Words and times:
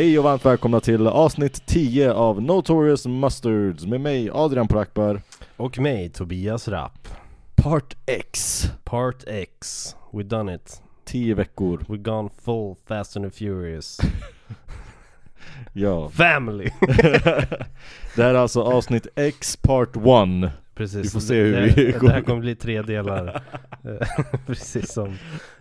Hej 0.00 0.18
och 0.18 0.24
varmt 0.24 0.44
välkomna 0.44 0.80
till 0.80 1.06
avsnitt 1.06 1.66
10 1.66 2.12
av 2.12 2.42
Notorious 2.42 3.06
Mustards 3.06 3.86
med 3.86 4.00
mig 4.00 4.30
Adrian 4.32 4.68
Prakbar 4.68 5.22
Och 5.56 5.78
mig, 5.78 6.10
Tobias 6.10 6.68
Rapp. 6.68 7.08
Part 7.56 7.96
X 8.06 8.64
Part 8.84 9.24
X. 9.26 9.86
We 10.12 10.22
done 10.22 10.54
it. 10.54 10.82
10 11.04 11.34
veckor, 11.34 11.84
We 11.88 11.96
gone 11.96 12.30
full 12.44 12.74
fast 12.86 13.16
and 13.16 13.34
furious. 13.34 14.00
ja 15.72 16.08
Family! 16.08 16.70
Det 18.16 18.22
här 18.22 18.34
är 18.34 18.34
alltså 18.34 18.62
avsnitt 18.62 19.06
X 19.14 19.56
Part 19.56 19.96
1 19.96 20.02
Precis. 20.74 21.06
Vi 21.06 21.10
får 21.10 21.20
se 21.20 21.34
hur 21.34 21.52
det, 21.52 21.74
vi 21.76 21.92
går. 21.92 22.08
det 22.08 22.12
här 22.12 22.22
kommer 22.22 22.40
bli 22.40 22.54
tre 22.54 22.82
delar. 22.82 23.42
Eh, 23.84 24.24
Precis 24.46 24.92
som 24.92 25.16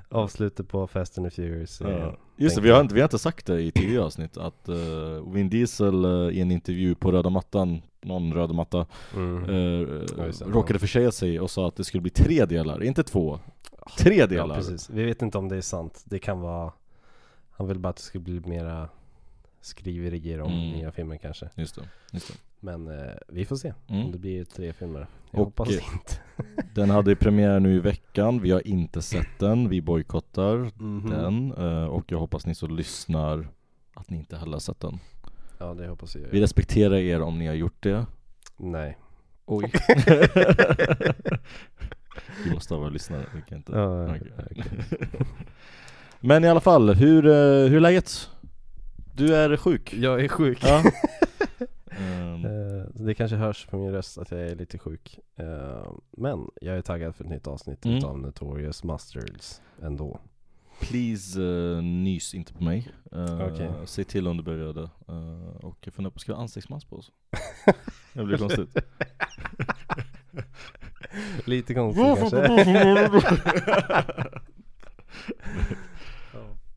avslutet 0.10 0.70
på 0.70 0.88
Fast 0.88 1.18
and 1.18 1.28
the 1.28 1.36
Furious. 1.36 1.82
ja. 1.82 2.18
Just 2.40 2.56
det, 2.56 2.62
vi 2.62 2.70
har, 2.70 2.82
inte, 2.82 2.96
vi 2.96 3.02
har 3.02 3.06
inte 3.06 3.20
sagt 3.20 3.46
det 3.46 3.62
i 3.62 3.72
tidigare 3.72 4.04
avsnitt 4.04 4.38
att 4.38 4.70
uh, 4.70 5.34
Vin 5.34 5.50
Diesel 5.50 6.06
uh, 6.06 6.30
i 6.38 6.42
en 6.42 6.52
intervju 6.52 6.96
på 6.96 7.12
röda 7.12 7.30
mattan, 7.30 7.82
någon 8.02 8.34
röda 8.34 8.54
matta, 8.54 8.86
Mm. 9.16 9.44
uh, 9.50 10.06
Ja, 10.18 10.26
råkade 10.46 10.74
ja. 10.76 10.80
försäga 10.80 11.12
sig 11.12 11.40
och 11.40 11.52
sa 11.52 11.68
att 11.68 11.76
det 11.76 11.84
skulle 11.84 12.02
bli 12.02 12.12
tre 12.12 12.46
delar, 12.46 12.84
inte 12.84 13.04
två 13.04 13.40
Tre 13.98 14.16
Ja 14.16 14.28
delar! 14.28 14.56
precis. 14.56 14.90
Vi 14.90 15.04
vet 15.04 15.22
inte 15.22 15.38
om 15.38 15.50
det 15.50 15.56
är 15.58 15.62
sant. 15.62 16.02
Det 16.06 16.20
kan 16.20 16.40
vara 16.42 16.72
Han 17.52 17.68
vill 17.68 17.80
bara 17.80 17.90
att 17.90 17.96
det 17.96 18.02
ska 18.04 18.20
bli 18.20 18.40
mera 18.40 18.90
skriverier 19.62 20.42
om 20.42 20.52
Mm. 20.52 20.72
nya 20.72 20.92
filmer 20.92 21.18
kanske. 21.18 21.50
Just 21.56 21.76
det, 21.76 21.82
just 22.12 22.28
det. 22.28 22.34
Men 22.60 22.90
vi 23.28 23.46
får 23.46 23.56
se 23.56 23.74
om 23.88 23.96
Mm. 23.96 24.12
det 24.12 24.18
blir 24.18 24.44
tre 24.46 24.74
filmer. 24.74 25.08
Jag 25.32 25.40
Och, 25.42 25.46
hoppas 25.46 25.70
eh, 25.70 25.76
inte. 25.94 26.14
Den 26.74 26.90
hade 26.90 27.16
premiär 27.16 27.60
nu 27.60 27.76
i 27.76 27.80
veckan, 27.80 28.42
vi 28.42 28.52
har 28.52 28.68
inte 28.68 29.02
sett 29.02 29.40
den, 29.40 29.70
vi 29.70 29.82
bojkottar 29.82 30.72
Mhm. 30.84 31.10
den 31.10 31.52
eh, 31.58 31.84
och 31.86 32.06
jag 32.12 32.20
hoppas 32.20 32.46
ni 32.46 32.56
som 32.56 32.76
lyssnar 32.76 33.48
att 33.94 34.10
ni 34.10 34.18
inte 34.18 34.38
heller 34.38 34.52
har 34.54 34.60
sett 34.60 34.80
den. 34.80 35.00
Ja 35.58 35.74
det 35.74 35.88
hoppas 35.88 36.16
jag. 36.16 36.24
Vi 36.32 36.42
respekterar 36.42 36.96
er 36.96 37.22
om 37.22 37.40
ni 37.40 37.48
har 37.48 37.54
gjort 37.54 37.84
det. 37.84 38.06
Nej. 38.58 38.98
Oj. 39.46 39.72
vi 42.46 42.52
måste 42.54 42.74
ha 42.74 42.80
våra 42.80 42.90
lyssnare, 42.90 43.26
vi 43.36 43.42
kan 43.42 43.58
inte. 43.58 43.72
Ja, 43.72 44.04
okej. 44.16 44.64
Men 46.20 46.44
i 46.44 46.48
alla 46.48 46.60
fall, 46.60 46.94
hur, 46.94 47.26
eh, 47.26 47.32
hur 47.70 47.76
är 47.76 47.80
läget? 47.80 48.30
Du 49.16 49.36
är 49.36 49.58
sjuk? 49.58 49.94
Jag 49.94 50.22
är 50.24 50.28
sjuk. 50.28 50.60
Ja. 50.64 50.84
Ehm, 52.00 52.46
Eh, 52.46 52.86
Det 52.94 53.14
kanske 53.16 53.38
hörs 53.38 53.66
på 53.66 53.78
min 53.78 53.92
röst 53.92 54.18
att 54.18 54.32
jag 54.32 54.40
är 54.42 54.56
lite 54.56 54.78
sjuk. 54.78 55.20
Eh, 55.36 55.92
Men 56.12 56.52
jag 56.62 56.78
är 56.78 56.82
taggad 56.82 57.16
för 57.16 57.24
ett 57.24 57.30
nytt 57.30 57.48
avsnitt 57.48 57.86
Mm. 57.86 57.98
utav 57.98 58.20
Notorious 58.20 58.84
Mustards 58.84 59.62
ändå. 59.82 60.20
Please 60.82 61.40
uh, 61.42 61.82
nys 61.84 62.34
inte 62.34 62.54
på 62.54 62.64
mig. 62.64 62.92
Uh, 63.16 63.42
Okej. 63.54 63.72
Säg 63.86 64.04
till 64.04 64.28
om 64.28 64.38
du 64.38 64.44
börjar 64.44 64.60
göra 64.60 64.74
det. 64.74 64.90
Uh, 65.14 65.56
och 65.66 65.78
jag 65.82 65.94
funderar 65.94 66.12
på 66.12 66.16
att 66.16 66.22
skriva 66.22 66.40
ansiktsmask 66.40 66.90
på 66.90 66.96
oss. 66.96 67.12
det 68.14 68.24
blir 68.24 68.38
konstigt. 68.38 68.78
Lite 71.46 71.74
konstigt 71.74 72.06
kanske. 72.20 72.38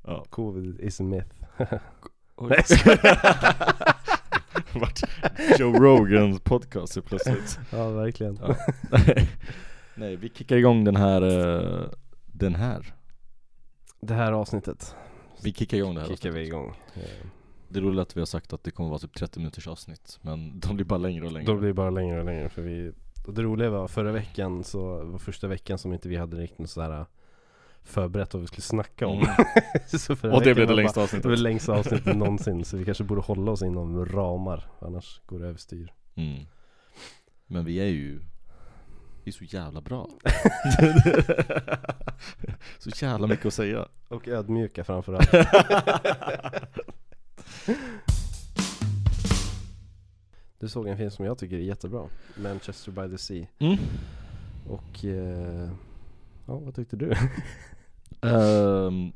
ja. 0.05 0.25
Covid 0.31 0.80
is 0.80 1.01
a 1.01 1.05
myth. 1.05 1.35
Oj. 2.36 2.51
Vart 4.81 5.01
Joe 5.59 5.73
Rogans 5.79 6.41
podcast 6.41 7.05
plötsligt. 7.05 7.59
ja 7.73 7.89
verkligen. 7.91 8.39
Ja. 8.43 8.57
Nej, 9.95 10.17
vi 10.17 10.29
kickar 10.29 10.57
igång 10.57 10.85
den 10.85 10.97
här, 10.97 11.23
eh, 11.23 11.89
den 12.27 12.55
här. 12.55 12.95
Det 14.01 14.15
här 14.15 14.33
avsnittet 14.33 14.95
Vi 15.43 15.53
kickar 15.53 15.77
igång 15.77 15.95
det 15.95 16.01
här 16.01 16.09
kickar 16.09 16.31
vi 16.31 16.41
avsnittet. 16.41 16.49
igång. 16.49 16.75
Eh, 16.95 17.27
Det 17.69 17.79
är 17.79 17.83
roligt 17.83 18.01
att 18.01 18.17
vi 18.17 18.21
har 18.21 18.27
sagt 18.27 18.53
att 18.53 18.65
det 18.65 18.71
kommer 18.71 18.89
vara 18.91 18.99
typ 18.99 19.15
30 19.15 19.39
minuters 19.39 19.67
avsnitt, 19.69 20.19
men 20.23 20.61
de 20.61 20.77
blir 20.77 20.87
bara 20.87 20.99
längre 20.99 21.27
och 21.27 21.33
längre. 21.33 21.53
Då 21.53 21.59
blir 21.59 21.73
bara 21.73 21.91
längre 21.91 22.19
och 22.19 22.25
längre 22.25 22.49
för 22.49 22.63
vi 22.63 22.93
och 23.27 23.35
Det 23.35 23.43
roliga 23.43 23.71
var 23.71 23.89
förra 23.89 24.13
veckan 24.13 24.65
så 24.65 25.05
var 25.05 25.19
första 25.19 25.49
veckan 25.49 25.79
som 25.79 25.93
inte 25.93 26.09
vi 26.09 26.17
hade 26.17 26.37
riktigt 26.37 26.71
sådär 26.71 27.07
förberett 27.85 28.35
vad 28.35 28.41
vi 28.41 28.47
skulle 28.47 28.63
snacka 28.63 29.07
om. 29.07 29.19
Mm. 29.20 30.33
Och 30.35 30.43
det 30.43 30.55
blev 30.55 30.67
det 30.69 30.75
längsta 30.75 30.98
bara- 31.01 31.05
avsnittet. 31.05 31.31
Det 31.31 31.37
längsta 31.37 31.73
avsnittet 31.73 32.17
någonsin 32.17 32.65
så 32.65 32.77
vi 32.77 32.85
kanske 32.85 33.05
borde 33.05 33.20
hålla 33.20 33.53
oss 33.53 33.63
inom 33.63 34.07
ramar 34.07 34.65
annars 34.81 35.20
går 35.27 35.39
det 35.39 35.47
överstyr. 35.47 35.92
Mm. 36.15 36.45
Men 37.47 37.65
vi 37.65 37.81
är 37.81 37.87
ju 37.87 38.21
Vi 39.25 39.31
är 39.31 39.33
så 39.33 39.45
jävla 39.45 39.81
bra 39.81 40.09
Så 42.79 42.91
jävla 43.05 43.27
mycket 43.27 43.47
att 43.47 43.55
säga 43.55 43.87
Och 44.09 44.29
ödmjuka 44.29 44.85
framförallt. 44.85 45.31
Du 50.59 50.69
såg 50.69 50.89
en 50.89 50.97
film 50.97 51.11
som 51.11 51.25
jag 51.25 51.39
tycker 51.39 51.57
är 51.57 51.61
jättebra, 51.61 52.07
Manchester 52.37 52.92
by 52.92 53.11
the 53.11 53.19
Sea. 53.19 53.47
mm. 53.59 53.79
Och 54.69 55.05
eh, 55.05 55.71
ja, 56.47 56.59
vad 56.59 56.75
tyckte 56.75 56.97
du? 56.97 57.15
Ehm, 58.23 59.13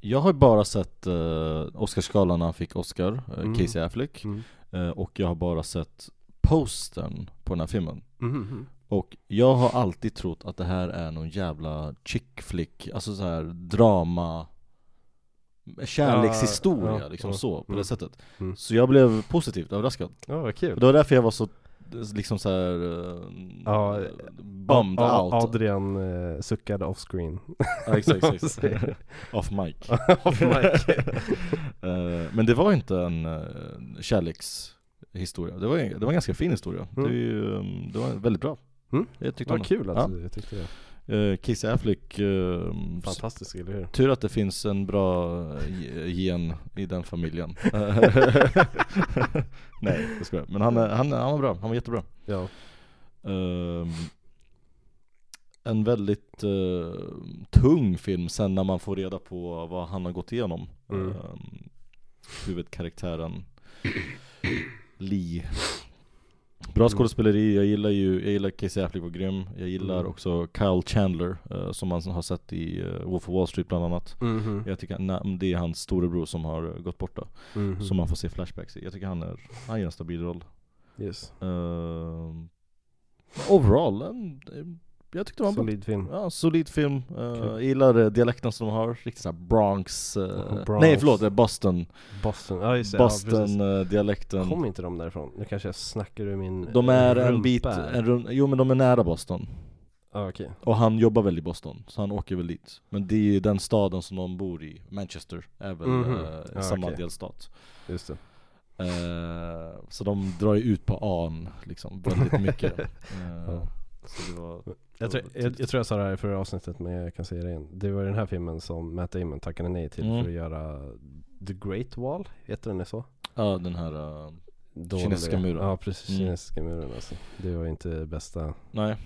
Jag 0.00 0.20
har 0.20 0.32
bara 0.32 0.64
sett 0.64 1.06
uh, 1.06 1.66
Oscarsgalan 1.74 2.38
när 2.38 2.46
han 2.46 2.54
fick 2.54 2.76
Oscar, 2.76 3.12
uh, 3.12 3.38
Mm. 3.38 3.54
Casey 3.54 3.82
Affleck 3.82 4.24
Mm. 4.24 4.42
Eh, 4.70 4.88
Och 4.90 5.20
jag 5.20 5.26
har 5.28 5.34
bara 5.34 5.62
sett 5.62 6.08
postern 6.40 7.30
på 7.44 7.52
den 7.54 7.60
här 7.60 7.66
filmen 7.66 8.02
Mhm. 8.18 8.66
Och 8.88 9.16
jag 9.26 9.54
har 9.54 9.80
alltid 9.80 10.14
trott 10.14 10.44
att 10.44 10.56
det 10.56 10.64
här 10.64 10.88
är 10.88 11.10
någon 11.10 11.28
jävla 11.28 11.94
chick 12.04 12.40
flick, 12.42 12.88
alltså 12.94 13.14
så 13.14 13.22
här 13.22 13.42
drama 13.54 14.46
Kärlekshistoria 15.84 16.98
Ja, 17.00 17.08
liksom 17.08 17.30
ja, 17.30 17.36
så, 17.36 17.62
på 17.64 17.72
mm. 17.72 17.78
det 17.78 17.84
sättet 17.84 18.18
Mm. 18.38 18.56
Så 18.56 18.74
jag 18.74 18.88
blev 18.88 19.22
positivt 19.28 19.72
överraskad 19.72 20.10
Ja, 20.26 20.40
vad 20.40 20.54
kul. 20.54 20.80
Det 20.80 20.86
var 20.86 20.92
därför 20.92 21.14
jag 21.14 21.22
var 21.22 21.30
så, 21.30 21.48
liksom 22.14 22.38
så 22.38 22.48
här, 22.50 22.72
uh, 22.74 23.22
Ja, 23.64 24.00
bummed 24.42 25.00
A- 25.00 25.10
A- 25.10 25.22
out 25.22 25.34
Adrian 25.44 25.96
eh, 25.96 26.40
suckade 26.40 26.84
off 26.84 26.98
screen. 27.10 27.38
Ja, 27.86 27.98
exakt, 27.98 28.24
exakt. 28.24 28.64
Off 29.32 29.50
mic 29.50 29.76
Off 30.22 30.40
mic. 30.40 30.88
Eh, 31.82 32.32
Men 32.32 32.46
det 32.46 32.54
var 32.54 32.72
inte 32.72 32.96
en 32.98 33.26
uh, 33.26 33.42
kärlekshistoria, 34.00 35.56
det 35.58 35.66
var, 35.66 35.76
det 35.76 35.98
var 35.98 36.06
en 36.08 36.12
ganska 36.12 36.34
fin 36.34 36.50
historia 36.50 36.86
Mm. 36.96 37.08
det, 37.10 37.16
ju, 37.16 37.44
um, 37.54 37.90
det 37.92 37.98
var 37.98 38.08
väldigt 38.14 38.42
bra 38.42 38.56
Mm. 38.92 39.06
Jag 39.18 39.34
tyckte 39.36 39.52
Vad 39.52 39.66
kul 39.66 39.90
att 39.90 39.96
Ja. 39.96 40.06
du 40.08 40.28
tyckte 40.28 40.56
det. 40.56 40.66
Uh, 41.08 41.36
Casey 41.36 41.70
Affleck, 41.70 42.18
uh, 42.18 42.72
Fantastiskt, 43.04 43.54
eller 43.54 43.72
hur? 43.72 43.86
tur 43.86 44.10
att 44.10 44.20
det 44.20 44.28
finns 44.28 44.64
en 44.64 44.86
bra 44.86 45.40
eh, 45.58 46.06
gen 46.06 46.52
i 46.76 46.86
den 46.86 47.02
familjen 47.04 47.54
Nej, 49.82 50.08
jag 50.18 50.26
skojar. 50.26 50.46
Men 50.48 50.62
han, 50.62 50.76
han, 50.76 51.12
han 51.12 51.32
var 51.32 51.38
bra, 51.38 51.54
han 51.60 51.68
var 51.70 51.74
jättebra 51.74 52.02
Ja. 52.24 52.48
Ehm, 53.22 53.92
en 55.64 55.84
väldigt 55.84 56.42
eh, 56.42 57.00
tung 57.50 57.98
film 57.98 58.28
sen 58.28 58.54
när 58.54 58.64
man 58.64 58.78
får 58.80 58.96
reda 58.96 59.18
på 59.18 59.66
vad 59.66 59.88
han 59.88 60.04
har 60.04 60.12
gått 60.12 60.32
igenom 60.32 60.68
Mm. 60.88 61.06
um, 61.08 61.68
Huvudkaraktären 62.46 63.44
Lee 64.98 65.44
Bra 66.74 66.84
Mm. 66.86 66.96
skådespeleri, 66.98 67.56
jag 67.56 67.64
gillar 67.64 67.90
ju, 67.90 68.14
jag 68.22 68.32
gillar 68.32 68.50
Casey 68.50 68.82
Affleck 68.82 69.02
var 69.02 69.10
grym 69.10 69.44
Jag 69.58 69.68
gillar 69.68 69.98
Mm. 69.98 70.10
också 70.10 70.48
Kyle 70.58 70.82
Chandler 70.86 71.36
eh, 71.50 71.72
som 71.72 71.88
man 71.88 72.02
har 72.02 72.22
sett 72.22 72.52
i 72.52 72.82
uh, 72.82 73.02
Wolf 73.04 73.28
of 73.28 73.34
Wall 73.34 73.46
Street 73.48 73.68
bland 73.68 73.84
annat 73.84 74.20
Mhm. 74.20 74.62
Jag 74.66 74.78
tycker 74.78 74.98
nej, 74.98 75.38
det 75.40 75.52
är 75.52 75.56
hans 75.56 75.78
storebror 75.80 76.26
som 76.26 76.44
har 76.44 76.78
gått 76.78 76.98
borta 76.98 77.26
Mhm. 77.54 77.80
Som 77.82 77.96
man 77.96 78.08
får 78.08 78.16
se 78.16 78.28
flashbacks 78.28 78.76
i 78.76 78.84
Jag 78.84 78.92
tycker 78.92 79.06
han 79.06 79.22
är, 79.22 79.40
han 79.68 79.78
gör 79.80 79.86
en 79.86 79.92
stabil 79.92 80.20
roll 80.22 80.44
Yes. 80.98 81.32
Ehm, 81.40 82.48
overall, 83.50 84.02
en, 84.02 84.40
jag 85.12 85.26
tyckte 85.26 85.42
det 85.42 85.44
var 85.44 85.48
en 85.50 85.54
bra 85.54 85.62
Solid 85.64 85.84
film. 85.84 86.08
Ja, 86.12 86.30
solid 86.30 86.68
film. 86.68 87.02
Uh, 87.18 87.60
gillar 87.60 87.98
uh, 87.98 88.06
dialekten 88.10 88.52
som 88.52 88.66
de 88.66 88.72
har, 88.76 88.88
riktigt 89.04 89.18
såhär 89.22 89.36
Bronx, 89.36 90.16
eh, 90.16 90.64
Bronx. 90.64 90.80
Nej 90.80 90.98
förlåt, 90.98 91.20
det 91.20 91.30
Boston, 91.30 91.86
Boston, 92.22 92.60
ja 92.60 92.76
just 92.76 92.92
det. 92.92 92.98
ja, 92.98 93.04
precis. 93.08 93.24
Boston-dialekten 93.28 94.48
Kom 94.48 94.64
inte 94.64 94.82
de 94.82 94.98
därifrån? 94.98 95.32
Nu 95.38 95.44
kanske 95.44 95.68
jag 95.68 95.74
snackar 95.74 96.24
ur 96.24 96.36
min 96.36 96.68
De 96.72 96.88
är 96.88 97.16
en 97.16 97.42
bit, 97.42 97.66
en 97.66 98.04
rund, 98.06 98.26
jo 98.30 98.46
men 98.46 98.58
de 98.58 98.70
är 98.70 98.74
nära 98.74 99.04
Boston 99.04 99.46
Ja 100.12 100.28
okej. 100.28 100.50
Och 100.64 100.76
han 100.76 100.98
jobbar 100.98 101.22
väl 101.22 101.38
i 101.38 101.42
Boston, 101.42 101.84
så 101.88 102.00
han 102.02 102.12
åker 102.12 102.36
väl 102.36 102.46
dit 102.46 102.80
Men 102.88 103.06
det 103.06 103.14
är 103.14 103.18
ju 103.20 103.40
den 103.40 103.58
staden 103.58 104.02
som 104.02 104.16
de 104.16 104.36
bor 104.36 104.64
i, 104.64 104.82
Manchester, 104.88 105.46
är 105.58 105.74
väl 105.74 105.88
Mhm. 105.88 106.14
eh, 106.24 106.30
Ja, 106.54 106.62
samma 106.62 106.86
okej. 106.86 106.96
delstat 106.98 107.50
Just 107.88 108.06
det. 108.06 108.16
Eh, 108.84 109.80
Så 109.88 110.04
de 110.04 110.34
drar 110.40 110.54
ju 110.54 110.62
ut 110.62 110.86
på 110.86 110.96
an 111.26 111.48
liksom, 111.64 112.02
väldigt 112.02 112.40
mycket 112.40 112.78
Eh, 112.78 112.86
Ja. 113.48 113.66
Så 114.08 114.32
det 114.32 114.40
var 114.40 114.62
Jag 114.98 115.10
tror 115.10 115.22
jag, 115.34 115.44
jag 115.60 115.68
tror 115.68 115.78
jag 115.78 115.86
sa 115.86 115.96
det 115.96 116.02
här 116.02 116.12
i 116.12 116.16
förra 116.16 116.38
avsnittet 116.38 116.78
men 116.78 116.92
jag 116.92 117.14
kan 117.14 117.24
säga 117.24 117.42
det 117.42 117.48
igen. 117.50 117.68
Det 117.72 117.90
var 117.90 118.04
den 118.04 118.14
här 118.14 118.26
filmen 118.26 118.60
som 118.60 118.94
Matt 118.96 119.10
Damon 119.10 119.40
tackade 119.40 119.68
nej 119.68 119.88
till 119.88 120.04
Mm. 120.04 120.22
för 120.22 120.30
att 120.30 120.34
göra 120.36 120.80
The 121.46 121.52
Great 121.52 121.96
Wall, 121.96 122.28
heter 122.44 122.70
den 122.70 122.78
det 122.78 122.84
så? 122.84 123.04
Ja 123.34 123.58
den 123.58 123.74
här 123.74 123.92
uh, 124.26 124.32
Dåliga. 124.74 125.04
Kinesiska 125.04 125.38
muren. 125.38 125.64
Ja 125.68 125.76
precis, 125.76 126.08
Mm. 126.08 126.18
kinesiska 126.20 126.62
muren 126.62 126.90
alltså. 126.94 127.14
Det 127.36 127.56
var 127.56 127.66
inte 127.66 128.06
bästa 128.06 128.54
Nej 128.70 128.96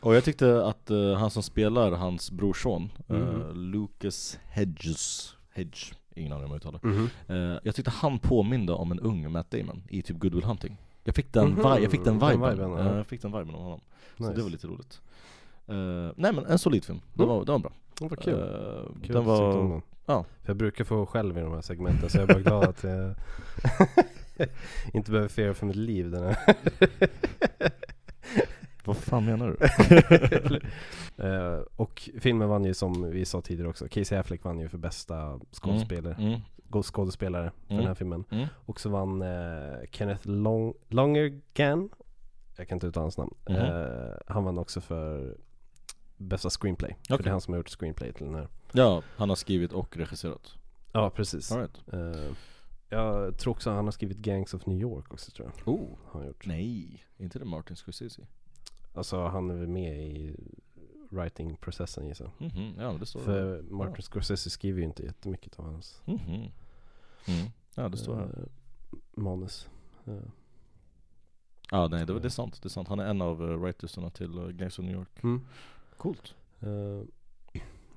Och 0.00 0.14
jag 0.14 0.24
tyckte 0.24 0.66
att 0.66 0.90
eh, 0.90 1.12
han 1.14 1.30
som 1.30 1.42
spelar 1.42 1.90
hans 1.92 2.30
brorson, 2.30 2.90
eh, 3.08 3.16
Mhm. 3.16 3.52
Lucas 3.54 4.38
Hedges, 4.48 5.34
Hedge, 5.52 5.92
ingen 6.14 6.32
aning 6.32 6.44
om 6.44 6.50
jag 6.50 6.56
uttalar 6.56 6.80
Mhm. 6.82 7.08
Eh, 7.28 7.58
Jag 7.62 7.74
tyckte 7.74 7.90
han 7.90 8.18
påminde 8.18 8.72
om 8.72 8.92
en 8.92 9.00
ung 9.00 9.32
Matt 9.32 9.50
Damon 9.50 9.82
i 9.88 10.02
typ 10.02 10.18
Good 10.18 10.34
Will 10.34 10.44
Hunting 10.44 10.76
Jag 11.04 11.14
fick 11.14 11.32
den, 11.32 11.48
Mhm, 11.48 11.56
vi- 11.56 11.82
jag 11.82 11.90
fick 11.90 12.04
den 12.04 12.18
den 12.18 12.30
viben, 12.30 12.50
viben, 12.50 12.70
ja. 12.70 12.96
Jag 12.96 13.06
fick 13.06 13.22
den 13.22 13.32
viben 13.32 13.54
av 13.54 13.62
honom 13.62 13.80
Så 14.16 14.22
Nice. 14.22 14.34
det 14.36 14.42
var 14.42 14.50
lite 14.50 14.66
roligt 14.66 15.00
Eh, 15.66 16.12
Nej 16.16 16.32
men 16.32 16.46
en 16.46 16.58
solid 16.58 16.84
film, 16.84 17.00
den 17.14 17.24
Mm. 17.24 17.36
var, 17.36 17.44
den 17.44 17.52
var 17.52 17.58
bra 17.58 17.72
Det 17.98 18.08
var 18.08 18.16
kul. 18.16 18.34
Eh, 18.34 19.02
Kul 19.06 19.14
Den 19.14 19.24
var, 19.24 19.56
den. 19.56 19.82
ja. 20.06 20.24
För 20.42 20.48
jag 20.50 20.56
brukar 20.56 20.84
få 20.84 21.06
själv 21.06 21.38
i 21.38 21.40
de 21.40 21.52
här 21.52 21.60
segmenten 21.60 22.10
så 22.10 22.18
jag 22.18 22.30
är 22.30 22.34
bara 22.34 22.40
glad 22.42 22.64
att 22.64 22.82
jag 22.84 23.14
inte 24.94 25.10
behöver 25.10 25.28
fear 25.28 25.52
för 25.52 25.66
mitt 25.66 25.76
liv 25.76 26.10
den 26.10 26.22
här. 26.24 26.36
vad 28.84 28.96
fan 28.96 29.24
menar 29.24 29.48
du? 29.48 30.60
Eh, 31.16 31.58
och 31.76 32.10
filmen 32.20 32.48
vann 32.48 32.64
ju 32.64 32.74
som 32.74 33.10
vi 33.10 33.24
sa 33.24 33.40
tidigare 33.40 33.68
också, 33.70 33.88
Casey 33.88 34.18
Affleck 34.18 34.44
vann 34.44 34.58
ju 34.60 34.68
för 34.68 34.78
bästa 34.78 35.40
skådespelare, 35.52 36.14
Mm. 36.18 36.40
god 36.68 36.84
skådespelare 36.84 37.50
för 37.66 37.72
Mm. 37.74 37.78
den 37.78 37.86
här 37.86 37.94
filmen. 37.94 38.24
Mm. 38.30 38.46
Och 38.66 38.80
så 38.80 38.88
vann 38.88 39.22
eh, 39.22 39.74
Kenneth 39.90 40.28
Long 40.28 40.74
Lonergan, 40.88 41.88
jag 42.60 42.68
kan 42.68 42.76
inte 42.76 42.86
uttala 42.86 43.04
hans 43.04 43.18
namn, 43.18 43.34
Mhm. 43.48 43.56
eh, 43.56 44.12
han 44.26 44.44
vann 44.44 44.58
också 44.58 44.80
för 44.80 45.36
bästa 46.16 46.50
screenplay. 46.50 46.96
För 47.06 47.14
Okej. 47.14 47.24
det 47.24 47.28
är 47.28 47.32
han 47.32 47.40
som 47.40 47.52
har 47.54 47.58
gjort 47.58 47.68
screenplay 47.68 48.12
till 48.12 48.26
den 48.26 48.34
här. 48.34 48.48
Ja, 48.72 49.02
han 49.16 49.28
har 49.28 49.36
skrivit 49.36 49.72
och 49.72 49.96
regisserat 49.96 50.54
Ja 50.92 51.10
precis. 51.10 51.52
All 51.52 51.58
right. 51.58 51.80
Eh, 51.92 52.32
jag 52.88 53.38
tror 53.38 53.50
också 53.52 53.70
han 53.70 53.84
har 53.84 53.92
skrivit 53.92 54.16
Gangs 54.18 54.54
of 54.54 54.66
New 54.66 54.78
York 54.78 55.12
också 55.12 55.30
tror 55.30 55.52
jag. 55.64 55.68
Oh, 55.74 55.88
Har 56.06 56.20
han 56.20 56.26
gjort. 56.28 56.46
nej, 56.46 57.04
inte 57.16 57.38
det 57.38 57.44
Martin 57.44 57.76
Scorsese? 57.76 58.26
Alltså 58.94 59.26
han 59.26 59.50
är 59.50 59.54
väl 59.54 59.68
med 59.68 59.98
i 60.10 60.36
writing-processen 61.10 62.06
gissar 62.08 62.30
jag. 62.38 62.52
Mhm, 62.52 62.74
ja 62.78 62.90
men 62.90 63.00
det 63.00 63.06
står 63.06 63.20
För 63.20 63.62
Martin 63.62 64.02
Scorsese 64.02 64.50
skriver 64.50 64.78
ju 64.78 64.84
inte 64.84 65.02
jättemycket 65.02 65.58
av 65.58 65.64
hans 65.64 66.02
Mhm. 66.04 66.18
Mm. 67.28 67.50
Ja 67.74 67.88
det 67.88 67.96
står 67.96 68.16
här 68.16 68.24
eh, 68.38 68.98
manus. 69.22 69.68
Eh, 70.06 70.14
Ja 71.70 71.88
nej 71.88 72.06
det, 72.06 72.12
var- 72.12 72.20
det 72.20 72.28
är 72.28 72.30
sant, 72.30 72.62
det 72.62 72.66
är 72.66 72.70
sant. 72.70 72.88
Han 72.88 73.00
är 73.00 73.04
en 73.04 73.22
av 73.22 73.42
uh, 73.42 73.56
writersarna 73.62 74.10
till 74.10 74.38
uh, 74.38 74.48
Gangs 74.48 74.78
of 74.78 74.84
New 74.84 74.94
York 74.94 75.22
mm. 75.24 75.46
Coolt 75.96 76.34
Eh, 76.62 77.02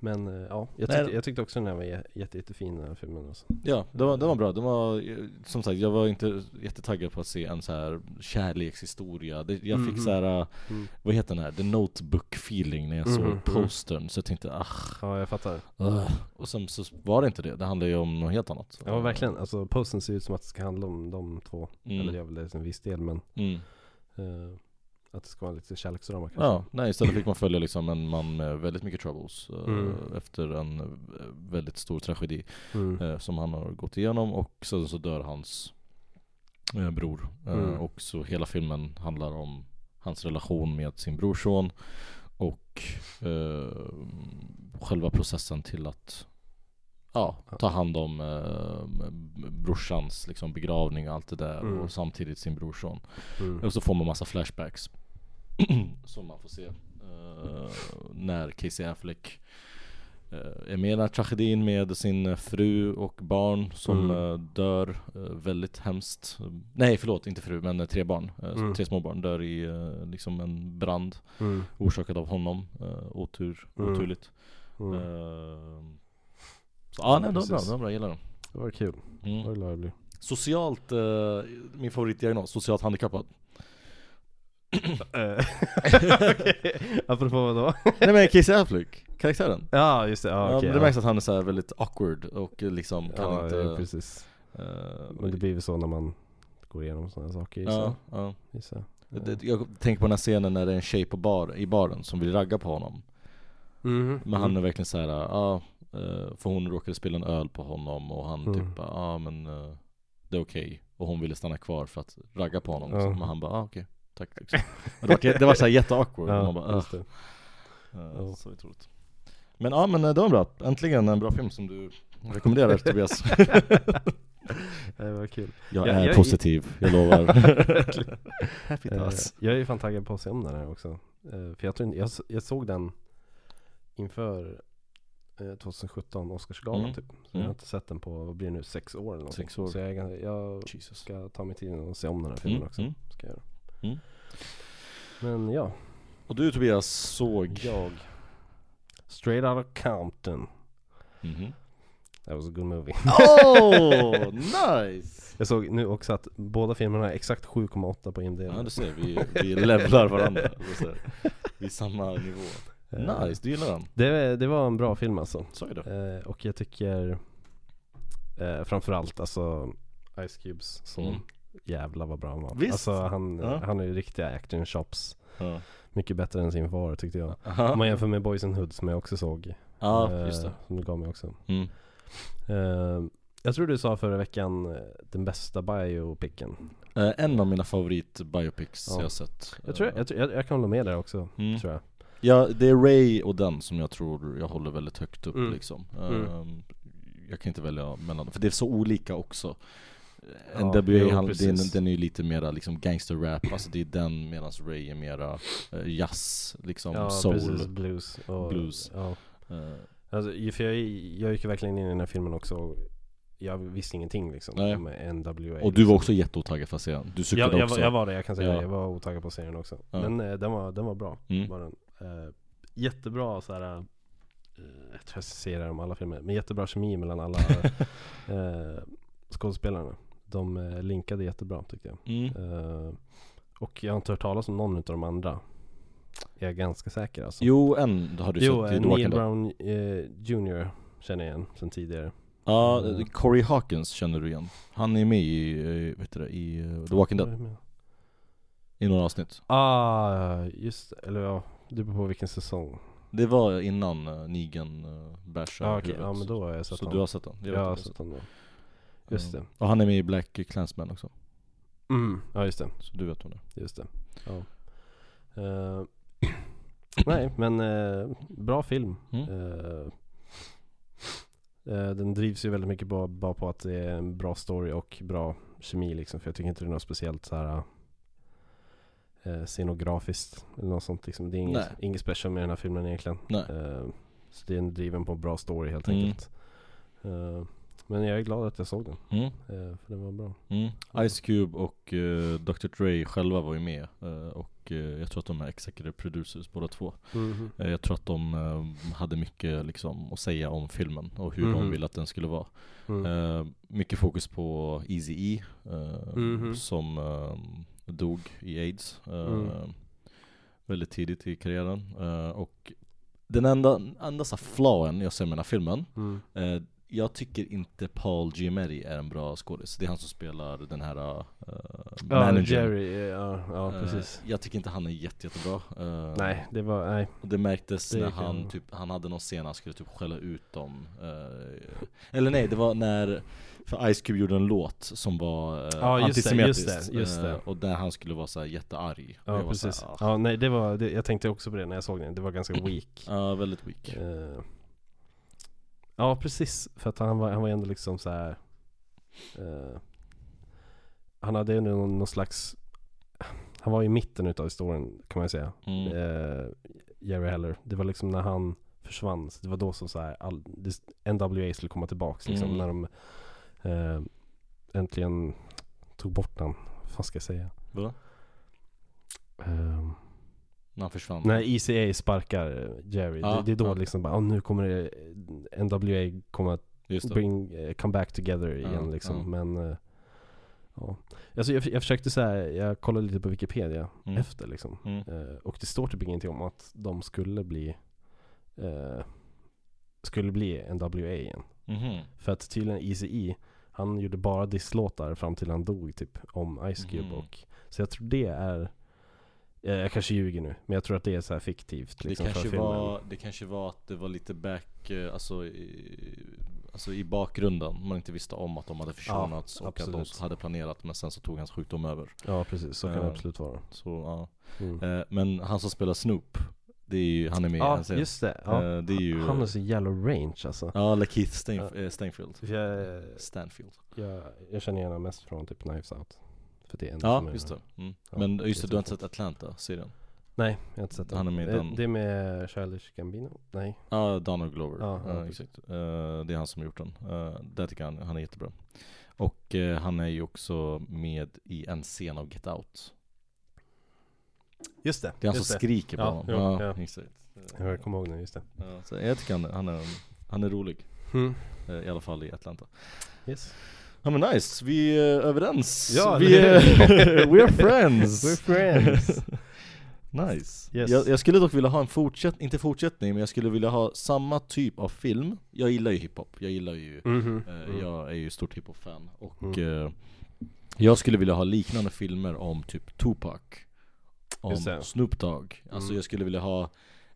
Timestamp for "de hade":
408.68-408.94, 409.92-410.36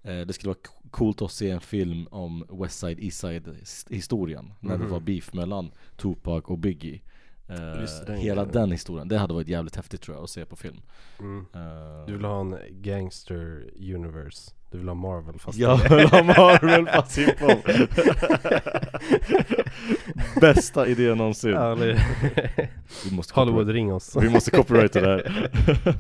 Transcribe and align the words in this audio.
eh, 0.04 0.20
Det 0.20 0.34
skulle 0.34 0.50
vara 0.50 0.60
coolt 0.92 1.22
att 1.22 1.32
se 1.32 1.50
en 1.50 1.62
film 1.62 2.08
om 2.12 2.46
West 2.62 2.80
Side 2.80 3.00
East 3.04 3.20
Side 3.20 3.56
historien 3.90 4.54
När 4.60 4.74
det 4.78 4.84
Mhm. 4.84 4.92
var 4.92 5.00
beef 5.00 5.34
mellan 5.34 5.72
Tupac 5.98 6.44
och 6.46 6.58
Biggie 6.58 7.02
Eh, 7.50 7.82
Just 7.82 8.10
hela 8.10 8.42
ja. 8.42 8.48
den 8.54 8.72
historien, 8.72 9.08
det 9.08 9.18
hade 9.18 9.34
varit 9.34 9.48
jävligt 9.48 9.76
häftigt 9.76 10.02
tror 10.02 10.18
jag 10.18 10.24
att 10.24 10.30
se 10.30 10.46
på 10.46 10.56
film 10.56 10.82
Mm. 11.20 11.46
Eh, 11.54 12.06
Du 12.08 12.14
vill 12.14 12.26
ha 12.26 12.40
en 12.40 12.58
gangster 12.82 13.66
universe 13.80 14.52
Du 14.72 14.78
vill 14.78 14.88
ha 14.88 14.96
Marvel 14.96 15.40
fast 15.40 15.58
Jag 15.58 15.90
vill 15.96 16.08
ha 16.08 16.24
Marvel 16.24 16.86
fast 16.88 17.18
hiphop 17.18 17.66
Bästa 20.42 20.88
idén 20.88 21.18
någonsin. 21.18 21.52
Ja, 21.52 21.76
vi 21.76 21.96
måste 23.12 23.34
Hollywood 23.34 23.70
ring 23.70 23.94
oss. 23.94 24.16
Vi 24.22 24.30
måste 24.30 24.52
copyrighta 24.52 25.02
det 25.02 25.08
här. 25.08 25.96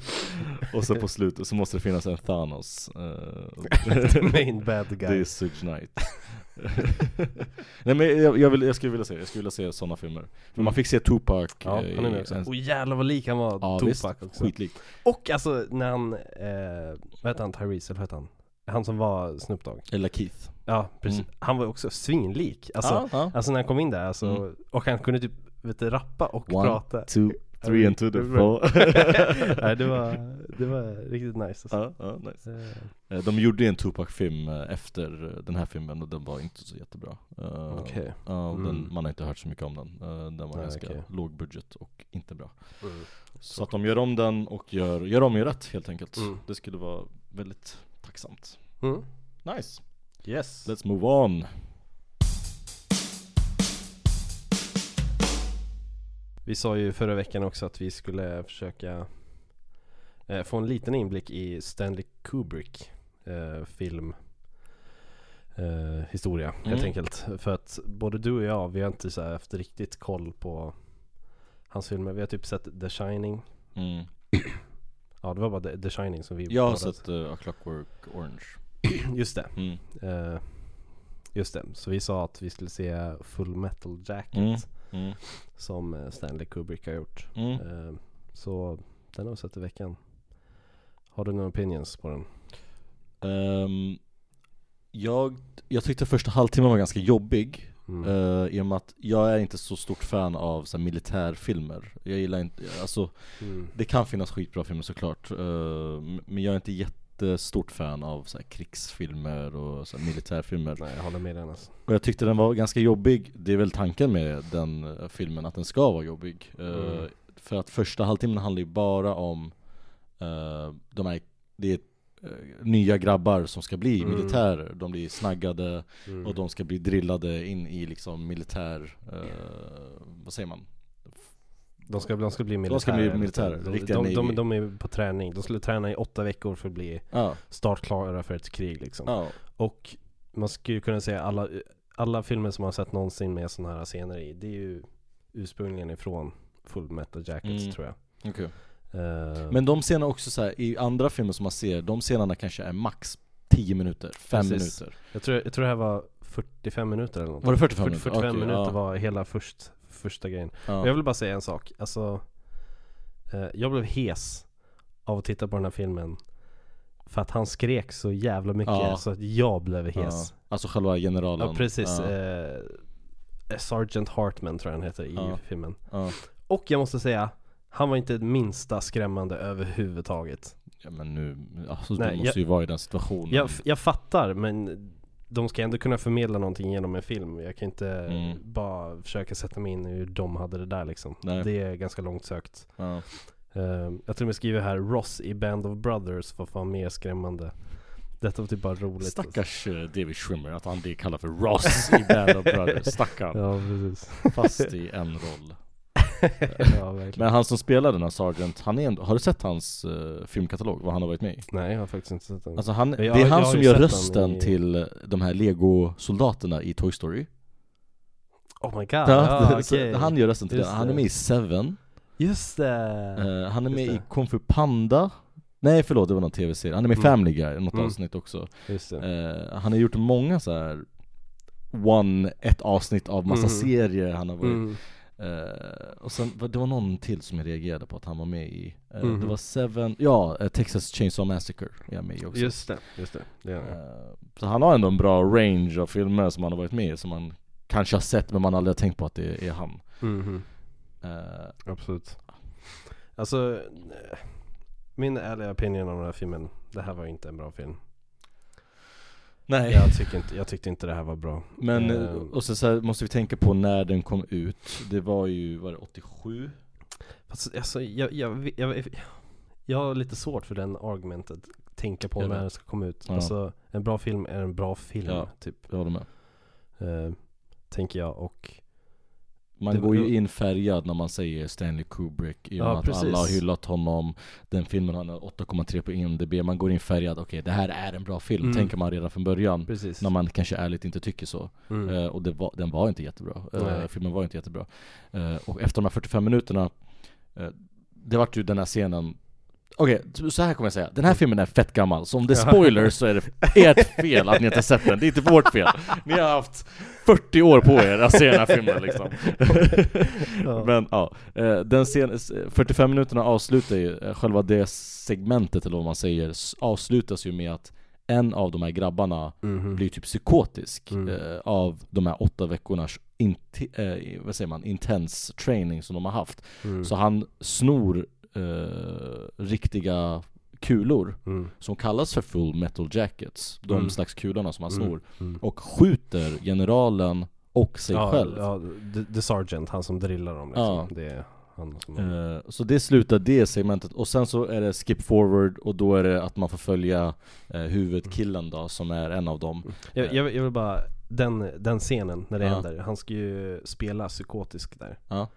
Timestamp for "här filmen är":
301.05-301.45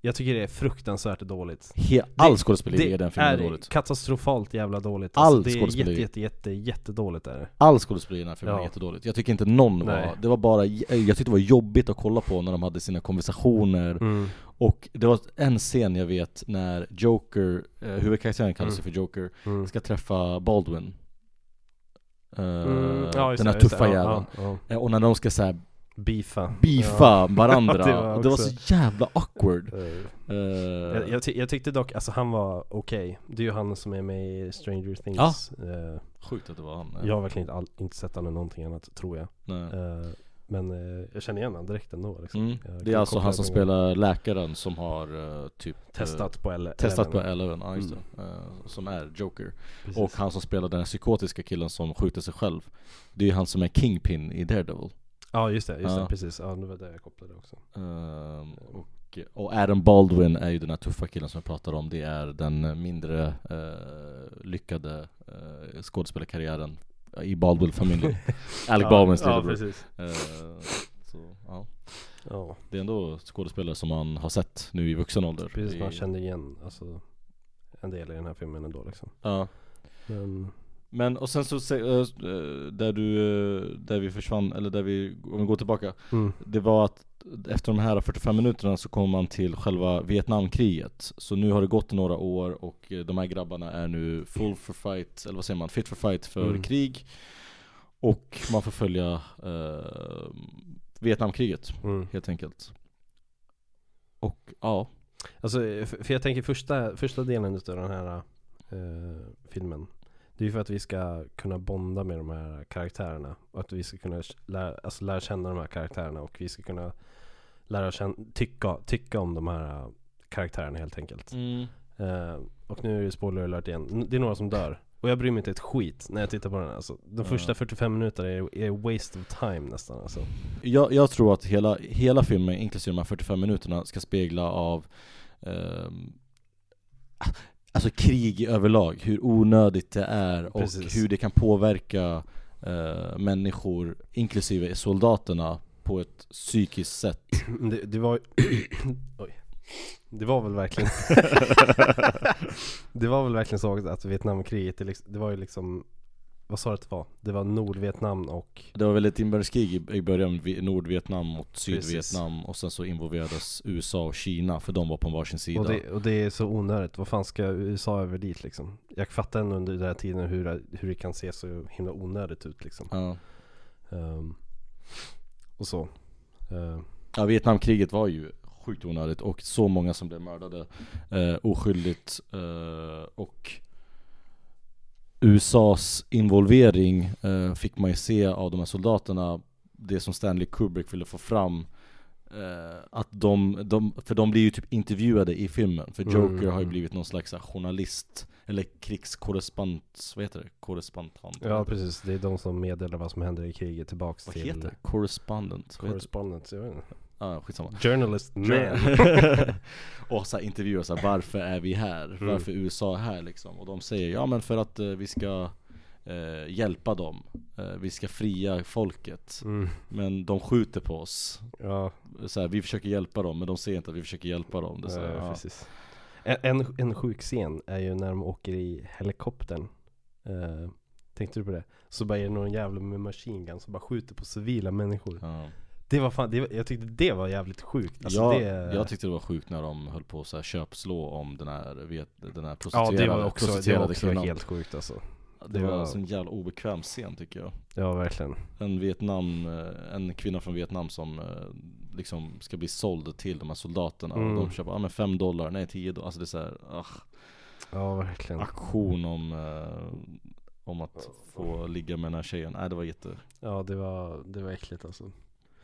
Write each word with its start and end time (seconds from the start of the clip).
Jag 0.00 0.14
tycker 0.14 0.34
det 0.34 0.42
är 0.42 0.46
fruktansvärt 0.46 1.20
dåligt. 1.20 1.72
He- 1.76 2.02
all 2.16 2.36
skådespeleri 2.36 2.92
i 2.92 2.96
den 2.96 3.10
filmen 3.10 3.28
är 3.28 3.38
är 3.38 3.42
dåligt. 3.42 3.68
katastrofalt 3.68 4.54
jävla 4.54 4.80
dåligt. 4.80 5.16
All 5.16 5.24
alltså, 5.26 5.42
det 5.42 5.50
är 5.50 5.60
skådespeleri. 5.60 6.00
jätte, 6.00 6.20
jätte, 6.20 6.50
jätte, 6.50 6.50
jättedåligt 6.50 7.26
är 7.26 7.38
det. 7.38 7.48
All 7.58 7.78
skådespeleri 7.78 8.20
i 8.20 8.22
den 8.24 8.28
här 8.28 8.36
filmen 8.36 8.54
Ja. 8.54 8.60
är 8.60 8.64
jättedåligt. 8.64 9.04
Jag 9.04 9.14
tycker 9.14 9.32
inte 9.32 9.44
någon 9.44 9.86
var, 9.86 9.92
Nej. 9.96 10.14
det 10.22 10.28
var 10.28 10.36
bara, 10.36 10.64
jag 10.66 10.88
tyckte 10.88 11.24
det 11.24 11.30
var 11.30 11.38
jobbigt 11.38 11.88
att 11.88 11.96
kolla 11.96 12.20
på 12.20 12.42
när 12.42 12.52
de 12.52 12.62
hade 12.62 12.80
sina 12.80 13.00
konversationer 13.00 13.90
Mm. 13.90 14.28
Och 14.60 14.88
det 14.92 15.06
var 15.06 15.18
en 15.36 15.58
scen 15.58 15.96
jag 15.96 16.06
vet 16.06 16.44
när 16.46 16.86
Joker, 16.90 17.64
eh, 17.80 17.88
huvudkaraktären 17.88 18.54
kallar 18.54 18.70
sig 18.70 18.80
Mm. 18.82 18.92
för 18.92 19.00
Joker, 19.00 19.30
Mm. 19.46 19.66
ska 19.66 19.80
träffa 19.80 20.40
Baldwin 20.40 20.94
Eh, 22.36 22.44
Mm, 22.44 23.06
ja, 23.14 23.34
Den 23.36 23.46
här 23.46 23.60
tuffa 23.60 23.88
jäveln 23.88 24.24
Ja, 24.36 24.42
ja, 24.42 24.56
Eh, 24.68 24.76
Och 24.82 24.90
när 24.90 25.00
de 25.00 25.14
ska 25.14 25.30
ja. 25.42 25.54
Beefa. 26.04 26.54
beefa 26.62 27.26
varandra, 27.26 27.72
det 27.78 27.84
det, 27.84 27.92
var 27.92 28.22
var 28.22 28.32
också- 28.32 28.42
så 28.50 28.74
jävla 28.74 29.08
awkward 29.12 29.70
Ja. 29.72 29.78
Eh, 30.34 30.36
Jag, 30.36 31.08
jag, 31.08 31.22
ty- 31.22 31.38
jag 31.38 31.48
tyckte 31.48 31.70
dock, 31.70 31.92
alltså 31.92 32.10
han 32.10 32.30
var 32.30 32.64
okej. 32.68 33.18
Det 33.26 33.42
är 33.42 33.44
ju 33.44 33.52
han 33.52 33.76
som 33.76 33.92
är 33.92 34.02
med 34.02 34.48
i 34.48 34.52
Stranger 34.52 34.94
Things. 34.94 35.50
Ja. 35.58 35.64
Eh, 35.64 36.00
Sjukt 36.20 36.50
att 36.50 36.56
det 36.56 36.62
var 36.62 36.76
han 36.76 36.96
eh. 37.02 37.06
jag 37.08 37.14
har 37.14 37.22
verkligen 37.22 37.42
inte, 37.44 37.52
all, 37.52 37.66
inte 37.78 37.96
sett 37.96 38.14
han 38.16 38.26
i 38.26 38.30
någonting 38.30 38.64
annat, 38.64 38.94
tror 38.94 39.16
jag. 39.16 39.26
Eh, 39.56 40.06
men 40.50 40.70
jag 41.12 41.22
känner 41.22 41.40
igen 41.40 41.52
honom 41.52 41.66
direkt 41.66 41.92
ändå 41.92 42.18
liksom. 42.22 42.40
Mm. 42.46 42.58
Det 42.84 42.92
är 42.92 42.96
alltså 42.96 43.18
han 43.18 43.32
som 43.34 43.42
det 43.42 43.48
gång. 43.48 43.54
spelar 43.56 43.94
läkaren 43.94 44.54
som 44.54 44.78
har 44.78 45.48
typ 45.48 45.76
Testat 45.92 46.42
på 46.42 46.52
L- 46.52 46.72
Testat 46.78 47.10
på 47.10 47.20
Eleven. 47.20 47.32
Eleven, 47.40 47.60
ja 47.60 47.76
just 47.76 47.90
Mm. 47.92 48.02
det. 48.16 48.68
Som 48.68 48.88
är 48.88 49.10
Joker. 49.16 49.52
Precis. 49.84 50.02
Och 50.02 50.10
han 50.14 50.30
som 50.30 50.40
spelar 50.40 50.68
den 50.68 50.80
här 50.80 50.84
psykotiska 50.84 51.42
killen 51.42 51.70
som 51.70 51.94
skjuter 51.94 52.20
sig 52.20 52.34
själv 52.34 52.60
Det 53.12 53.24
är 53.24 53.28
ju 53.28 53.34
han 53.34 53.46
som 53.46 53.62
är 53.62 53.68
Kingpin 53.68 54.32
i 54.32 54.44
Daredevil 54.44 54.90
Ja 55.32 55.50
just 55.50 55.66
det, 55.66 55.80
just 55.80 55.96
det, 55.96 56.06
precis. 56.08 56.38
Ja 56.38 56.46
det 56.56 56.66
var 56.66 56.76
det 56.76 56.92
jag 56.92 57.02
kopplade 57.02 57.34
också. 57.34 57.56
Ehm, 57.74 58.52
och, 58.54 59.18
och 59.34 59.52
Adam 59.52 59.82
Baldwin 59.82 60.36
är 60.36 60.50
ju 60.50 60.58
den 60.58 60.70
här 60.70 60.76
tuffa 60.76 61.06
killen 61.06 61.28
som 61.28 61.38
jag 61.38 61.44
pratar 61.44 61.72
om 61.72 61.88
Det 61.88 62.02
är 62.02 62.26
den 62.26 62.82
mindre 62.82 63.34
eh, 63.50 64.44
lyckade 64.44 65.08
uh, 65.28 65.82
skådespelarkarriären 65.82 66.78
i 67.22 67.36
Baldwin-familjen 67.36 68.14
Alec 68.68 68.82
ja, 68.84 68.90
Baldwins 68.90 69.22
Ja 69.22 69.42
precis. 69.42 69.86
Eh, 69.96 70.08
Så 71.06 71.36
ja, 71.46 71.66
Ja, 72.30 72.56
det 72.70 72.76
är 72.76 72.80
ändå 72.80 73.18
skådespelare 73.18 73.74
som 73.74 73.88
man 73.88 74.16
har 74.16 74.28
sett 74.28 74.68
nu 74.72 74.90
i 74.90 74.94
vuxen 74.94 75.24
ålder 75.24 75.48
precis. 75.48 75.74
I- 75.74 75.78
Man 75.78 75.92
kände 75.92 76.18
igen 76.18 76.56
alltså, 76.64 77.00
en 77.80 77.90
del 77.90 78.10
i 78.10 78.14
den 78.14 78.26
här 78.26 78.34
filmen 78.34 78.64
ändå 78.64 78.84
liksom. 78.84 79.08
Ja 79.22 79.48
Men, 80.06 80.48
Men 80.90 81.16
och 81.16 81.30
sen 81.30 81.44
så, 81.44 81.74
eh, 81.74 81.82
eh, 81.82 82.06
där 82.72 82.92
du, 82.92 83.16
eh, 83.58 83.62
där 83.78 83.98
vi 84.00 84.10
försvann, 84.10 84.52
eller 84.52 84.70
där 84.70 84.82
vi, 84.82 85.16
om 85.24 85.40
vi 85.40 85.46
går 85.46 85.56
tillbaka. 85.56 85.94
Mm, 86.12 86.32
Det 86.46 86.60
var 86.60 86.84
att 86.84 87.04
efter 87.48 87.72
de 87.72 87.78
här 87.78 88.00
45 88.00 88.36
minuterna 88.36 88.76
så 88.76 88.88
kommer 88.88 89.06
man 89.06 89.26
till 89.26 89.56
själva 89.56 90.02
Vietnamkriget. 90.02 91.12
Så 91.16 91.36
nu 91.36 91.52
har 91.52 91.60
det 91.60 91.66
gått 91.66 91.92
några 91.92 92.16
år 92.16 92.64
och 92.64 92.92
eh, 92.92 92.98
de 93.04 93.18
här 93.18 93.26
grabbarna 93.26 93.72
är 93.72 93.88
nu 93.88 94.24
full 94.24 94.54
for 94.56 94.72
fight, 94.72 95.24
eller 95.26 95.34
vad 95.34 95.44
säger 95.44 95.58
man? 95.58 95.68
Fit 95.68 95.88
for 95.88 95.96
fight 95.96 96.26
för 96.26 96.48
Mm. 96.48 96.62
krig. 96.62 97.06
Och 98.00 98.38
man 98.52 98.62
får 98.62 98.70
följa 98.70 99.20
eh, 99.42 100.30
Vietnamkriget 101.00 101.72
mm. 101.84 102.06
helt 102.12 102.28
enkelt. 102.28 102.72
Och 104.20 104.52
ja, 104.60 104.88
Alltså, 105.40 105.58
för 105.58 106.04
för 106.04 106.14
jag 106.14 106.22
tänker 106.22 106.42
första, 106.42 106.96
första 106.96 107.24
delen 107.24 107.54
utav 107.56 107.76
den 107.76 107.90
här 107.90 108.16
eh, 108.16 109.16
filmen 109.50 109.86
Det 110.38 110.44
är 110.44 110.46
ju 110.46 110.52
för 110.52 110.60
att 110.60 110.70
vi 110.70 110.78
ska 110.78 111.24
kunna 111.36 111.58
bonda 111.58 112.04
med 112.04 112.18
de 112.18 112.30
här 112.30 112.64
karaktärerna. 112.64 113.36
Och 113.50 113.60
att 113.60 113.72
vi 113.72 113.82
ska 113.82 113.96
kunna 113.96 114.22
lära, 114.46 114.74
alltså 114.82 115.04
lära 115.04 115.20
känna 115.20 115.48
de 115.48 115.58
här 115.58 115.66
karaktärerna. 115.66 116.20
Och 116.20 116.36
vi 116.40 116.48
ska 116.48 116.62
kunna 116.62 116.92
lära 117.66 117.90
känna, 117.92 118.14
tycka, 118.34 118.76
tycka 118.86 119.20
om 119.20 119.34
de 119.34 119.48
här 119.48 119.78
eh, 119.80 119.88
karaktärerna 120.28 120.78
helt 120.78 120.98
enkelt. 120.98 121.32
Eh, 121.96 122.36
Och 122.66 122.84
nu 122.84 122.98
är 122.98 123.02
det 123.04 123.12
spoiler 123.12 123.42
alert 123.42 123.68
igen. 123.68 124.06
Det 124.08 124.16
är 124.16 124.20
några 124.20 124.34
som 124.34 124.50
dör. 124.50 124.80
Och 125.00 125.10
jag 125.10 125.18
bryr 125.18 125.30
mig 125.30 125.38
inte 125.40 125.50
ett 125.50 125.58
skit 125.60 126.06
när 126.10 126.20
jag 126.20 126.30
tittar 126.30 126.50
på 126.50 126.58
den 126.60 126.68
alltså. 126.70 126.96
De 127.04 127.16
Ja. 127.18 127.24
första 127.24 127.54
45 127.54 127.98
minuterna 127.98 128.28
är, 128.28 128.58
är 128.58 128.70
waste 128.70 129.18
of 129.18 129.26
time 129.40 129.60
nästan 129.60 129.98
alltså. 130.00 130.20
Jag, 130.62 130.92
jag 130.92 131.10
tror 131.10 131.34
att 131.34 131.44
hela, 131.44 131.76
hela 131.80 132.22
filmen, 132.22 132.54
inklusive 132.54 132.92
de 132.92 132.98
här 132.98 133.04
45 133.04 133.40
minuterna, 133.40 133.84
ska 133.84 134.00
spegla 134.00 134.50
av 134.50 134.86
ehm, 135.40 136.12
Alltså 137.78 137.90
krig 137.90 138.42
överlag, 138.42 139.00
hur 139.02 139.24
onödigt 139.24 139.90
det 139.90 140.04
är 140.04 140.56
och 140.56 140.60
Precis. 140.60 140.96
hur 140.96 141.08
det 141.08 141.16
kan 141.16 141.30
påverka 141.30 142.22
eh, 142.62 143.18
människor, 143.18 143.96
inklusive 144.12 144.74
soldaterna, 144.74 145.58
på 145.82 146.00
ett 146.00 146.28
psykiskt 146.30 146.98
sätt 146.98 147.20
det, 147.60 147.82
det 147.82 147.98
var 147.98 148.20
Oj 149.18 149.38
Det 150.08 150.24
var 150.24 150.40
väl 150.40 150.52
verkligen 150.52 150.90
Det 152.92 153.08
var 153.08 153.24
väl 153.24 153.34
verkligen 153.34 153.58
så 153.58 153.88
att 153.88 154.04
Vietnamkriget, 154.04 154.78
det, 154.78 154.84
liksom, 154.84 155.12
det 155.12 155.18
var 155.18 155.30
ju 155.30 155.36
liksom 155.36 155.84
Vad 156.50 156.58
sa 156.60 156.70
du 156.70 156.74
att 156.74 156.80
det 156.80 156.90
var? 156.90 157.06
Det 157.20 157.32
var 157.32 157.44
Nordvietnam 157.44 158.28
och 158.28 158.62
Det 158.74 158.84
var 158.84 158.92
väl 158.92 159.04
ett 159.04 159.20
inbördeskrig 159.20 159.90
i, 159.90 160.02
början, 160.02 160.40
Vi- 160.42 160.60
Nordvietnam 160.62 161.26
mot 161.26 161.52
Precis. 161.52 161.84
Sydvietnam 161.84 162.44
och 162.44 162.56
sen 162.56 162.70
så 162.70 162.84
involverades 162.84 163.62
USA 163.64 164.04
och 164.06 164.14
Kina 164.14 164.60
för 164.60 164.72
de 164.72 164.88
var 164.88 164.96
på 164.96 165.10
varsin 165.10 165.38
sida 165.38 165.60
och 165.60 165.66
det, 165.66 165.90
och 165.90 166.02
det 166.02 166.12
är 166.12 166.30
så 166.30 166.46
onödigt, 166.46 166.98
vad 166.98 167.08
fan 167.08 167.24
ska 167.24 167.44
USA 167.44 168.00
över 168.00 168.18
dit 168.18 168.42
liksom? 168.42 168.78
Jag 168.88 169.08
fattar 169.08 169.40
ändå 169.40 169.56
under 169.56 169.72
den 169.72 169.82
här 169.82 169.94
tiden 169.94 170.26
hur, 170.28 170.62
hur 170.72 170.88
det 170.88 170.94
kan 170.94 171.14
se 171.14 171.32
så 171.32 171.64
himla 171.70 171.92
onödigt 171.92 172.46
ut 172.46 172.64
liksom 172.64 172.88
ja. 172.90 173.16
Ehm, 173.96 174.34
Och 175.56 175.68
så 175.68 175.88
Ehm, 176.50 176.84
Ja, 177.16 177.24
Vietnamkriget 177.24 177.92
var 177.92 178.06
ju 178.08 178.32
sjukt 178.64 178.84
onödigt 178.84 179.20
och 179.20 179.42
så 179.42 179.68
många 179.68 179.94
som 179.94 180.08
blev 180.08 180.20
mördade 180.20 180.66
eh, 181.10 181.36
oskyldigt 181.42 182.20
eh, 182.32 183.08
och 183.14 183.52
USAs 185.20 186.04
involvering 186.10 187.10
eh, 187.22 187.54
fick 187.54 187.78
man 187.78 187.90
ju 187.90 187.96
se 187.96 188.26
av 188.26 188.50
de 188.50 188.58
här 188.60 188.64
soldaterna 188.66 189.40
Det 189.72 190.00
som 190.00 190.14
Stanley 190.14 190.46
Kubrick 190.46 190.92
ville 190.92 191.04
få 191.04 191.18
fram 191.18 191.66
eh, 192.30 192.78
Att 192.92 193.08
de, 193.10 193.60
de, 193.64 193.92
för 194.04 194.14
de 194.14 194.30
blir 194.30 194.42
ju 194.42 194.50
typ 194.50 194.72
intervjuade 194.72 195.40
i 195.40 195.48
filmen 195.48 195.92
För 195.92 196.02
Joker 196.02 196.18
Mm. 196.42 196.52
har 196.52 196.60
ju 196.60 196.66
blivit 196.66 196.92
någon 196.92 197.04
slags 197.04 197.32
här, 197.32 197.38
journalist 197.40 198.26
Eller 198.46 198.64
krigskorrespondent, 198.80 200.12
vad 200.16 200.24
heter 200.24 200.40
det? 200.40 200.48
Korrespondent? 200.60 201.38
Ja 201.40 201.64
precis, 201.64 202.00
det 202.00 202.14
är 202.14 202.18
de 202.18 202.38
som 202.38 202.60
meddelar 202.60 202.98
vad 202.98 203.10
som 203.10 203.22
händer 203.22 203.44
i 203.44 203.52
kriget 203.52 203.88
tillbaks 203.88 204.26
Vad 204.26 204.32
till 204.34 204.44
heter 204.44 204.60
det? 204.60 204.74
Correspondent? 204.82 205.78
Vad 205.80 205.86
heter 205.86 205.86
det? 205.86 205.90
Correspondent, 205.90 206.52
jag 206.52 206.60
vet 206.60 206.74
inte 206.74 206.94
Ah, 207.18 207.40
skitsamma 207.40 207.70
Journalist 207.80 208.36
man 208.36 208.50
och 210.08 210.26
så 210.26 210.36
här 210.36 210.44
intervjuar 210.44 210.82
så 210.82 210.96
här, 210.96 211.02
varför 211.02 211.38
är 211.38 211.60
vi 211.60 211.74
här? 211.74 212.04
Mm. 212.04 212.26
Varför 212.26 212.52
är 212.52 212.56
USA 212.56 212.96
här 212.96 213.22
liksom? 213.22 213.58
Och 213.58 213.66
de 213.66 213.80
säger 213.80 214.08
ja 214.08 214.26
men 214.26 214.42
för 214.42 214.56
att 214.56 214.78
eh, 214.78 214.86
vi 214.86 215.06
ska 215.06 215.50
eh, 216.04 216.48
hjälpa 216.48 216.94
dem 216.94 217.22
eh, 217.56 217.72
Vi 217.80 217.90
ska 217.90 218.08
fria 218.08 218.64
folket 218.64 219.40
mm. 219.44 219.68
Men 219.88 220.24
de 220.24 220.40
skjuter 220.40 220.80
på 220.80 221.00
oss 221.00 221.40
Ja, 221.58 221.92
så 222.26 222.40
här, 222.40 222.48
Vi 222.48 222.62
försöker 222.62 222.88
hjälpa 222.88 223.22
dem 223.22 223.38
men 223.38 223.46
de 223.46 223.56
ser 223.56 223.74
inte 223.74 223.90
att 223.90 223.96
vi 223.96 224.02
försöker 224.02 224.28
hjälpa 224.28 224.60
dem 224.60 224.80
det 224.80 224.88
är 224.88 224.90
så 224.90 225.00
här, 225.00 225.14
Ja, 225.14 225.34
ja. 226.24 226.36
En, 226.42 226.74
en, 226.78 226.94
sjuk 226.94 227.20
scen 227.20 227.62
är 227.66 227.78
ju 227.78 227.94
när 227.94 228.08
de 228.08 228.22
åker 228.22 228.52
i 228.52 228.88
helikoptern 228.98 229.68
eh, 230.24 230.70
Tänkte 231.14 231.40
du 231.40 231.44
på 231.44 231.50
det? 231.50 231.64
Så 231.88 232.04
bara 232.04 232.18
är 232.18 232.22
det 232.22 232.28
någon 232.28 232.52
jävla 232.52 232.80
med 232.80 233.00
machine 233.00 233.44
gun 233.44 233.60
som 233.60 233.72
bara 233.72 233.80
skjuter 233.80 234.14
på 234.14 234.24
civila 234.24 234.70
människor 234.70 235.18
Ja. 235.22 235.44
Det 235.90 236.00
var 236.00 236.10
fan, 236.10 236.30
det 236.30 236.40
var, 236.40 236.48
jag 236.52 236.66
tyckte 236.66 236.86
det 236.86 237.12
var 237.12 237.28
jävligt 237.28 237.60
sjukt. 237.60 238.04
Alltså 238.04 238.20
jag, 238.20 238.40
det, 238.42 238.74
jag 238.74 238.88
tyckte 238.88 239.06
det 239.06 239.10
var 239.10 239.20
sjukt 239.20 239.50
när 239.50 239.62
de 239.62 239.88
höll 239.88 240.04
på 240.04 240.20
att 240.20 240.44
köpslå 240.44 241.08
om 241.08 241.36
den 241.36 241.48
här, 241.48 241.74
vet, 241.74 242.08
den 242.34 242.44
här 242.44 242.50
Ja 242.50 242.56
prostituerade, 242.56 242.96
det 243.04 243.08
var 243.08 243.24
också, 243.24 243.46
det 243.60 243.78
var 243.78 243.84
också 243.90 244.06
kvinnan. 244.06 244.24
helt 244.24 244.42
sjukt 244.42 244.74
alltså. 244.74 244.94
Det 245.40 245.48
det 245.58 245.60
var 245.66 245.70
var- 245.70 245.80
en 245.80 245.86
sån 245.86 246.04
jävla 246.04 246.30
obekväm 246.30 246.82
scen 246.82 247.16
tycker 247.16 247.40
jag. 247.40 247.52
Ja 247.74 247.92
verkligen. 247.94 248.34
En 248.58 248.80
Vietnam, 248.80 249.46
eh, 249.46 249.94
en 249.94 250.14
kvinna 250.14 250.40
från 250.40 250.54
Vietnam 250.54 250.88
som 250.88 251.18
eh, 251.18 251.26
liksom 251.96 252.32
ska 252.40 252.56
bli 252.56 252.68
såld 252.68 253.16
till 253.16 253.38
de 253.38 253.48
här 253.48 253.54
soldaterna. 253.54 254.14
Mm. 254.14 254.28
och 254.38 254.44
de 254.44 254.50
köper, 254.50 254.70
ja 254.70 254.78
men 254.78 254.90
5 254.90 255.18
dollar, 255.18 255.50
nej 255.50 255.66
10 255.66 255.92
dollar, 255.92 256.06
alltså 256.06 256.20
det 256.20 256.24
är 256.24 256.26
såhär, 256.26 256.58
ah, 256.70 256.84
Ja 257.72 257.94
verkligen. 257.94 258.40
Aktion 258.42 259.04
om, 259.04 259.32
eh, 259.32 259.98
om 260.64 260.80
att 260.80 261.08
få 261.34 261.66
ligga 261.66 261.96
med 261.96 262.06
den 262.06 262.14
här 262.14 262.22
tjejen, 262.22 262.52
nej 262.52 262.68
det 262.68 262.74
var 262.74 262.84
jätte 262.84 263.08
Ja 263.40 263.62
det 263.66 263.74
var, 263.76 264.22
det 264.26 264.42
var 264.42 264.50
äckligt 264.50 264.84
alltså 264.84 265.10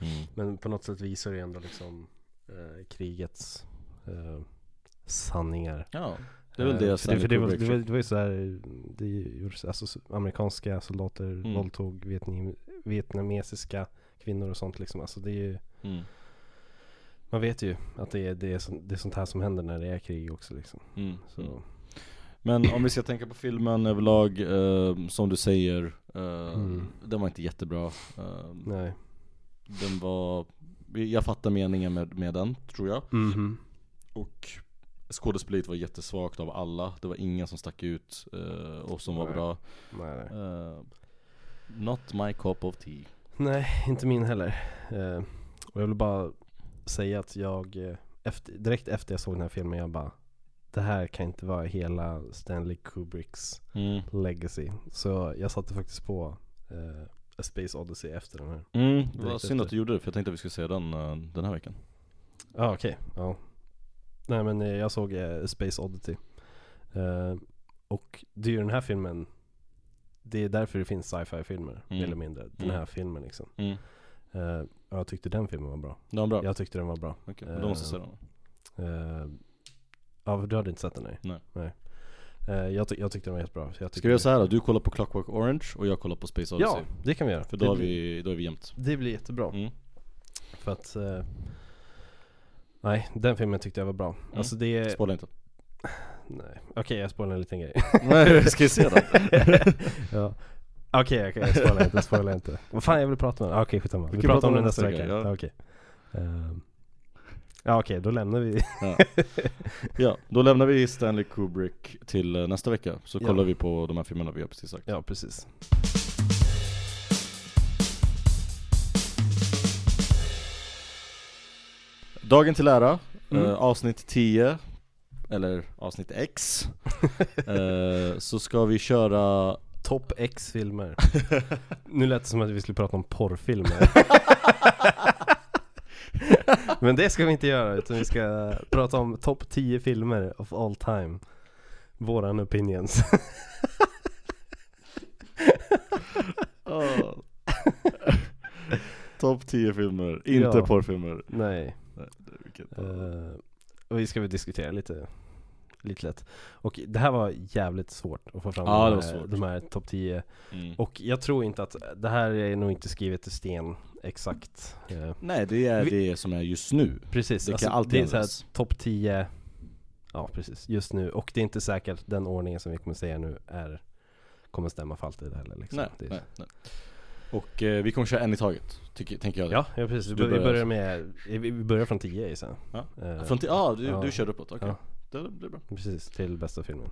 mm. 0.04 0.26
Men 0.34 0.58
på 0.58 0.68
något 0.68 0.84
sätt 0.84 1.00
visar 1.00 1.32
det 1.32 1.40
ändå 1.40 1.60
liksom 1.60 2.06
eh, 2.48 2.84
krigets 2.88 3.66
eh, 4.06 4.40
sanningar 5.06 5.88
Ja, 5.90 6.16
det 6.56 6.62
är 6.62 6.66
väl 6.66 6.78
det 6.78 6.90
Eh, 6.90 6.96
för 6.96 7.14
det, 7.14 7.20
för 7.20 7.28
det, 7.28 7.38
var, 7.38 7.46
det, 7.48 7.52
var, 7.52 7.66
Kubrick 7.66 7.86
det 7.86 7.92
var 7.92 7.96
ju 7.96 8.02
såhär, 8.02 8.60
det 8.96 9.06
gjordes, 9.06 9.64
alltså 9.64 10.00
amerikanska 10.10 10.80
soldater 10.80 11.24
Mm. 11.24 11.54
våldtog 11.54 12.04
vietnam, 12.06 12.54
vietnamesiska 12.84 13.86
kvinnor 14.18 14.50
och 14.50 14.56
sånt 14.56 14.78
liksom. 14.78 15.00
Alltså 15.00 15.20
det 15.20 15.30
är 15.30 15.34
ju, 15.34 15.58
mm. 15.82 16.02
man 17.30 17.40
vet 17.40 17.62
ju 17.62 17.76
att 17.96 18.10
det 18.10 18.26
är, 18.26 18.34
det, 18.34 18.52
är 18.52 18.58
så, 18.58 18.78
det 18.82 18.94
är 18.94 18.98
sånt 18.98 19.14
här 19.14 19.24
som 19.24 19.40
händer 19.40 19.62
när 19.62 19.78
det 19.78 19.86
är 19.86 19.98
krig 19.98 20.32
också 20.32 20.54
liksom. 20.54 20.80
Mm. 20.96 21.16
Så, 21.28 21.42
Mm. 21.42 21.62
Men 22.46 22.72
om 22.74 22.82
vi 22.82 22.90
ska 22.90 23.02
tänka 23.02 23.26
på 23.26 23.34
filmen 23.34 23.86
överlag, 23.86 24.40
eh, 24.40 25.08
som 25.08 25.28
du 25.28 25.36
säger, 25.36 25.94
eh, 26.14 26.54
Mm. 26.54 26.86
den 27.04 27.20
var 27.20 27.28
inte 27.28 27.42
jättebra 27.42 27.86
eh, 28.16 28.54
nej. 28.64 28.92
Den 29.66 29.98
var, 29.98 30.46
jag 30.94 31.24
fattar 31.24 31.50
meningen 31.50 31.94
med, 31.94 32.18
med 32.18 32.34
den, 32.34 32.56
tror 32.66 32.88
jag 32.88 33.02
Mhm. 33.12 33.58
Och 34.12 34.48
skådespeleriet 35.10 35.68
var 35.68 35.74
jättesvagt 35.74 36.40
av 36.40 36.50
alla, 36.50 36.94
det 37.00 37.08
var 37.08 37.16
ingen 37.16 37.46
som 37.46 37.58
stack 37.58 37.82
ut 37.82 38.26
eh, 38.32 38.78
och 38.78 39.00
som 39.00 39.16
var 39.16 39.24
Nej. 39.24 39.34
bra 39.34 39.58
Nej, 39.90 40.16
nej. 40.16 40.40
Eh, 40.40 40.78
Not 41.66 42.14
my 42.14 42.32
cup 42.32 42.64
of 42.64 42.76
tea 42.76 43.04
nej, 43.36 43.66
inte 43.88 44.06
min 44.06 44.24
heller. 44.24 44.54
Eh, 44.90 45.22
och 45.72 45.82
jag 45.82 45.86
vill 45.86 45.96
bara 45.96 46.32
säga 46.86 47.20
att 47.20 47.36
jag, 47.36 47.76
eh, 47.76 47.96
efter, 48.22 48.52
direkt 48.52 48.88
efter 48.88 49.12
jag 49.12 49.20
såg 49.20 49.34
den 49.34 49.42
här 49.42 49.48
filmen, 49.48 49.78
jag 49.78 49.90
bara 49.90 50.10
det 50.70 50.80
här 50.80 51.06
kan 51.06 51.26
inte 51.26 51.46
vara 51.46 51.64
hela 51.64 52.22
Stanley 52.32 52.76
Kubricks 52.76 53.62
mm. 53.72 54.02
legacy. 54.12 54.70
Så 54.90 55.34
jag 55.38 55.50
satte 55.50 55.74
faktiskt 55.74 56.06
på 56.06 56.36
eh, 56.70 57.08
A 57.36 57.42
Space 57.42 57.78
Odyssey 57.78 58.10
efter 58.10 58.38
den 58.38 58.48
här. 58.48 58.60
Mm, 58.72 59.08
det 59.14 59.24
var 59.24 59.38
synd 59.38 59.60
att 59.60 59.68
du 59.70 59.76
gjorde 59.76 59.92
det 59.92 59.98
för 60.00 60.06
jag 60.06 60.14
tänkte 60.14 60.30
att 60.30 60.32
vi 60.32 60.38
skulle 60.38 60.50
se 60.50 60.66
den 60.66 60.94
eh, 60.94 61.16
den 61.16 61.44
här 61.44 61.52
veckan 61.52 61.74
Ja 62.54 62.64
ah, 62.66 62.72
okej, 62.74 62.98
ja. 63.16 63.36
Nej 64.26 64.44
men 64.44 64.60
eh, 64.62 64.68
jag 64.76 64.92
såg 64.92 65.12
eh, 65.12 65.44
Space 65.44 65.82
Oddity. 65.82 66.16
Eh, 66.92 67.34
och 67.88 68.24
det 68.34 68.48
är 68.48 68.52
ju 68.52 68.58
den 68.58 68.70
här 68.70 68.80
filmen, 68.80 69.26
det 70.22 70.44
är 70.44 70.48
därför 70.48 70.78
det 70.78 70.84
finns 70.84 71.08
sci-fi 71.08 71.44
filmer, 71.44 71.72
Mm. 71.72 71.82
mer 71.88 72.04
eller 72.04 72.16
mindre. 72.16 72.42
Den 72.56 72.64
Mm. 72.64 72.76
här 72.76 72.86
filmen 72.86 73.22
liksom. 73.22 73.48
mm. 73.56 73.76
Och 74.88 74.98
jag 74.98 75.06
tyckte 75.06 75.28
den 75.28 75.48
filmen 75.48 75.70
var 75.70 75.76
bra. 75.76 75.96
Den 76.10 76.20
var 76.20 76.26
bra? 76.26 76.44
Jag 76.44 76.56
tyckte 76.56 76.78
den 76.78 76.86
var 76.86 76.96
bra. 76.96 77.16
Okej, 77.24 77.48
då 77.60 77.68
måste 77.68 77.96
jag 77.96 78.02
se 78.02 78.08
den 78.76 79.38
ja, 80.24 80.46
du 80.48 80.56
hade 80.56 80.70
inte 80.70 80.80
sett 80.82 80.94
den 80.94 81.04
nej? 81.04 81.40
Nej. 81.52 81.72
Jag, 82.52 82.88
ty- 82.88 82.96
jag 82.98 83.12
tyckte 83.12 83.30
den 83.30 83.34
var 83.34 83.40
jättebra. 83.40 83.72
Så 83.72 83.84
jag 83.84 83.94
Ska 83.94 84.08
vi 84.08 84.12
göra 84.12 84.18
så 84.18 84.28
här 84.30 84.38
då? 84.38 84.46
Du 84.46 84.60
kollar 84.60 84.80
på 84.80 84.90
Clockwork 84.90 85.28
Orange 85.28 85.66
och 85.76 85.86
jag 85.86 86.00
kollar 86.00 86.16
på 86.16 86.26
Space 86.26 86.54
Odyssey 86.54 86.74
Ja, 86.76 86.86
det 87.04 87.14
kan 87.14 87.26
vi 87.26 87.32
göra. 87.32 87.44
För 87.44 87.56
det 87.56 87.64
då 87.66 87.72
är 87.72 87.76
blir, 87.76 87.86
vi, 87.86 88.22
då 88.22 88.30
är 88.30 88.34
vi 88.34 88.44
jämnt 88.44 88.72
det 88.76 88.96
blir 88.96 89.10
jättebra. 89.12 89.48
mm. 89.48 89.70
För 90.58 90.72
att 90.72 90.96
eh, 90.96 91.24
Nej, 92.80 93.08
den 93.14 93.36
filmen 93.36 93.60
tyckte 93.60 93.80
jag 93.80 93.86
var 93.86 93.92
bra. 93.92 94.14
Alltså 94.36 94.56
det 94.56 94.66
är 94.78 94.88
Spoila 94.88 95.12
inte 95.12 95.26
Nej, 96.26 96.60
okej 96.76 96.98
jag 96.98 97.10
spoilar 97.10 97.34
en 97.34 97.40
liten 97.40 97.60
grej 97.60 97.72
Nej, 98.02 98.44
ska 98.44 98.64
vi 98.64 98.68
se 98.68 98.88
den? 98.88 99.02
ja. 100.12 100.34
Okej, 100.90 101.28
okej, 101.28 101.42
jag 101.42 101.56
spoilar 101.56 101.84
inte, 101.84 101.96
jag 101.96 102.04
spoilar 102.04 102.32
inte 102.34 102.58
Vad 102.70 102.84
fan 102.84 103.00
jag 103.00 103.08
vill 103.08 103.18
prata 103.18 103.44
om? 103.44 103.52
Ah, 103.52 103.62
okej 103.62 103.80
skitsamma, 103.80 104.08
vi, 104.12 104.20
kan 104.20 104.30
pratar 104.30 104.48
om 104.48 104.54
det 104.54 104.60
nästa 104.60 104.86
vecka, 104.86 105.06
ja. 105.06 105.22
ja. 105.24 105.32
okej 105.32 105.52
Ehm. 106.12 106.60
Ja 107.66 107.78
okej, 107.78 108.00
då 108.00 108.10
lämnar 108.10 108.40
vi. 108.40 108.60
Ja. 108.80 108.96
ja, 109.98 110.16
då 110.28 110.42
lämnar 110.42 110.66
vi 110.66 110.86
Stanley 110.86 111.24
Kubrick 111.24 111.96
till 112.06 112.36
eh, 112.36 112.46
nästa 112.46 112.70
vecka. 112.70 112.94
Så 113.04 113.18
Ja. 113.22 113.26
kollar 113.26 113.44
vi 113.44 113.54
på 113.54 113.86
de 113.86 113.96
här 113.96 114.04
filmerna 114.04 114.30
vi 114.30 114.40
har 114.40 114.48
precis 114.48 114.70
sagt. 114.70 114.82
Ja 114.86 115.02
precis. 115.02 115.46
Dagen 122.22 122.54
till 122.54 122.68
ära, 122.68 122.98
Mm. 123.30 123.44
eh, 123.44 123.52
avsnitt 123.54 124.06
10 124.06 124.58
Eller 125.30 125.62
avsnitt 125.78 126.10
X. 126.14 126.64
Eh, 127.46 128.18
Så 128.18 128.38
ska 128.38 128.64
vi 128.64 128.78
köra 128.78 129.56
Topp 129.82 130.12
X 130.16 130.52
filmer 130.52 130.94
Nu 131.88 132.06
lät 132.06 132.22
det 132.22 132.28
som 132.28 132.40
att 132.42 132.50
vi 132.50 132.60
skulle 132.60 132.74
prata 132.74 132.96
om 132.96 133.04
porrfilmer 133.04 133.88
Men 136.80 136.96
det 136.96 137.10
ska 137.10 137.24
vi 137.26 137.32
inte 137.32 137.46
göra 137.46 137.74
utan 137.74 137.96
vi 137.96 138.04
ska 138.04 138.52
prata 138.70 138.96
om 138.98 139.16
topp 139.18 139.48
10 139.48 139.80
filmer 139.80 140.40
of 140.40 140.52
all 140.52 140.74
time 140.74 141.18
Våran 141.98 142.40
opinions 142.40 143.02
oh. 146.64 147.18
Topp 149.20 149.46
10 149.46 149.74
filmer, 149.74 150.22
inte 150.24 150.58
Ja. 150.58 150.66
porrfilmer 150.66 151.22
Nej 151.26 151.76
Nej, 151.94 152.06
det- 152.18 152.32
vilket- 152.44 152.78
Eh, 152.78 153.38
och 153.88 153.98
vi 153.98 154.06
ska 154.06 154.20
väl 154.20 154.30
diskutera 154.30 154.70
lite, 154.70 155.06
lite 155.84 156.06
lätt. 156.06 156.24
Och 156.52 156.80
det 156.88 156.98
här 156.98 157.10
var 157.10 157.32
jävligt 157.36 157.90
svårt 157.90 158.28
att 158.34 158.42
få 158.42 158.52
fram 158.52 158.66
Ja, 158.66 158.90
de, 158.90 159.02
här, 159.06 159.26
de 159.26 159.42
här 159.42 159.60
topp 159.60 159.86
10. 159.86 160.22
mm. 160.52 160.74
Och 160.78 161.00
jag 161.00 161.20
tror 161.20 161.44
inte 161.44 161.62
att, 161.62 161.76
det 161.96 162.08
här 162.08 162.30
är 162.30 162.56
nog 162.56 162.70
inte 162.70 162.88
skrivet 162.88 163.26
i 163.26 163.30
sten 163.30 163.76
exakt. 164.02 164.76
Eh, 164.88 165.16
Nej 165.20 165.46
det 165.46 165.66
är 165.66 165.84
Vi- 165.84 166.08
det 166.08 166.16
som 166.16 166.32
är 166.32 166.40
just 166.40 166.72
nu 166.72 166.92
precis, 167.10 167.44
Det 167.46 167.50
kan 167.50 167.54
alltså, 167.54 167.68
alltid 167.68 167.92
det 167.92 168.04
är 168.04 168.06
så 168.06 168.16
här 168.16 168.52
topp 168.52 168.78
10, 168.78 169.26
ja 170.12 170.28
precis, 170.32 170.68
just 170.68 170.92
nu. 170.92 171.10
Och 171.10 171.30
det 171.34 171.40
är 171.40 171.42
inte 171.42 171.60
säkert 171.60 171.92
att 171.98 172.06
den 172.06 172.26
ordningen 172.26 172.60
som 172.60 172.72
vi 172.72 172.78
kommer 172.78 172.94
säga 172.94 173.18
nu 173.18 173.38
är, 173.46 173.82
kommer 174.50 174.68
stämma 174.68 174.96
för 174.96 175.06
alltid 175.06 175.34
heller. 175.34 175.56
Liksom. 175.56 175.76
nej, 175.76 175.88
det 175.98 176.08
nej, 176.08 176.20
nej 176.38 176.46
Och 177.30 177.62
eh, 177.62 177.82
vi 177.82 177.92
kommer 177.92 178.06
köra 178.06 178.20
en 178.20 178.32
i 178.34 178.36
taget, 178.36 178.80
tycker, 178.94 179.18
tänker 179.18 179.40
jag 179.40 179.52
Ja, 179.52 179.66
ja 179.76 179.86
precis. 179.86 180.12
Vi, 180.12 180.14
Du 180.14 180.22
bör- 180.22 180.28
vi 180.30 180.38
börjar. 180.38 180.44
börjar 180.52 180.64
med, 180.64 181.12
vi 181.40 181.52
börjar 181.52 181.84
från 181.84 181.98
10 181.98 182.28
gissar 182.28 182.56
jag. 182.72 182.84
Ja. 182.98 183.04
Eh, 183.08 183.24
Från 183.24 183.38
t- 183.38 183.46
ah, 183.50 183.74
du, 183.74 183.84
ja. 183.84 184.00
du 184.00 184.12
kör 184.12 184.28
uppåt, 184.28 184.52
okej 184.52 184.68
Ja. 184.68 184.76
Det, 185.22 185.30
det 185.30 185.46
är 185.46 185.50
bra 185.50 185.60
Precis, 185.68 186.08
till 186.08 186.38
bästa 186.38 186.62
filmen. 186.62 186.90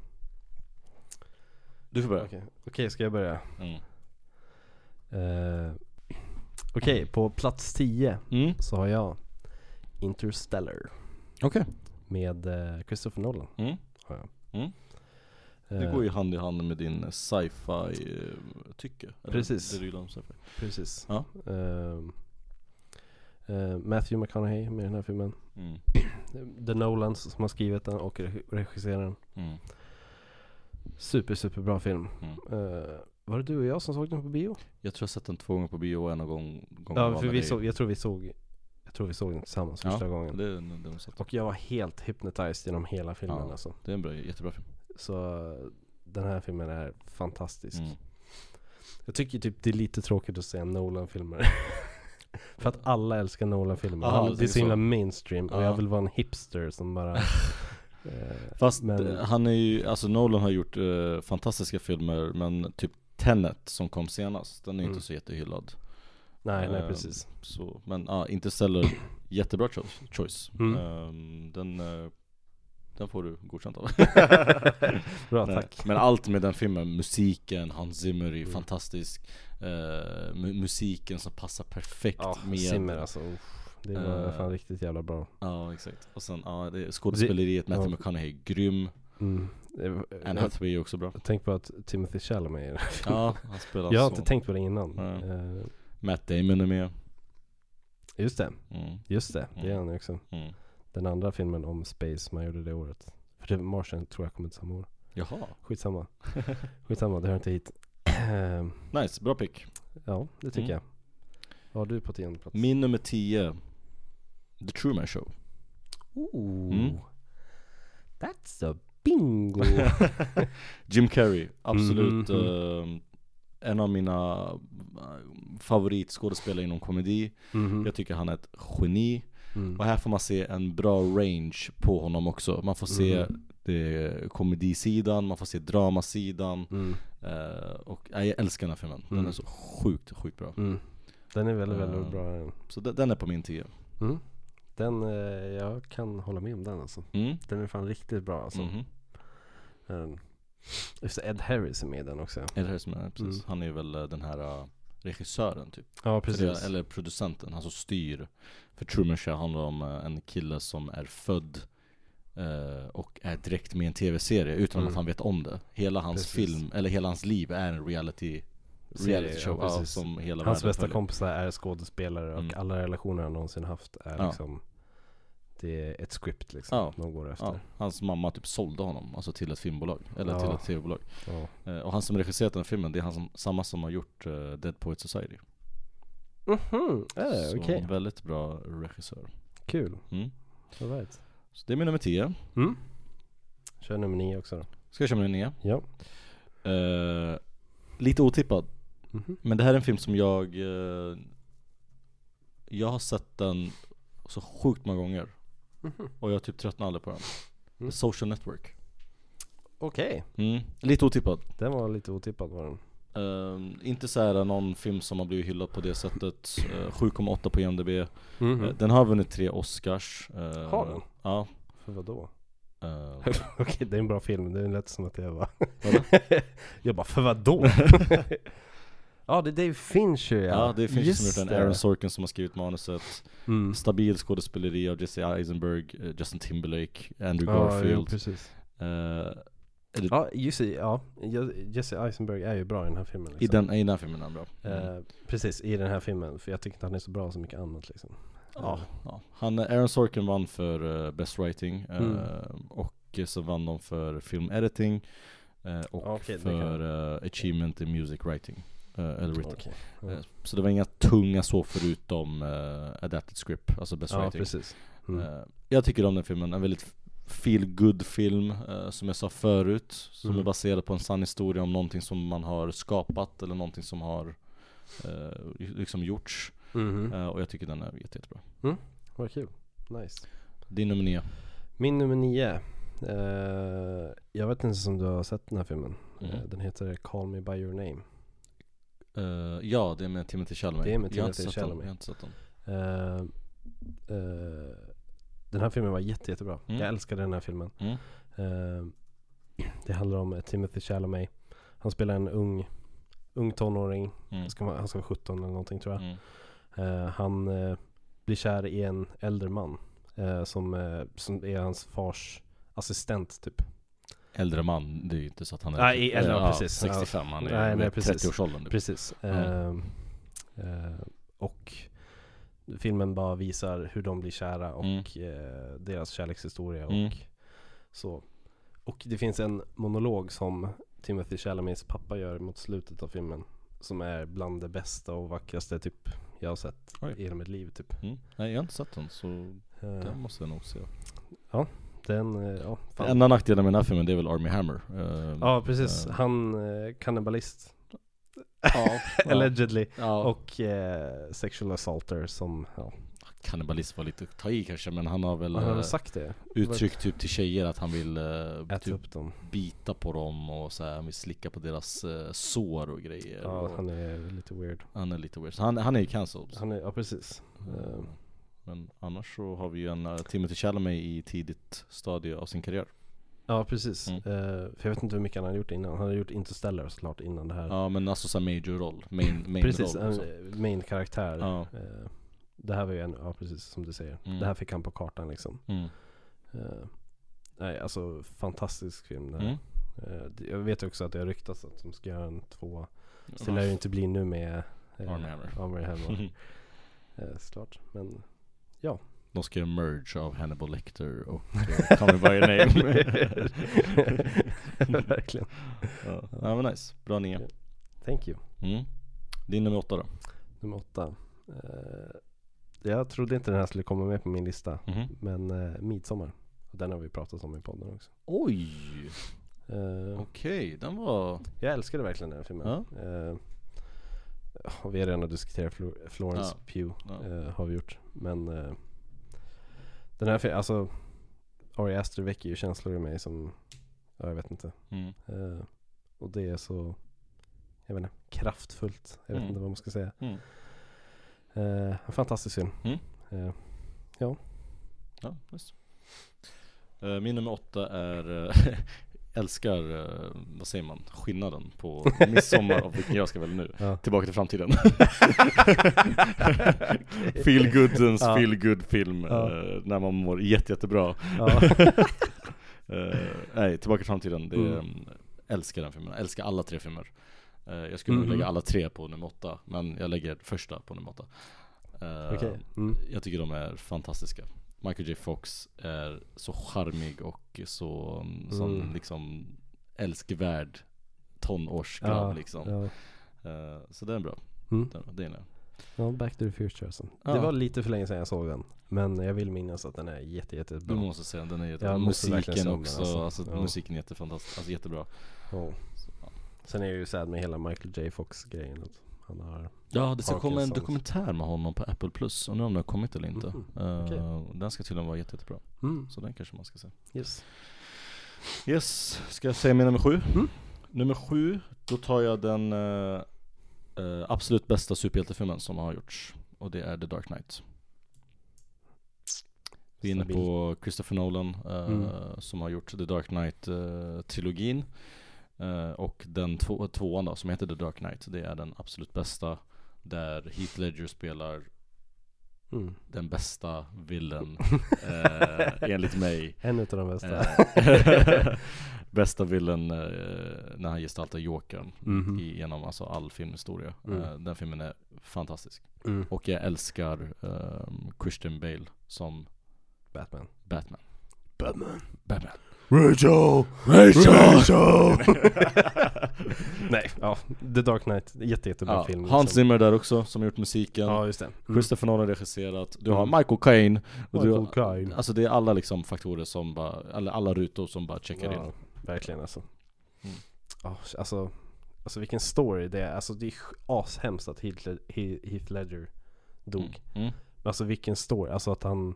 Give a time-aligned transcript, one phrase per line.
[1.90, 3.40] Du får börja Okej, Okej, ska jag börja?
[3.60, 3.80] mm.
[5.10, 5.72] Eh,
[6.74, 8.54] Okej, på plats 10 Mm.
[8.58, 9.16] så har jag
[10.00, 10.90] Interstellar
[11.42, 11.64] Okej
[12.08, 13.46] med eh, Christopher Nolan.
[13.56, 13.76] mm.
[14.04, 14.28] Har jag.
[14.60, 14.70] Mm.
[15.68, 18.18] Det Eh, går ju hand i hand med din sci-fi
[18.76, 19.32] tycke eller?
[19.32, 19.70] Precis.
[19.72, 21.06] Det sci-fi Precis.
[21.08, 21.24] Ja.
[21.46, 21.98] Eh,
[23.78, 25.32] Matthew McConaughey med den här filmen.
[25.56, 25.78] mm.
[26.66, 29.16] The Nolans som har skrivit den och re- regisserar den.
[29.34, 29.56] Mm.
[30.98, 32.08] Super, super bra film.
[32.22, 32.30] Mm.
[32.32, 32.90] Eh,
[33.24, 34.56] var det du och jag som såg den på bio?
[34.80, 37.28] Jag tror jag sett den två gånger på bio och en gång, gång Ja, för
[37.28, 38.32] vi såg, jag tror vi såg
[38.84, 40.36] Jag tror vi såg den tillsammans Ja, första gången.
[40.36, 40.98] det, det.
[41.16, 43.50] Och jag var helt hypnotized genom hela filmen Ja.
[43.50, 43.74] alltså.
[43.84, 44.64] det är en bra, jättebra film
[44.96, 45.58] Så eh,
[46.04, 47.78] den här filmen är fantastisk.
[47.78, 47.90] mm.
[49.04, 51.46] Jag tycker typ det är lite tråkigt att säga Nolan-filmer.
[52.58, 54.30] För att alla älskar Nolan-filmer.
[54.30, 55.64] Du det är så himla mainstream och Ja.
[55.64, 57.16] jag vill vara en hipster som bara
[58.04, 62.72] eh, Fast men- eh, han är ju, alltså Nolan har gjort eh, fantastiska filmer men
[62.72, 64.92] typ Tenet som kom senast, den är Mm.
[64.94, 65.72] inte så jättehyllad
[66.42, 67.26] Nej, nej Ehm, precis.
[67.42, 68.84] så, Men ja, Interstellar,
[69.28, 70.76] jättebra cho- choice Mm.
[70.76, 72.10] Ehm, Den, eh,
[72.96, 73.90] den får du godkänt av
[75.30, 75.84] Bra, tack.
[75.84, 78.50] Men allt med den filmen, musiken, Hans Zimmer är Mm.
[78.52, 79.26] fantastisk
[79.60, 79.66] eh,
[80.34, 83.20] mu- Musiken som passar perfekt Ja, med Zimmer alltså.
[83.82, 85.26] Det var Eh, fan riktigt jävla bra.
[85.40, 87.96] Ja exakt, och sen ja, det, skådespeleriet, Matthew ja.
[87.96, 88.88] McConaughey är grym
[89.20, 89.48] Mm.
[89.80, 92.78] Anne Jag, Hathaway är också bra tänk på att Timothy Chalamet är i den.
[93.06, 94.94] Ja, han spelar Jag har så inte tänkt på det innan.
[94.96, 95.34] Ja.
[95.34, 95.64] Eh,
[96.00, 96.90] Matt Damon är med
[98.16, 98.98] just det, mm.
[99.06, 99.46] just det.
[99.54, 99.86] Det är Mm.
[99.86, 100.18] han också.
[100.30, 100.52] Mm.
[100.92, 103.06] Den andra filmen om Space man gjorde det året.
[103.38, 104.86] För det Martian tror jag kom ut samma år.
[105.12, 106.06] Jaha, Skitsamma.
[106.86, 107.70] Skitsamma, det hör inte hit.
[108.92, 109.66] Nice, bra pick
[110.04, 110.70] ja, det tycker Mm.
[110.70, 110.80] jag.
[111.72, 112.54] Vad har du på tionde plats?
[112.54, 113.56] Min nummer 10
[114.58, 115.32] The Truman Show
[116.14, 116.74] Ooh.
[116.74, 116.96] Mm.
[118.20, 119.64] That's a bingo!
[120.86, 122.36] Jim Carrey, absolut Mhm.
[123.60, 124.42] eh, en av mina
[124.98, 127.82] eh, favoritskådespelare inom komedi Mhm.
[127.86, 128.48] Jag tycker han är ett
[128.80, 129.22] geni
[129.54, 129.78] Mm.
[129.80, 133.42] Och här får man se en bra range på honom också Man får se Mhm.
[133.64, 136.94] det, komedisidan, man får se dramasidan Mm.
[137.20, 139.28] eh, Och jag älskar den här filmen, den Mm.
[139.28, 140.78] är så sjukt, sjukt bra Mm.
[141.34, 142.50] Den är väldigt, väldigt Eh, bra.
[142.68, 143.64] Så den, är på min 10
[144.00, 144.18] Mm.
[144.76, 145.10] Den, eh,
[145.62, 147.02] jag kan hålla med om den alltså.
[147.12, 147.36] mm.
[147.48, 148.62] Den är fan riktigt bra alltså.
[148.62, 148.84] Mhm.
[149.88, 150.16] Mm.
[151.02, 152.40] Just Ed Harris är med i den också.
[152.54, 153.20] Här som är, precis.
[153.26, 153.40] Mm.
[153.46, 154.66] Han är väl eh, den här eh,
[155.06, 158.28] regissören typ Ja det- Eller producenten, han som styr
[158.76, 161.58] För Truman Show handlar om eh, en kille som är född
[162.34, 164.88] eh, Och är direkt med i en tv-serie utan Mm.
[164.88, 166.32] att han vet om det Hela hans Precis.
[166.56, 168.42] film, eller hela hans liv är en reality
[169.06, 169.90] Reality show ja, precis.
[169.94, 170.92] som hela Hans bästa följer.
[170.94, 172.54] kompisar är skådespelare och Mm.
[172.56, 174.26] alla relationer han någonsin haft är Ja.
[174.26, 174.60] liksom
[175.62, 176.92] Det är ett script liksom, Ja.
[176.96, 177.46] de går efter.
[177.46, 180.54] Ja, hans mamma typ sålde honom, alltså till ett filmbolag, eller till Ja.
[180.54, 181.72] ett tv-bolag Ja.
[181.72, 183.90] eh, Och han som regisserat den här filmen, det är han som, samma som har
[183.90, 185.36] gjort eh, Dead Poet Society
[186.44, 187.44] Mhm, är det?
[187.50, 189.26] Så Okej, en väldigt bra regissör
[189.66, 189.98] kul.
[190.10, 190.30] mm.
[190.80, 191.20] All right.
[191.52, 192.76] Så det är min nummer 10 Mm.
[193.80, 194.66] Kör nummer nio också då.
[194.90, 195.52] Ska jag köra min 9?
[195.62, 195.82] Ja.
[196.70, 197.38] Eh,
[197.98, 198.64] lite otippad,
[199.10, 199.36] Mhm.
[199.42, 201.16] men det här är en film som jag eh,
[202.66, 203.70] Jag har sett den
[204.28, 205.26] så sjukt många gånger
[205.82, 206.08] Mhm.
[206.20, 207.18] Och jag typ tröttnar aldrig på den
[207.80, 207.90] Mm.
[207.90, 208.74] The Social Network
[209.78, 210.60] Okej, mm.
[210.80, 212.78] Lite otippad den var lite otippad var den.
[213.14, 217.50] Eh, Inte så här någon film som har blivit hyllad på det sättet Eh, 7,8
[217.50, 218.64] på IMDB Mhm.
[218.64, 221.00] Eh, Den har vunnit tre Oscars eh, Har den?
[221.22, 221.46] Ja
[221.84, 222.28] För vad då?
[222.80, 223.16] eh,
[223.58, 224.52] Okej, det är en bra film.
[224.52, 225.48] Det lät som att jag bara...
[225.84, 225.98] Vadå?
[226.82, 227.66] jag bara, för vad då?
[229.36, 230.66] ja, det är Dave Fincher ja.
[230.66, 231.62] Ja det finns ju som Just gjort den, det.
[231.62, 233.74] Aaron Sorkin som har skrivit manuset Mm.
[233.74, 238.50] Stabil skådespeleri av Jesse Eisenberg, eh, Justin Timberlake, Andrew Ja, jo, Garfield precis.
[238.78, 241.00] eh, är det, Ja, just det, ja.
[241.66, 243.66] Jesse Eisenberg är ju bra i den här filmen I liksom.
[243.66, 246.38] den, i den här filmen är han bra Eh, precis, i den här filmen.
[246.38, 248.10] För jag tycker inte han är så bra så mycket annat liksom.
[248.54, 249.20] ja, ja.
[249.32, 252.18] Han, Aaron Sorkin vann för eh, Best Writing eh, Mm.
[252.68, 255.06] Och så vann de för Film Editing
[255.64, 258.62] eh, Och Ja, okej, det för eh, Achievement in Music Writing eh,
[258.94, 259.72] Eller written Okej.
[260.12, 264.38] Eh, Så det var inga tunga så förutom uh, Adapted Script, alltså Best Ja, Writing
[264.38, 264.76] precis.
[265.08, 265.20] Mm.
[265.20, 266.94] Eh, Jag tycker om den filmen, en väldigt
[267.26, 270.40] feel good film eh, Som jag sa förut, som Mm.
[270.40, 274.00] är baserad på en sann historia om någonting som man har skapat Eller någonting som
[274.02, 274.34] har
[275.04, 277.12] eh, liksom gjorts Mhm.
[277.12, 278.40] Eh, Och jag tycker den är jätte, jättebra
[279.16, 279.48] Vad kul.
[279.88, 280.26] Nice.
[280.68, 281.22] Din nummer nio
[281.76, 282.60] Min nummer nio.
[283.08, 285.94] Eh, jag vet inte om du har sett den här filmen.
[286.20, 287.96] Eh, den heter Call Me By Your Name.
[289.14, 291.84] Eh, Ja, det är med Timothy Chalamet Det är med Timothy Chalamet.
[291.84, 292.30] Jag har inte sett den
[292.64, 293.16] Eh,
[294.16, 294.76] eh,
[295.50, 296.58] den här filmen var jätte, jättebra.
[296.66, 296.80] Mm.
[296.80, 297.70] Jag älskade den här filmen.
[297.78, 298.92] mm.
[299.86, 301.30] Det handlar om Timothy Chalamet.
[301.78, 302.68] Han spelar en ung,
[303.34, 304.10] ung tonåring.
[304.30, 304.48] Mm.
[304.48, 306.18] Ska vara, han ska vara 17 eller någonting tror jag.
[306.74, 307.12] Mm.
[307.12, 307.44] Han
[308.24, 309.78] blir kär i en äldre man.
[310.44, 312.42] som, som är hans fars
[312.74, 313.62] assistent typ.
[314.34, 316.72] Äldre man, det är ju inte så att han är Nej, typ, äldre, eh, precis.
[316.78, 318.24] 65, han är Nej, nej, vid precis.
[318.24, 318.70] 30-årsåldern typ.
[318.70, 319.14] Precis.
[319.20, 319.82] Mm.
[320.56, 321.00] Eh,
[321.38, 321.72] och
[322.78, 324.98] filmen bara visar hur de blir kära och Mm.
[325.16, 327.10] eh, deras kärlekshistoria och Mm.
[327.92, 328.22] så.
[328.84, 330.68] Och det finns en monolog som
[331.02, 333.44] Timothy Chalamets pappa gör mot slutet av filmen.
[333.80, 337.14] Som är bland det bästa och vackraste typ jag har sett Oj.
[337.18, 338.02] i hela mitt liv typ.
[338.02, 338.18] Mm.
[338.36, 339.26] Nej jag har inte sett den så
[339.80, 340.78] Eh, den måste jag nog se
[342.06, 342.78] den, eh, ja.
[342.94, 343.06] fan.
[343.08, 346.12] Enda nackdelen med den här filmen det är väl Army Hammer Eh, Ja precis, eh,
[346.12, 346.54] han
[346.98, 347.74] kannibalist
[348.60, 349.00] ja,
[349.32, 350.22] allegedly ja.
[350.22, 352.92] och eh, sexual assaulter som, ja,
[353.42, 356.14] Kannibalism var lite att ta i kanske men han har väl han har väl sagt
[356.14, 356.34] det.
[356.54, 359.32] uttryckt typ till tjejer att han vill Äta typ upp dem.
[359.50, 363.48] bita på dem och så här, han vill slicka på deras sår och grejer Ja,
[363.60, 364.82] och han är lite weird.
[364.92, 367.42] han är lite weird, så han, han är ju cancelled Han är, ja precis.
[367.60, 367.98] Eh,
[368.64, 372.62] Men annars så har vi ju en uh, Timothy Chalamet i tidigt stadie av sin
[372.62, 372.84] karriär.
[373.46, 374.18] Ja precis, Mm.
[374.18, 375.96] Eh, för jag vet inte hur mycket han har gjort innan.
[375.98, 377.68] Han har gjort Interstellar såklart innan det här.
[377.68, 380.04] Ja men alltså så här major roll, main, main precis, roll.
[380.04, 380.26] en också.
[380.26, 381.38] eh, main karaktär.
[381.38, 381.60] Ja.
[381.60, 382.08] Eh,
[382.56, 384.18] det här var ju en, ja precis som du säger.
[384.24, 384.38] Mm.
[384.38, 385.58] Det här fick han på kartan liksom.
[385.66, 385.84] Mm.
[386.52, 386.86] Eh,
[387.56, 389.46] nej alltså fantastisk film det här.
[389.46, 390.32] Mm.
[390.50, 392.86] Jag vet också att det har ryktats att de ska göra en tvåa.
[393.36, 394.62] Så det lär ju inte bli nu med
[394.96, 396.30] eh, Armie Hammer.
[397.16, 397.78] Eh, såklart.
[397.92, 398.22] Men
[399.34, 402.64] De ska göra merge av Hannibal Lecter och uh, Me By Your Name.
[405.08, 405.46] verkligen.
[406.06, 406.28] ja.
[406.42, 407.40] ja men nice, bra Nia.
[408.04, 408.38] Thank you.
[408.62, 408.84] Mm.
[409.46, 410.06] Din nummer åtta då?
[410.60, 411.14] Nummer åtta.
[411.48, 412.10] Eh,
[412.82, 414.78] jag trodde inte den här skulle komma med på min lista.
[414.86, 415.16] Mhm.
[415.20, 416.32] Men eh, Midsommar.
[416.70, 418.10] Och den har vi pratat om i podden också.
[418.24, 418.68] Oj!
[419.68, 421.40] Eh, Okej, den var...
[421.60, 422.66] Jag älskade verkligen den här filmen.
[422.96, 423.02] Ja.
[423.02, 423.36] Eh,
[424.82, 426.72] och vi har redan diskuterat Flo- Florence Ja.
[426.72, 426.94] Pugh.
[427.08, 427.26] Ja.
[427.28, 427.98] Eh, har vi gjort.
[428.12, 428.72] Men eh,
[430.18, 430.88] den här alltså
[431.76, 433.52] Ari Aster väcker ju känslor i mig som,
[434.16, 434.72] ja, jag vet inte.
[434.88, 435.08] Mm.
[435.26, 435.64] Eh,
[436.18, 436.94] och det är så,
[437.86, 439.18] jag vet inte, kraftfullt.
[439.26, 439.48] Jag vet Mm.
[439.48, 440.12] inte vad man ska säga.
[440.18, 440.34] Mm.
[441.54, 442.70] Eh, en fantastisk film.
[442.84, 442.98] Mm.
[443.30, 443.54] Eh,
[444.18, 444.36] Ja,
[445.50, 445.74] nice.
[447.00, 448.52] Eh, Min nummer åtta är, uh,
[449.34, 450.06] älskar, eh,
[450.58, 453.72] vad säger man, skillnaden på midsommar och vilken jag ska välja nu.
[453.78, 453.96] ja.
[453.96, 454.70] Tillbaka till framtiden.
[457.44, 458.36] feel goodens Ja.
[458.36, 459.50] feel good film Ja.
[459.50, 461.14] eh, när man mår jätte, jättebra.
[461.38, 461.62] ja.
[462.88, 463.18] Eh,
[463.54, 465.08] nej, Tillbaka till framtiden, det är, Mm.
[465.48, 467.10] älskar den filmen, älskar alla tre filmer.
[467.90, 468.28] Jag skulle Mhm.
[468.30, 471.24] lägga alla tre på nummer åtta, men jag lägger första på nummer åtta.
[472.34, 472.58] Okej.
[472.76, 472.96] Mm.
[473.10, 474.42] Jag tycker de är fantastiska.
[474.84, 478.50] Michael J Fox är så charmig och så mm.
[478.50, 478.94] sån Mm.
[478.94, 479.46] liksom
[479.96, 480.80] älskvärd
[481.40, 482.70] tonårsgrabb Ja, liksom.
[482.70, 482.84] ja.
[483.50, 484.38] Eh, så den är bra.
[484.70, 484.88] Mm.
[484.92, 486.06] Den, gillar jag.
[486.06, 487.06] Ja, Back to the Future alltså.
[487.24, 487.32] Ja.
[487.32, 488.64] Det var lite för länge sedan jag såg den.
[488.88, 490.96] Men jag vill minnas att den är jätte, Du jättebra.
[490.96, 491.84] måste säga den, den är jätte...
[491.86, 493.18] Jag måste verkligen Musiken den, också, alltså.
[493.24, 493.60] alltså, Ja.
[493.62, 495.06] musiken är jättefantastisk, alltså jättebra.
[495.52, 495.68] Ja.
[495.96, 496.28] Så, ja.
[496.64, 498.82] Sen är jag ju sad med hela Michael J Fox grejen.
[498.82, 499.00] Att
[499.40, 499.70] han har...
[499.90, 502.82] Ja det ska komma en dokumentär med honom på Apple Plus, undrar om den har
[502.82, 503.46] kommit eller inte.
[503.46, 504.58] Mhm, Eh, okej.
[504.60, 506.08] Den ska tydligen vara jätte, jättebra, Mm.
[506.10, 506.88] så den kanske man ska se.
[507.14, 507.44] Yes.
[508.66, 510.20] Yes, ska jag säga min nummer sju?
[510.34, 510.48] Mm.
[510.90, 513.20] Nummer sju, då tar jag den eh,
[513.96, 517.62] eh, absolut bästa superhjältefilmen som har gjorts Och det är The Dark Knight
[520.00, 522.06] Vi är inne på Christopher Nolan Mm.
[522.38, 524.84] som har gjort The Dark Knight-trilogin
[525.62, 529.12] eh, Och den två, tvåan då, som heter The Dark Knight, det är den absolut
[529.12, 529.58] bästa
[530.02, 531.62] Där Heath Ledger spelar
[532.72, 532.94] Mm.
[533.08, 534.56] den bästa villen
[535.02, 537.44] eh, enligt mig En utav de bästa.
[537.80, 538.58] Eh,
[539.10, 542.38] Bästa villen eh, när han gestaltar Jokern Mhm.
[542.38, 543.94] i, genom alltså all filmhistoria.
[544.06, 544.44] Mm.
[544.44, 544.92] Den filmen är
[545.22, 545.82] fantastisk.
[546.04, 546.26] Mm.
[546.30, 549.46] Och jag älskar ehm, Christian Bale som
[550.12, 550.46] Batman.
[550.64, 551.00] Batman.
[551.58, 552.00] Batman.
[552.24, 552.52] Batman.
[552.92, 553.64] Rachel!
[553.86, 555.16] Rachel!
[556.90, 557.38] Nej, ja.
[557.74, 558.32] The Dark Knight.
[558.34, 559.24] Jätte, jättebra Ja, film.
[559.24, 559.54] Hans liksom.
[559.54, 561.06] Zimmer där också som har gjort musiken.
[561.06, 561.44] Ja, just det.
[561.44, 561.54] Mm.
[561.66, 562.96] Christopher Nolan regisserat.
[563.00, 563.38] Du har Mm.
[563.38, 564.00] Michael Caine.
[564.30, 565.12] Och Michael du, Caine.
[565.12, 568.64] Alltså det är alla liksom faktorer som bara, eller alla rutor som bara checkar Ja,
[568.66, 568.72] in.
[569.02, 569.62] verkligen alltså.
[570.22, 570.36] Mm.
[570.82, 571.50] Ja, alltså.
[572.04, 573.14] Alltså vilken story det är.
[573.14, 573.54] Alltså det är
[573.86, 574.88] ashemskt att Heath
[575.44, 576.10] Heath Ledger
[576.64, 576.82] dog.
[576.82, 576.94] Mm.
[577.26, 577.32] Mm.
[577.62, 578.52] Men Alltså vilken story.
[578.52, 579.14] Alltså att han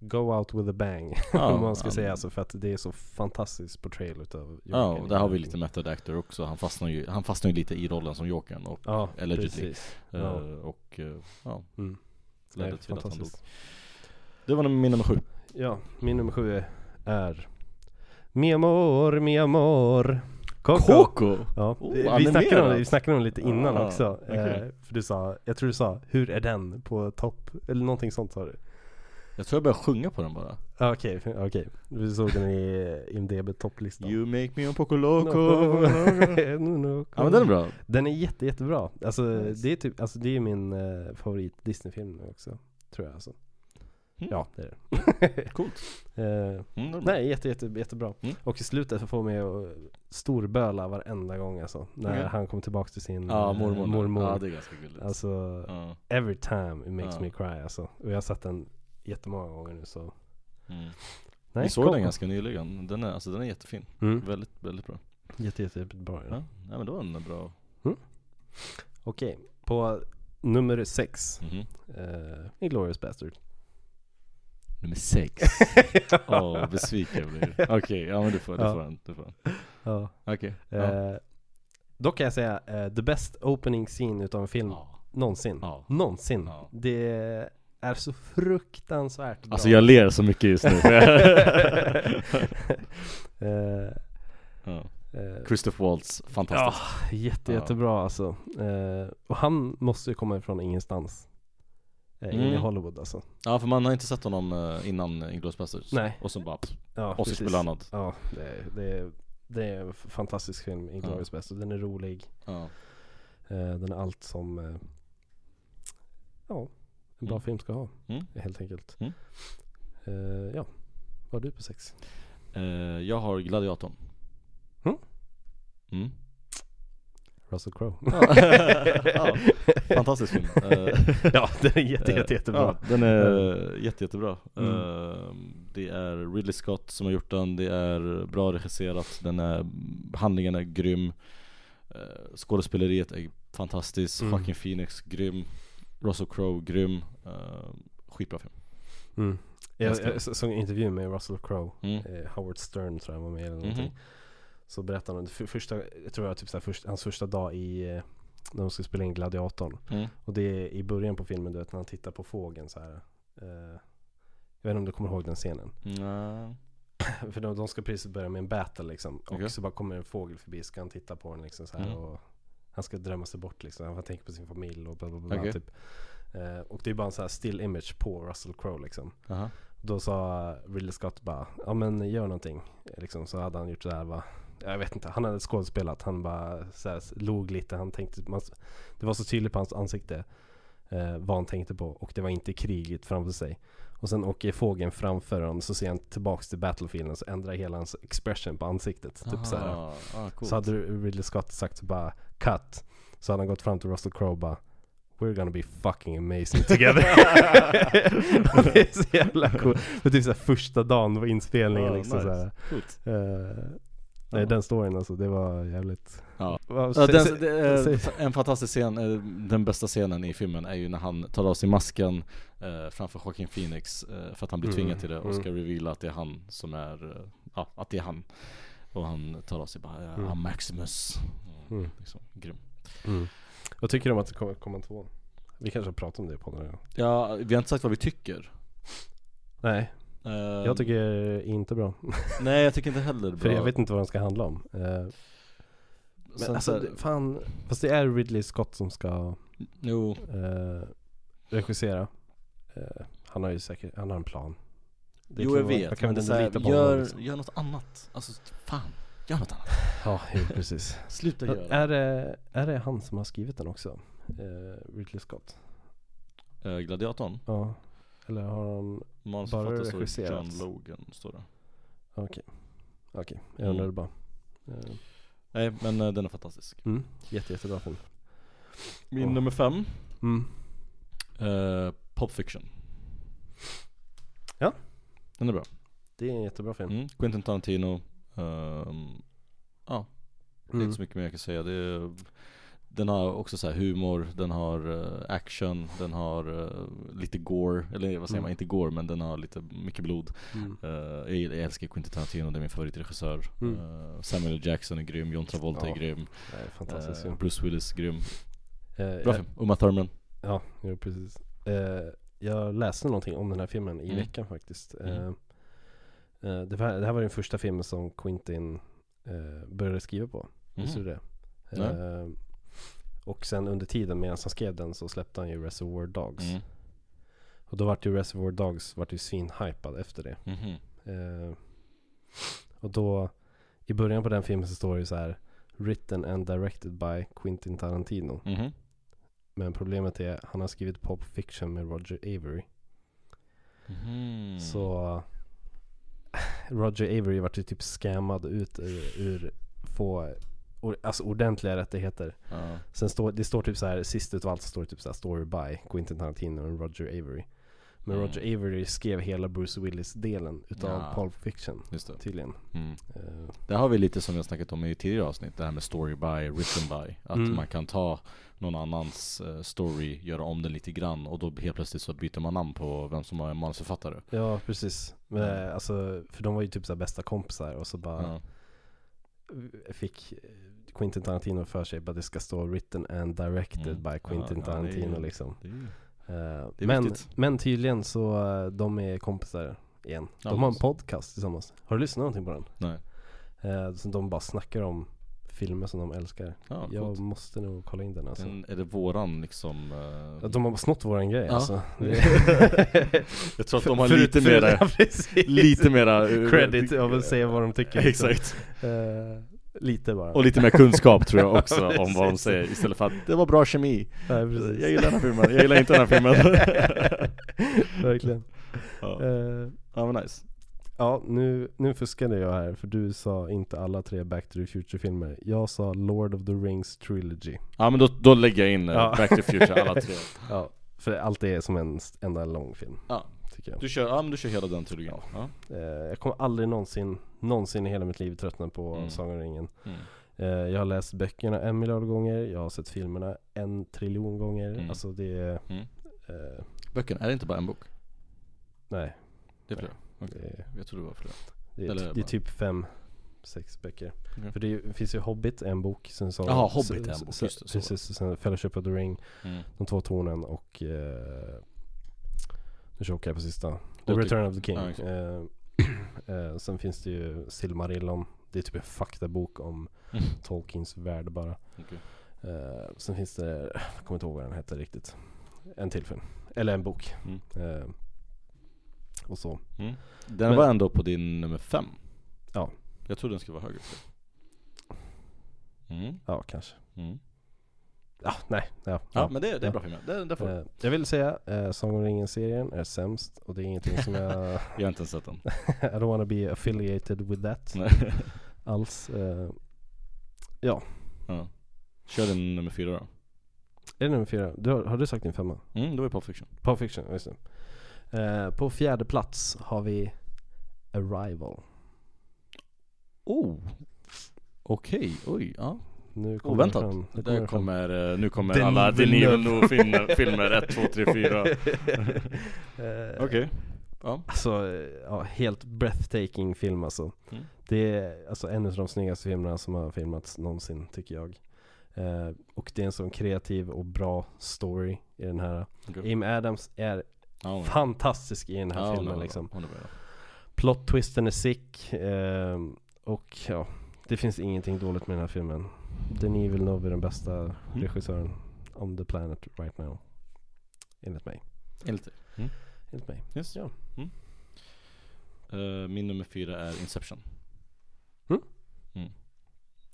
[0.00, 1.14] Go out with a bang.
[1.32, 2.30] Ja, om man ska han- säga alltså.
[2.30, 5.38] För att det är så fantastisk portrayal utav Ja, Jokern och i där har vi
[5.38, 6.44] lite method actor också.
[6.44, 9.48] Han fastnar ju, han fastnar ju lite i rollen som Jokern och, Ja, allegedly.
[9.48, 9.96] precis.
[10.10, 10.32] eh, Ja.
[10.62, 11.96] och eh, ja, Mm.
[12.54, 13.12] ledde till att han dog.
[13.12, 13.44] fantastiskt.
[14.46, 15.18] Det var min nummer sju.
[15.54, 16.62] Ja, min nummer sju
[17.04, 17.48] är
[18.32, 20.20] Mi amor, mi amor
[20.62, 21.38] Coco!
[21.56, 24.38] Ja, Oh, vi, snackade om vi snackade om det lite innan Ah, också okej.
[24.38, 27.50] eh, För du sa, jag tror du sa, hur är den på topp?
[27.68, 28.56] Eller någonting sånt sa du
[29.38, 30.56] Jag tror jag började sjunga på den bara.
[30.78, 35.36] ah, Okej, okej Du såg den i IMDB topplistan You make me un poco loco.
[35.38, 37.06] No.
[37.16, 37.66] ja men den är bra.
[37.86, 39.62] Den är jätte, jättebra Alltså Nice.
[39.62, 42.58] det är typ, alltså det är min eh, favorit Disney-film nu också
[42.90, 43.32] Tror jag alltså
[44.20, 44.30] Mm.
[44.32, 44.74] Ja, det är
[45.36, 45.72] det Coolt.
[46.14, 47.00] Eh, Mm, det.
[47.04, 48.14] Nej, jätte, jätte, jättebra.
[48.20, 48.34] Mm.
[48.44, 49.76] Och i slutet så får mig att
[50.10, 51.86] storböla varenda gång alltså.
[51.94, 52.24] När Okej.
[52.32, 53.86] han kommer tillbaka till sin Ja, eh, mormor.
[53.86, 54.22] mormor.
[54.22, 55.02] Ja, det är ganska gulligt.
[55.02, 55.96] Alltså, ja.
[56.08, 57.82] every time it makes me cry alltså.
[57.82, 58.66] Och jag har sett den
[59.08, 60.00] jättemånga gånger nu så.
[60.68, 60.88] mm.
[61.52, 61.92] Nej, Vi såg kom.
[61.92, 62.86] den ganska nyligen.
[62.86, 63.86] Den är, alltså, den är jättefin.
[64.00, 64.20] Mm.
[64.20, 64.98] Väldigt, väldigt bra.
[65.36, 66.22] Jätte, jätte, jättebra.
[66.30, 66.36] Ja.
[66.36, 67.52] Ja, ja men då är den bra.
[69.04, 70.00] Okej, på
[70.40, 71.40] nummer sex.
[71.42, 71.58] Mhm.
[72.04, 73.38] Uh, Inglourious Bastard.
[74.82, 75.42] Nummer sex.
[76.28, 77.70] Åh, besviken jag blir.
[77.78, 78.72] Okej, ja men du får, du Ja.
[78.74, 78.98] får den.
[79.04, 79.54] Du får den.
[79.82, 80.08] Ja.
[80.24, 80.54] Okej.
[80.68, 80.76] Ja.
[81.12, 81.16] Eh,
[81.96, 84.98] Dock kan jag säga, eh, the best opening scene utav en film Ja.
[85.12, 85.58] någonsin.
[85.62, 85.84] Ja.
[85.88, 86.46] Någonsin.
[86.46, 86.68] Ja.
[86.72, 87.48] Det
[87.80, 89.52] är så fruktansvärt bra.
[89.52, 92.06] Alltså jag ler så mycket just nu jag-
[93.40, 93.90] Eh,
[94.64, 94.84] ja.
[95.12, 97.60] eh, Christopher Waltz, Ja, fantastisk jätte, Ja.
[97.60, 98.36] jättebra alltså.
[98.58, 101.28] Eh, och han måste ju komma ifrån ingenstans.
[102.20, 102.60] Eh, In i Mm.
[102.60, 103.22] Hollywood alltså.
[103.44, 106.18] Ja för man har inte sett honom innan Inglourious Basterds Nej.
[106.22, 107.14] Och så bara pff, Ja.
[107.18, 109.10] Oscarsbelönad Ja, det, är- det, är-
[109.46, 111.48] det är en fantastisk film, Inglourious Best.
[111.48, 112.24] Den är rolig.
[112.44, 112.68] ja.
[113.48, 114.78] Den är allt som
[116.48, 116.68] ja,
[117.20, 117.40] en bra Mm.
[117.44, 117.88] film ska ha.
[118.06, 118.26] Mm.
[118.34, 118.96] Helt enkelt.
[119.00, 119.12] Mm.
[120.04, 120.66] Eh, ja,
[121.30, 121.94] vad har du på sex?
[122.54, 122.62] eh,
[123.00, 123.92] Jag har Gladiatorn
[124.84, 124.96] Mm.
[125.90, 126.10] Mm.
[127.50, 127.94] Russell Crowe.
[129.14, 129.36] ja,
[129.96, 130.88] fantastisk film Eh,
[131.34, 132.60] ja, den är jätte, jätte, jättebra.
[132.60, 134.36] Ja, den är jätte, jättebra.
[134.56, 134.70] Mm.
[134.70, 135.34] Eh,
[135.74, 139.66] Det är Ridley Scott som har gjort den, det är bra regisserat, den är,
[140.16, 141.12] handlingen är grym
[142.36, 144.38] Skådespeleriet är fantastiskt, Mm.
[144.38, 145.44] fucking Phoenix, grym
[145.98, 146.96] Russell Crowe, grym
[147.26, 147.70] uh,
[148.08, 148.52] Skitbra film
[149.16, 149.38] Mm.
[149.76, 151.70] Jag, jag såg en intervju med Russell Crowe.
[151.80, 152.06] mm.
[152.06, 153.84] Eh, Howard Stern tror jag var med eller någonting.
[153.86, 153.94] Mhm.
[154.66, 157.54] Så berättade han, för, första, jag tror var typ så här, först, hans första dag
[157.54, 158.02] i, eh,
[158.52, 159.78] när de skulle spela in Gladiatorn.
[159.90, 160.06] Mm.
[160.24, 162.80] Och det är i början på filmen du vet när han tittar på fågeln så
[162.80, 163.00] här.
[163.42, 163.48] Eh,
[164.60, 165.70] jag vet inte om du kommer ihåg den scenen.
[165.82, 166.54] Nja.
[167.32, 169.16] För de, de ska precis börja med en battle liksom.
[169.16, 169.50] Och Okej.
[169.50, 171.98] så bara kommer en fågel förbi, ska han titta på den liksom så här Mm.
[171.98, 172.20] och
[172.78, 175.36] Han ska drömma sig bort liksom, han tänka på sin familj och bla bla bla
[175.40, 175.52] Okej.
[175.52, 175.70] typ.
[176.34, 179.10] Eh, och det är bara en så här still image på Russell Crowe liksom.
[179.28, 179.50] Aha.
[179.82, 182.60] Då sa Ridley Scott bara, ja men gör någonting.
[182.96, 184.24] Liksom, så hade han gjort så här va.
[184.62, 186.02] Jag vet inte, han hade skådespelat.
[186.02, 187.76] Han bara så här, log lite.
[187.76, 188.40] Han tänkte, man,
[188.98, 190.24] det var så tydligt på hans ansikte
[190.88, 191.86] eh, vad han tänkte på.
[191.86, 193.58] Och det var inte kriget framför sig.
[194.00, 197.76] Och sen åker fågeln framför honom så ser han tillbaks till battlefielden så ändrar hela
[197.76, 199.24] hans expression på ansiktet.
[199.30, 199.68] Typ så här.
[199.68, 199.94] Aha.
[200.16, 200.44] Ah.
[200.44, 202.84] Så hade Ridley Scott sagt bara cut.
[203.18, 204.56] Så hade han gått fram till Russell Crowe och bara
[205.18, 207.02] We're gonna be fucking amazing together.
[208.72, 209.78] Det är så jävla coolt.
[209.80, 212.28] För typ såhär första dagen på inspelningen Ah, liksom nice.
[212.28, 212.50] såhär.
[214.30, 216.22] Nej den storyn alltså, det var jävligt.
[216.38, 216.58] Ja.
[216.66, 220.74] Vad- Ja, den, det är en fantastisk scen, eh, den bästa scenen i filmen är
[220.74, 222.24] ju när han tar av sig masken
[222.60, 225.40] eh, framför Joaquin Phoenix eh, för att han blir Mm, tvingad till det och mm.
[225.42, 227.22] ska reveala att det är han som är, eh,
[227.54, 228.24] ja att det är han
[228.92, 230.26] Och han tar av sig bara, eh, Mm.
[230.30, 231.14] I'm Maximus
[231.70, 231.78] mm.
[231.80, 231.90] Mm.
[231.98, 232.56] liksom, Grym
[233.04, 233.26] Mm.
[233.80, 235.06] Vad tycker du om att det kommer komma två?
[235.58, 237.96] Vi kanske har pratat om det på den Ja, vi har inte sagt vad vi
[237.96, 238.50] tycker
[239.60, 239.92] Nej,
[240.66, 241.94] jag tycker inte bra.
[242.40, 244.44] Nej jag tycker inte heller är För bra jag vet inte vad den ska handla
[244.44, 244.62] om.
[244.72, 245.12] Eh, men
[246.36, 247.38] Sen alltså, så- det, fan.
[247.68, 249.34] Fast det är Ridley Scott som ska
[249.80, 250.88] Jo, eh,
[251.48, 252.06] regissera.
[252.74, 252.82] Eh,
[253.26, 254.54] han har ju säkert, han har en plan.
[255.28, 257.20] Det jo jag vara- vet, kan men det är här, gör, liksom.
[257.22, 258.32] gör något annat Alltså
[258.66, 258.80] fan,
[259.28, 259.66] gör något annat
[260.04, 260.96] Ja, jo, precis.
[261.08, 263.98] Sluta göra är, det, är det han som har skrivit den också?
[264.28, 265.58] Eh, Ridley Scott?
[266.62, 267.74] Eh, Gladiatorn, Ja.
[268.28, 270.30] Eller har han, står det regisserat.
[270.30, 271.42] John Logan står det
[272.14, 272.42] okej.
[273.12, 273.70] Okej, jag Mm.
[273.70, 274.08] undrade bara.
[274.66, 274.74] Eh,
[275.52, 277.96] Nej men eh, den är fantastisk mm, jätte, jättebra film.
[279.08, 279.34] Min Ja.
[279.34, 279.84] nummer fem,
[280.22, 280.44] Mm.
[281.38, 282.68] eh, Pulp Fiction
[284.58, 284.72] Ja.
[285.38, 285.62] Den är bra
[286.16, 286.90] Det är en jättebra film.
[286.90, 287.08] mm.
[287.08, 288.00] Quentin Tarantino
[288.34, 289.22] ehm,
[289.86, 290.06] Ja,
[290.64, 290.84] det är Mm.
[290.84, 292.10] inte så mycket mer jag kan säga det är,
[292.98, 297.86] Den har också så här humor, den har eh, action, den har eh, lite gore,
[297.94, 298.42] eller vad säger Mm.
[298.42, 300.76] man, inte gore men den har lite mycket blod Mm.
[300.82, 303.78] Eh, jag, älskar Quentin Tarantino, det är min favoritregissör Mm.
[304.22, 304.66] Samuel.
[304.66, 306.26] Jackson är grym, John Travolta Ja, är grym
[306.78, 307.36] Det är film.
[307.36, 308.16] Bruce Willis grym,
[308.96, 310.08] Eh, bra film, Uma Thurman
[310.42, 311.38] Ja, jo, precis.
[312.38, 314.16] Jag läste någonting om den här filmen i Mm.
[314.16, 314.94] veckan faktiskt.
[314.94, 315.34] Mm.
[316.40, 318.80] Det, var, det här var den första filmen som Quentin
[319.68, 320.48] började skriva på.
[320.74, 321.08] Visste Mhm.
[321.08, 321.20] du det?
[321.72, 322.34] Nej.
[323.28, 326.44] Och sen under tiden medan han skrev den så släppte han ju Reservoir Dogs.
[326.44, 326.60] Mm.
[327.64, 330.36] Och då vart ju Reservoir Dogs vart ju svinhypad efter det.
[330.44, 330.74] Mhm.
[331.04, 331.56] Eh,
[332.80, 333.30] och då
[333.86, 335.38] i början på den filmen så står det ju så här
[335.76, 338.40] Written and directed by Quentin Tarantino.
[338.44, 338.70] Mhm.
[339.54, 342.62] Men problemet är han har skrivit Pulp Fiction med Roger Avery.
[343.86, 344.60] Mhm.
[344.60, 345.22] Så
[346.68, 349.50] Roger Avery vart ju typ scammad ut ur, ur
[349.96, 350.34] få
[351.02, 352.36] alltså ordentliga rättigheter.
[352.50, 352.78] Ja.
[352.92, 355.08] Sen står det står typ så här sist utav allt så står det typ så
[355.08, 357.44] här story by Quentin Tarantino och Roger Avery.
[358.04, 358.26] Men Mm.
[358.28, 361.12] Roger Avery skrev hela Bruce Willis delen utav Ja.
[361.14, 361.82] Pulp Fiction
[362.20, 362.52] tydligen.
[362.74, 362.90] Mm.
[362.92, 365.72] Eh, Det har vi lite som vi har snackat om i tidigare avsnitt, det här
[365.72, 367.16] med story by, written by.
[367.22, 367.56] Att Mm.
[367.56, 368.20] man kan ta
[368.58, 372.40] någon annans eh, story, göra om den lite grann och då helt plötsligt så byter
[372.40, 374.20] man namn på vem som är manusförfattare.
[374.30, 375.14] ja precis.
[375.28, 375.74] Men, Mm.
[375.74, 378.40] alltså, för de var ju typ så bästa kompisar och så bara Ja.
[379.92, 380.32] fick
[380.98, 384.02] Quentin Tarantino för sig, bara det ska stå written and directed Mm.
[384.02, 385.54] by Quentin Ja, ja, det är- Tarantino liksom.
[385.62, 385.72] Det är
[386.30, 387.28] Eh, Det är men, viktigt.
[387.36, 390.28] men tydligen så, eh, de är kompisar igen.
[390.42, 391.72] Ja, De har en podcast tillsammans.
[391.84, 392.64] Har du lyssnat någonting på den?
[392.78, 392.96] Nej.
[393.60, 395.06] Eh, så de bara snackar om
[395.52, 396.54] filmer som de älskar.
[396.68, 398.44] Ja, Jag måste nog kolla in den alltså.
[398.44, 399.92] Den, är det våran liksom...
[399.92, 401.54] eh, Ja, De har snott våran grej Ja.
[401.54, 401.80] alltså.
[403.58, 404.88] jag tror att de har För- lite för- mera, ja,
[405.46, 408.02] lite mera Credit av att säga vad de tycker.
[408.02, 408.28] liksom.
[408.30, 408.56] Exakt.
[409.80, 410.32] Lite bara.
[410.32, 413.12] Och lite mer kunskap tror jag också Ja, om vad de säger istället för att
[413.26, 414.08] det var bra kemi.
[414.28, 414.80] Nej, precis.
[414.80, 416.34] Jag gillar den här filmen, jag gillar inte den här filmen.
[418.02, 418.44] Verkligen.
[419.00, 419.22] ja.
[419.22, 420.42] Eh, ja men nice.
[420.98, 424.66] ja, nu, nu fuskade jag här för du sa inte alla tre Back to the
[424.66, 425.36] Future-filmer.
[425.42, 427.56] Jag sa Lord of the Rings Trilogy.
[427.78, 429.14] Ja men då, då lägger jag in eh, Ja.
[429.18, 430.14] Back to the Future alla tre.
[430.50, 430.68] Ja,
[430.98, 432.96] för allt är som en enda lång film.
[433.08, 433.24] Ja.
[433.56, 433.80] Tycker jag.
[433.80, 435.12] Du kör, ja men du kör hela den trilogin.
[435.34, 435.48] Ja.
[435.76, 439.10] Eh, jag kommer aldrig någonsin, någonsin i hela mitt liv tröttna på Mm.
[439.10, 439.68] Sagan om ringen.
[439.84, 439.98] Mm.
[440.36, 444.70] Eh, jag har läst böckerna en miljard gånger, jag har sett filmerna en triljon gånger.
[444.72, 444.88] Mm.
[444.88, 445.82] Alltså det är, Mm.
[446.28, 446.64] eh,
[446.94, 447.78] Böckerna, är det inte bara en bok?
[448.88, 449.16] nej.
[449.66, 449.92] Det är flera?
[450.18, 450.54] Okej.
[450.58, 451.34] Är, Jag tror det var flera.
[451.74, 452.86] det är, Eller det är bara- typ fem,
[453.42, 454.12] sex böcker.
[454.38, 454.52] Okej.
[454.52, 456.08] För det, är- finns ju Hobbit, en bok.
[456.12, 457.72] Sen så, Jaha, Hobbit är en bok, just det.
[457.72, 459.62] Precis, sen Fellowship of the Ring, Mm.
[459.78, 461.60] De två tornen och eh,
[462.98, 465.08] Nu chokar jag på sista The Och Return of the King Ja, exakt.
[465.08, 465.42] eh,
[466.26, 470.24] eh, Sen finns det ju Silmarillon Det är typ en faktabok om Mm.
[470.42, 471.98] Tolkiens värld bara Okej.
[472.40, 475.16] eh, Sen finns det, jag kommer inte ihåg vad den hette riktigt
[475.76, 476.20] En till film,
[476.56, 477.40] eller en bok Mm.
[477.54, 477.86] eh,
[479.28, 479.94] Och så Mm.
[480.26, 481.84] Den Men- var ändå på din nummer fem.
[482.54, 482.70] Ja.
[483.08, 483.80] Jag trodde den skulle vara högre.
[485.88, 486.20] Mm.
[486.26, 487.18] Ja kanske Mm.
[488.22, 489.70] Ja nej, ja, Ja, men det, det är Ja.
[489.70, 489.98] bra filmer.
[490.06, 493.62] Det, det får Eh, Jag vill säga, eh, Sagan om ringen-serien är sämst och det
[493.62, 494.32] är ingenting som jag
[494.76, 495.34] Jag har inte ens sett den.
[495.82, 497.74] I don't wanna be affiliated with that
[498.64, 499.50] alls eh,
[500.60, 500.82] ja.
[502.06, 502.96] Kör den nummer fyra då.
[503.98, 504.52] Är det nummer fyra?
[504.58, 505.58] Du har, har du sagt din femma?
[505.74, 506.48] Mm, det var ju Pulp Fiction.
[506.62, 507.28] Pulp Fiction, ja, just
[508.10, 508.22] det.
[508.22, 510.12] Eh, på fjärde plats har vi
[510.92, 511.60] Arrival.
[513.24, 513.56] Oh!
[514.62, 515.78] Okej, oj, ja.
[516.22, 516.82] Nu kommer Oväntat.
[516.82, 517.06] det fram.
[517.12, 517.46] Nu det fram.
[517.46, 519.66] kommer, eh, nu kommer Denis alla Denis Villeneuve.
[519.66, 521.44] Villeneuve filmer 1, 2, 3, 4.
[522.78, 523.48] Eh, Okej.
[524.02, 524.20] Ja.
[524.26, 527.12] Alltså, eh, ja, helt breathtaking film alltså.
[527.30, 527.44] Mm.
[527.68, 531.36] Det är alltså en av de snyggaste filmerna som har filmats någonsin tycker jag.
[531.94, 535.66] Eh, och det är en sån kreativ och bra story i den här.
[535.88, 536.12] Okej.
[536.12, 537.02] Amy Adams är
[537.42, 539.22] Ja, fantastisk i den här hon filmen bra.
[539.22, 539.48] liksom.
[539.52, 539.68] Är bra.
[540.54, 541.92] Plot twisten är sick.
[541.92, 543.66] ehm, och ja,
[544.08, 545.64] det finns ingenting dåligt med den här filmen.
[546.20, 547.54] Denis Villeneuve är den bästa Mm.
[547.74, 548.30] regissören
[548.74, 549.98] on the planet right now.
[551.00, 551.42] Enligt mig.
[551.86, 552.14] Enligt dig.
[552.90, 553.24] Enligt mig.
[553.34, 553.56] Yes.
[553.56, 553.70] Ja.
[553.96, 554.10] Mm.
[555.52, 557.18] Eh, min nummer fyra är Inception.
[558.28, 558.42] Mm.
[558.94, 559.08] Mm.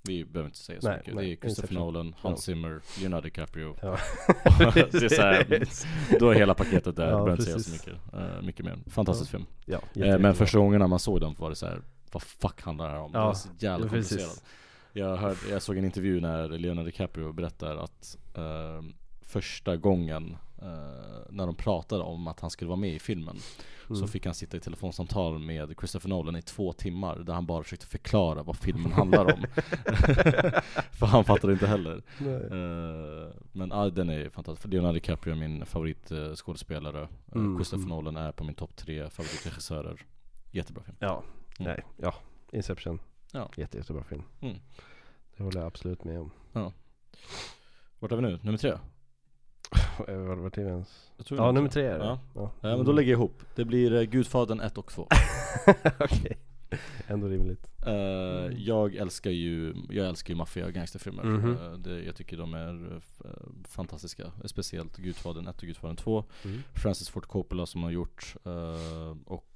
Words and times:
Vi 0.03 0.25
behöver 0.25 0.47
inte 0.47 0.57
säga 0.59 0.81
så 0.81 0.87
Nej, 0.87 0.97
mycket. 0.97 1.15
nej, 1.15 1.25
det 1.25 1.31
är 1.31 1.35
Christopher 1.35 1.67
Inception. 1.71 1.85
Nolan, 1.93 2.15
Hans 2.19 2.47
Ja. 2.47 2.53
Zimmer, 2.53 2.81
Leonardo 2.99 3.23
DiCaprio. 3.23 3.75
Ja. 3.81 3.97
det 4.73 4.93
är 4.93 5.09
så 5.15 5.21
här, 5.21 6.19
då 6.19 6.29
är 6.29 6.35
hela 6.35 6.53
paketet 6.53 6.95
där, 6.95 7.03
Ja, 7.03 7.09
ja, 7.09 7.15
behöver 7.23 7.31
inte 7.31 7.43
säga 7.43 7.59
så 7.59 7.71
mycket, 7.71 8.13
eh, 8.13 8.41
mycket 8.41 8.65
mer. 8.65 8.79
Fantastisk 8.89 9.31
film. 9.31 9.45
ja 9.65 9.79
jätte- 9.93 10.17
men 10.19 10.35
första 10.35 10.57
gången 10.57 10.79
när 10.79 10.87
man 10.87 10.99
såg 10.99 11.21
den 11.21 11.33
var 11.39 11.49
det 11.49 11.55
så 11.55 11.65
här, 11.65 11.81
vad 12.11 12.23
fuck 12.23 12.61
handlar 12.61 12.85
det 12.85 12.91
här 12.91 12.99
om? 12.99 13.11
det 13.11 13.17
Ja, 13.17 13.25
var 13.25 13.33
så 13.33 13.49
jävla 13.59 13.85
ja, 13.85 13.89
precis. 13.89 14.09
komplicerat. 14.17 14.43
Jag, 14.97 15.15
hörde, 15.17 15.37
jag 15.49 15.61
såg 15.61 15.77
en 15.77 15.85
intervju 15.85 16.21
när 16.21 16.47
Leonardo 16.49 16.85
DiCaprio 16.85 17.33
berättar 17.33 17.75
att 17.77 18.17
eh, 18.35 18.81
första 19.21 19.77
gången 19.77 20.37
eh, 20.61 20.67
när 21.29 21.45
de 21.45 21.55
pratade 21.55 22.03
om 22.03 22.27
att 22.27 22.39
han 22.39 22.49
skulle 22.49 22.67
vara 22.69 22.79
med 22.79 22.93
i 22.93 22.99
filmen 22.99 23.35
så 23.87 23.93
Mm. 23.95 24.07
fick 24.07 24.25
han 24.25 24.35
sitta 24.35 24.57
i 24.57 24.59
telefonsamtal 24.59 25.39
med 25.39 25.73
Christopher 25.79 26.09
Nolan 26.09 26.35
i 26.35 26.41
två 26.41 26.73
timmar 26.73 27.19
där 27.19 27.33
han 27.33 27.45
bara 27.45 27.63
försökte 27.63 27.85
förklara 27.85 28.43
vad 28.43 28.57
filmen 28.57 28.91
handlar 28.91 29.25
om. 29.33 29.45
För 30.91 31.05
han 31.05 31.23
fattade 31.23 31.53
inte 31.53 31.67
heller. 31.67 32.01
Eh, 32.19 33.33
men 33.51 33.69
ja, 33.69 33.89
den 33.89 34.09
är 34.09 34.29
fantastisk. 34.29 34.67
Leonardo 34.73 34.93
DiCaprio 34.93 35.33
är 35.33 35.37
min 35.39 35.65
favoritskådespelare. 35.65 37.01
Uh, 37.01 37.07
Mm, 37.35 37.57
Christopher 37.57 37.85
mm. 37.85 37.89
Nolan 37.89 38.17
är 38.17 38.31
på 38.31 38.43
min 38.43 38.55
topp 38.55 38.75
tre 38.75 39.09
favoritregissörer. 39.09 40.01
Jättebra 40.51 40.83
film. 40.83 40.97
Ja, 40.99 41.23
Mm. 41.59 41.71
nej, 41.71 41.83
ja. 41.97 42.13
Inception. 42.51 42.99
Ja. 43.35 43.49
Jätte, 43.55 43.77
jättebra 43.77 44.03
film. 44.03 44.23
Mm. 44.41 44.57
Det 45.37 45.43
håller 45.43 45.59
jag 45.59 45.67
absolut 45.67 46.03
med 46.03 46.19
om. 46.19 46.31
Vart 47.99 48.11
är 48.11 48.15
vi 48.15 48.21
nu? 48.21 48.39
Nummer 48.43 48.57
tre? 48.57 48.71
Eh, 50.07 50.17
Var, 50.17 50.35
vart 50.35 50.57
är 50.57 50.63
vi 50.63 50.69
ens? 50.69 51.11
Ja, 51.29 51.51
nummer 51.51 51.69
tre 51.69 51.85
är 51.85 51.99
det. 51.99 52.05
Ja. 52.05 52.19
Ja, 52.35 52.51
Ja 52.61 52.77
men 52.77 52.85
då 52.85 52.91
lägger 52.91 53.11
jag 53.11 53.17
ihop. 53.17 53.43
Det 53.55 53.65
blir 53.65 53.91
uh, 53.93 54.03
Gudfadern 54.03 54.59
1 54.59 54.77
och 54.77 54.91
2. 54.91 55.07
Okej. 55.99 56.37
Ändå 57.07 57.27
rimligt. 57.27 57.67
Eh, 57.85 57.93
jag 58.57 58.95
älskar 58.95 59.31
ju, 59.31 59.73
jag 59.89 60.07
älskar 60.07 60.33
ju 60.33 60.37
maffia 60.37 60.65
och 60.65 60.73
gangsterfilmer. 60.73 61.23
Mhm. 61.23 61.51
Eh, 61.57 61.71
det, 61.73 62.03
jag 62.03 62.15
tycker 62.15 62.37
de 62.37 62.53
är 62.53 62.95
eh, 62.95 63.31
fantastiska. 63.63 64.31
Speciellt 64.45 64.97
Gudfadern 64.97 65.47
1 65.47 65.55
och 65.61 65.67
Gudfadern 65.67 65.95
2. 65.95 66.25
Francis 66.73 67.09
Ford 67.09 67.27
Coppola 67.27 67.65
som 67.65 67.83
har 67.83 67.91
gjort 67.91 68.35
eh, 68.45 69.17
och 69.25 69.54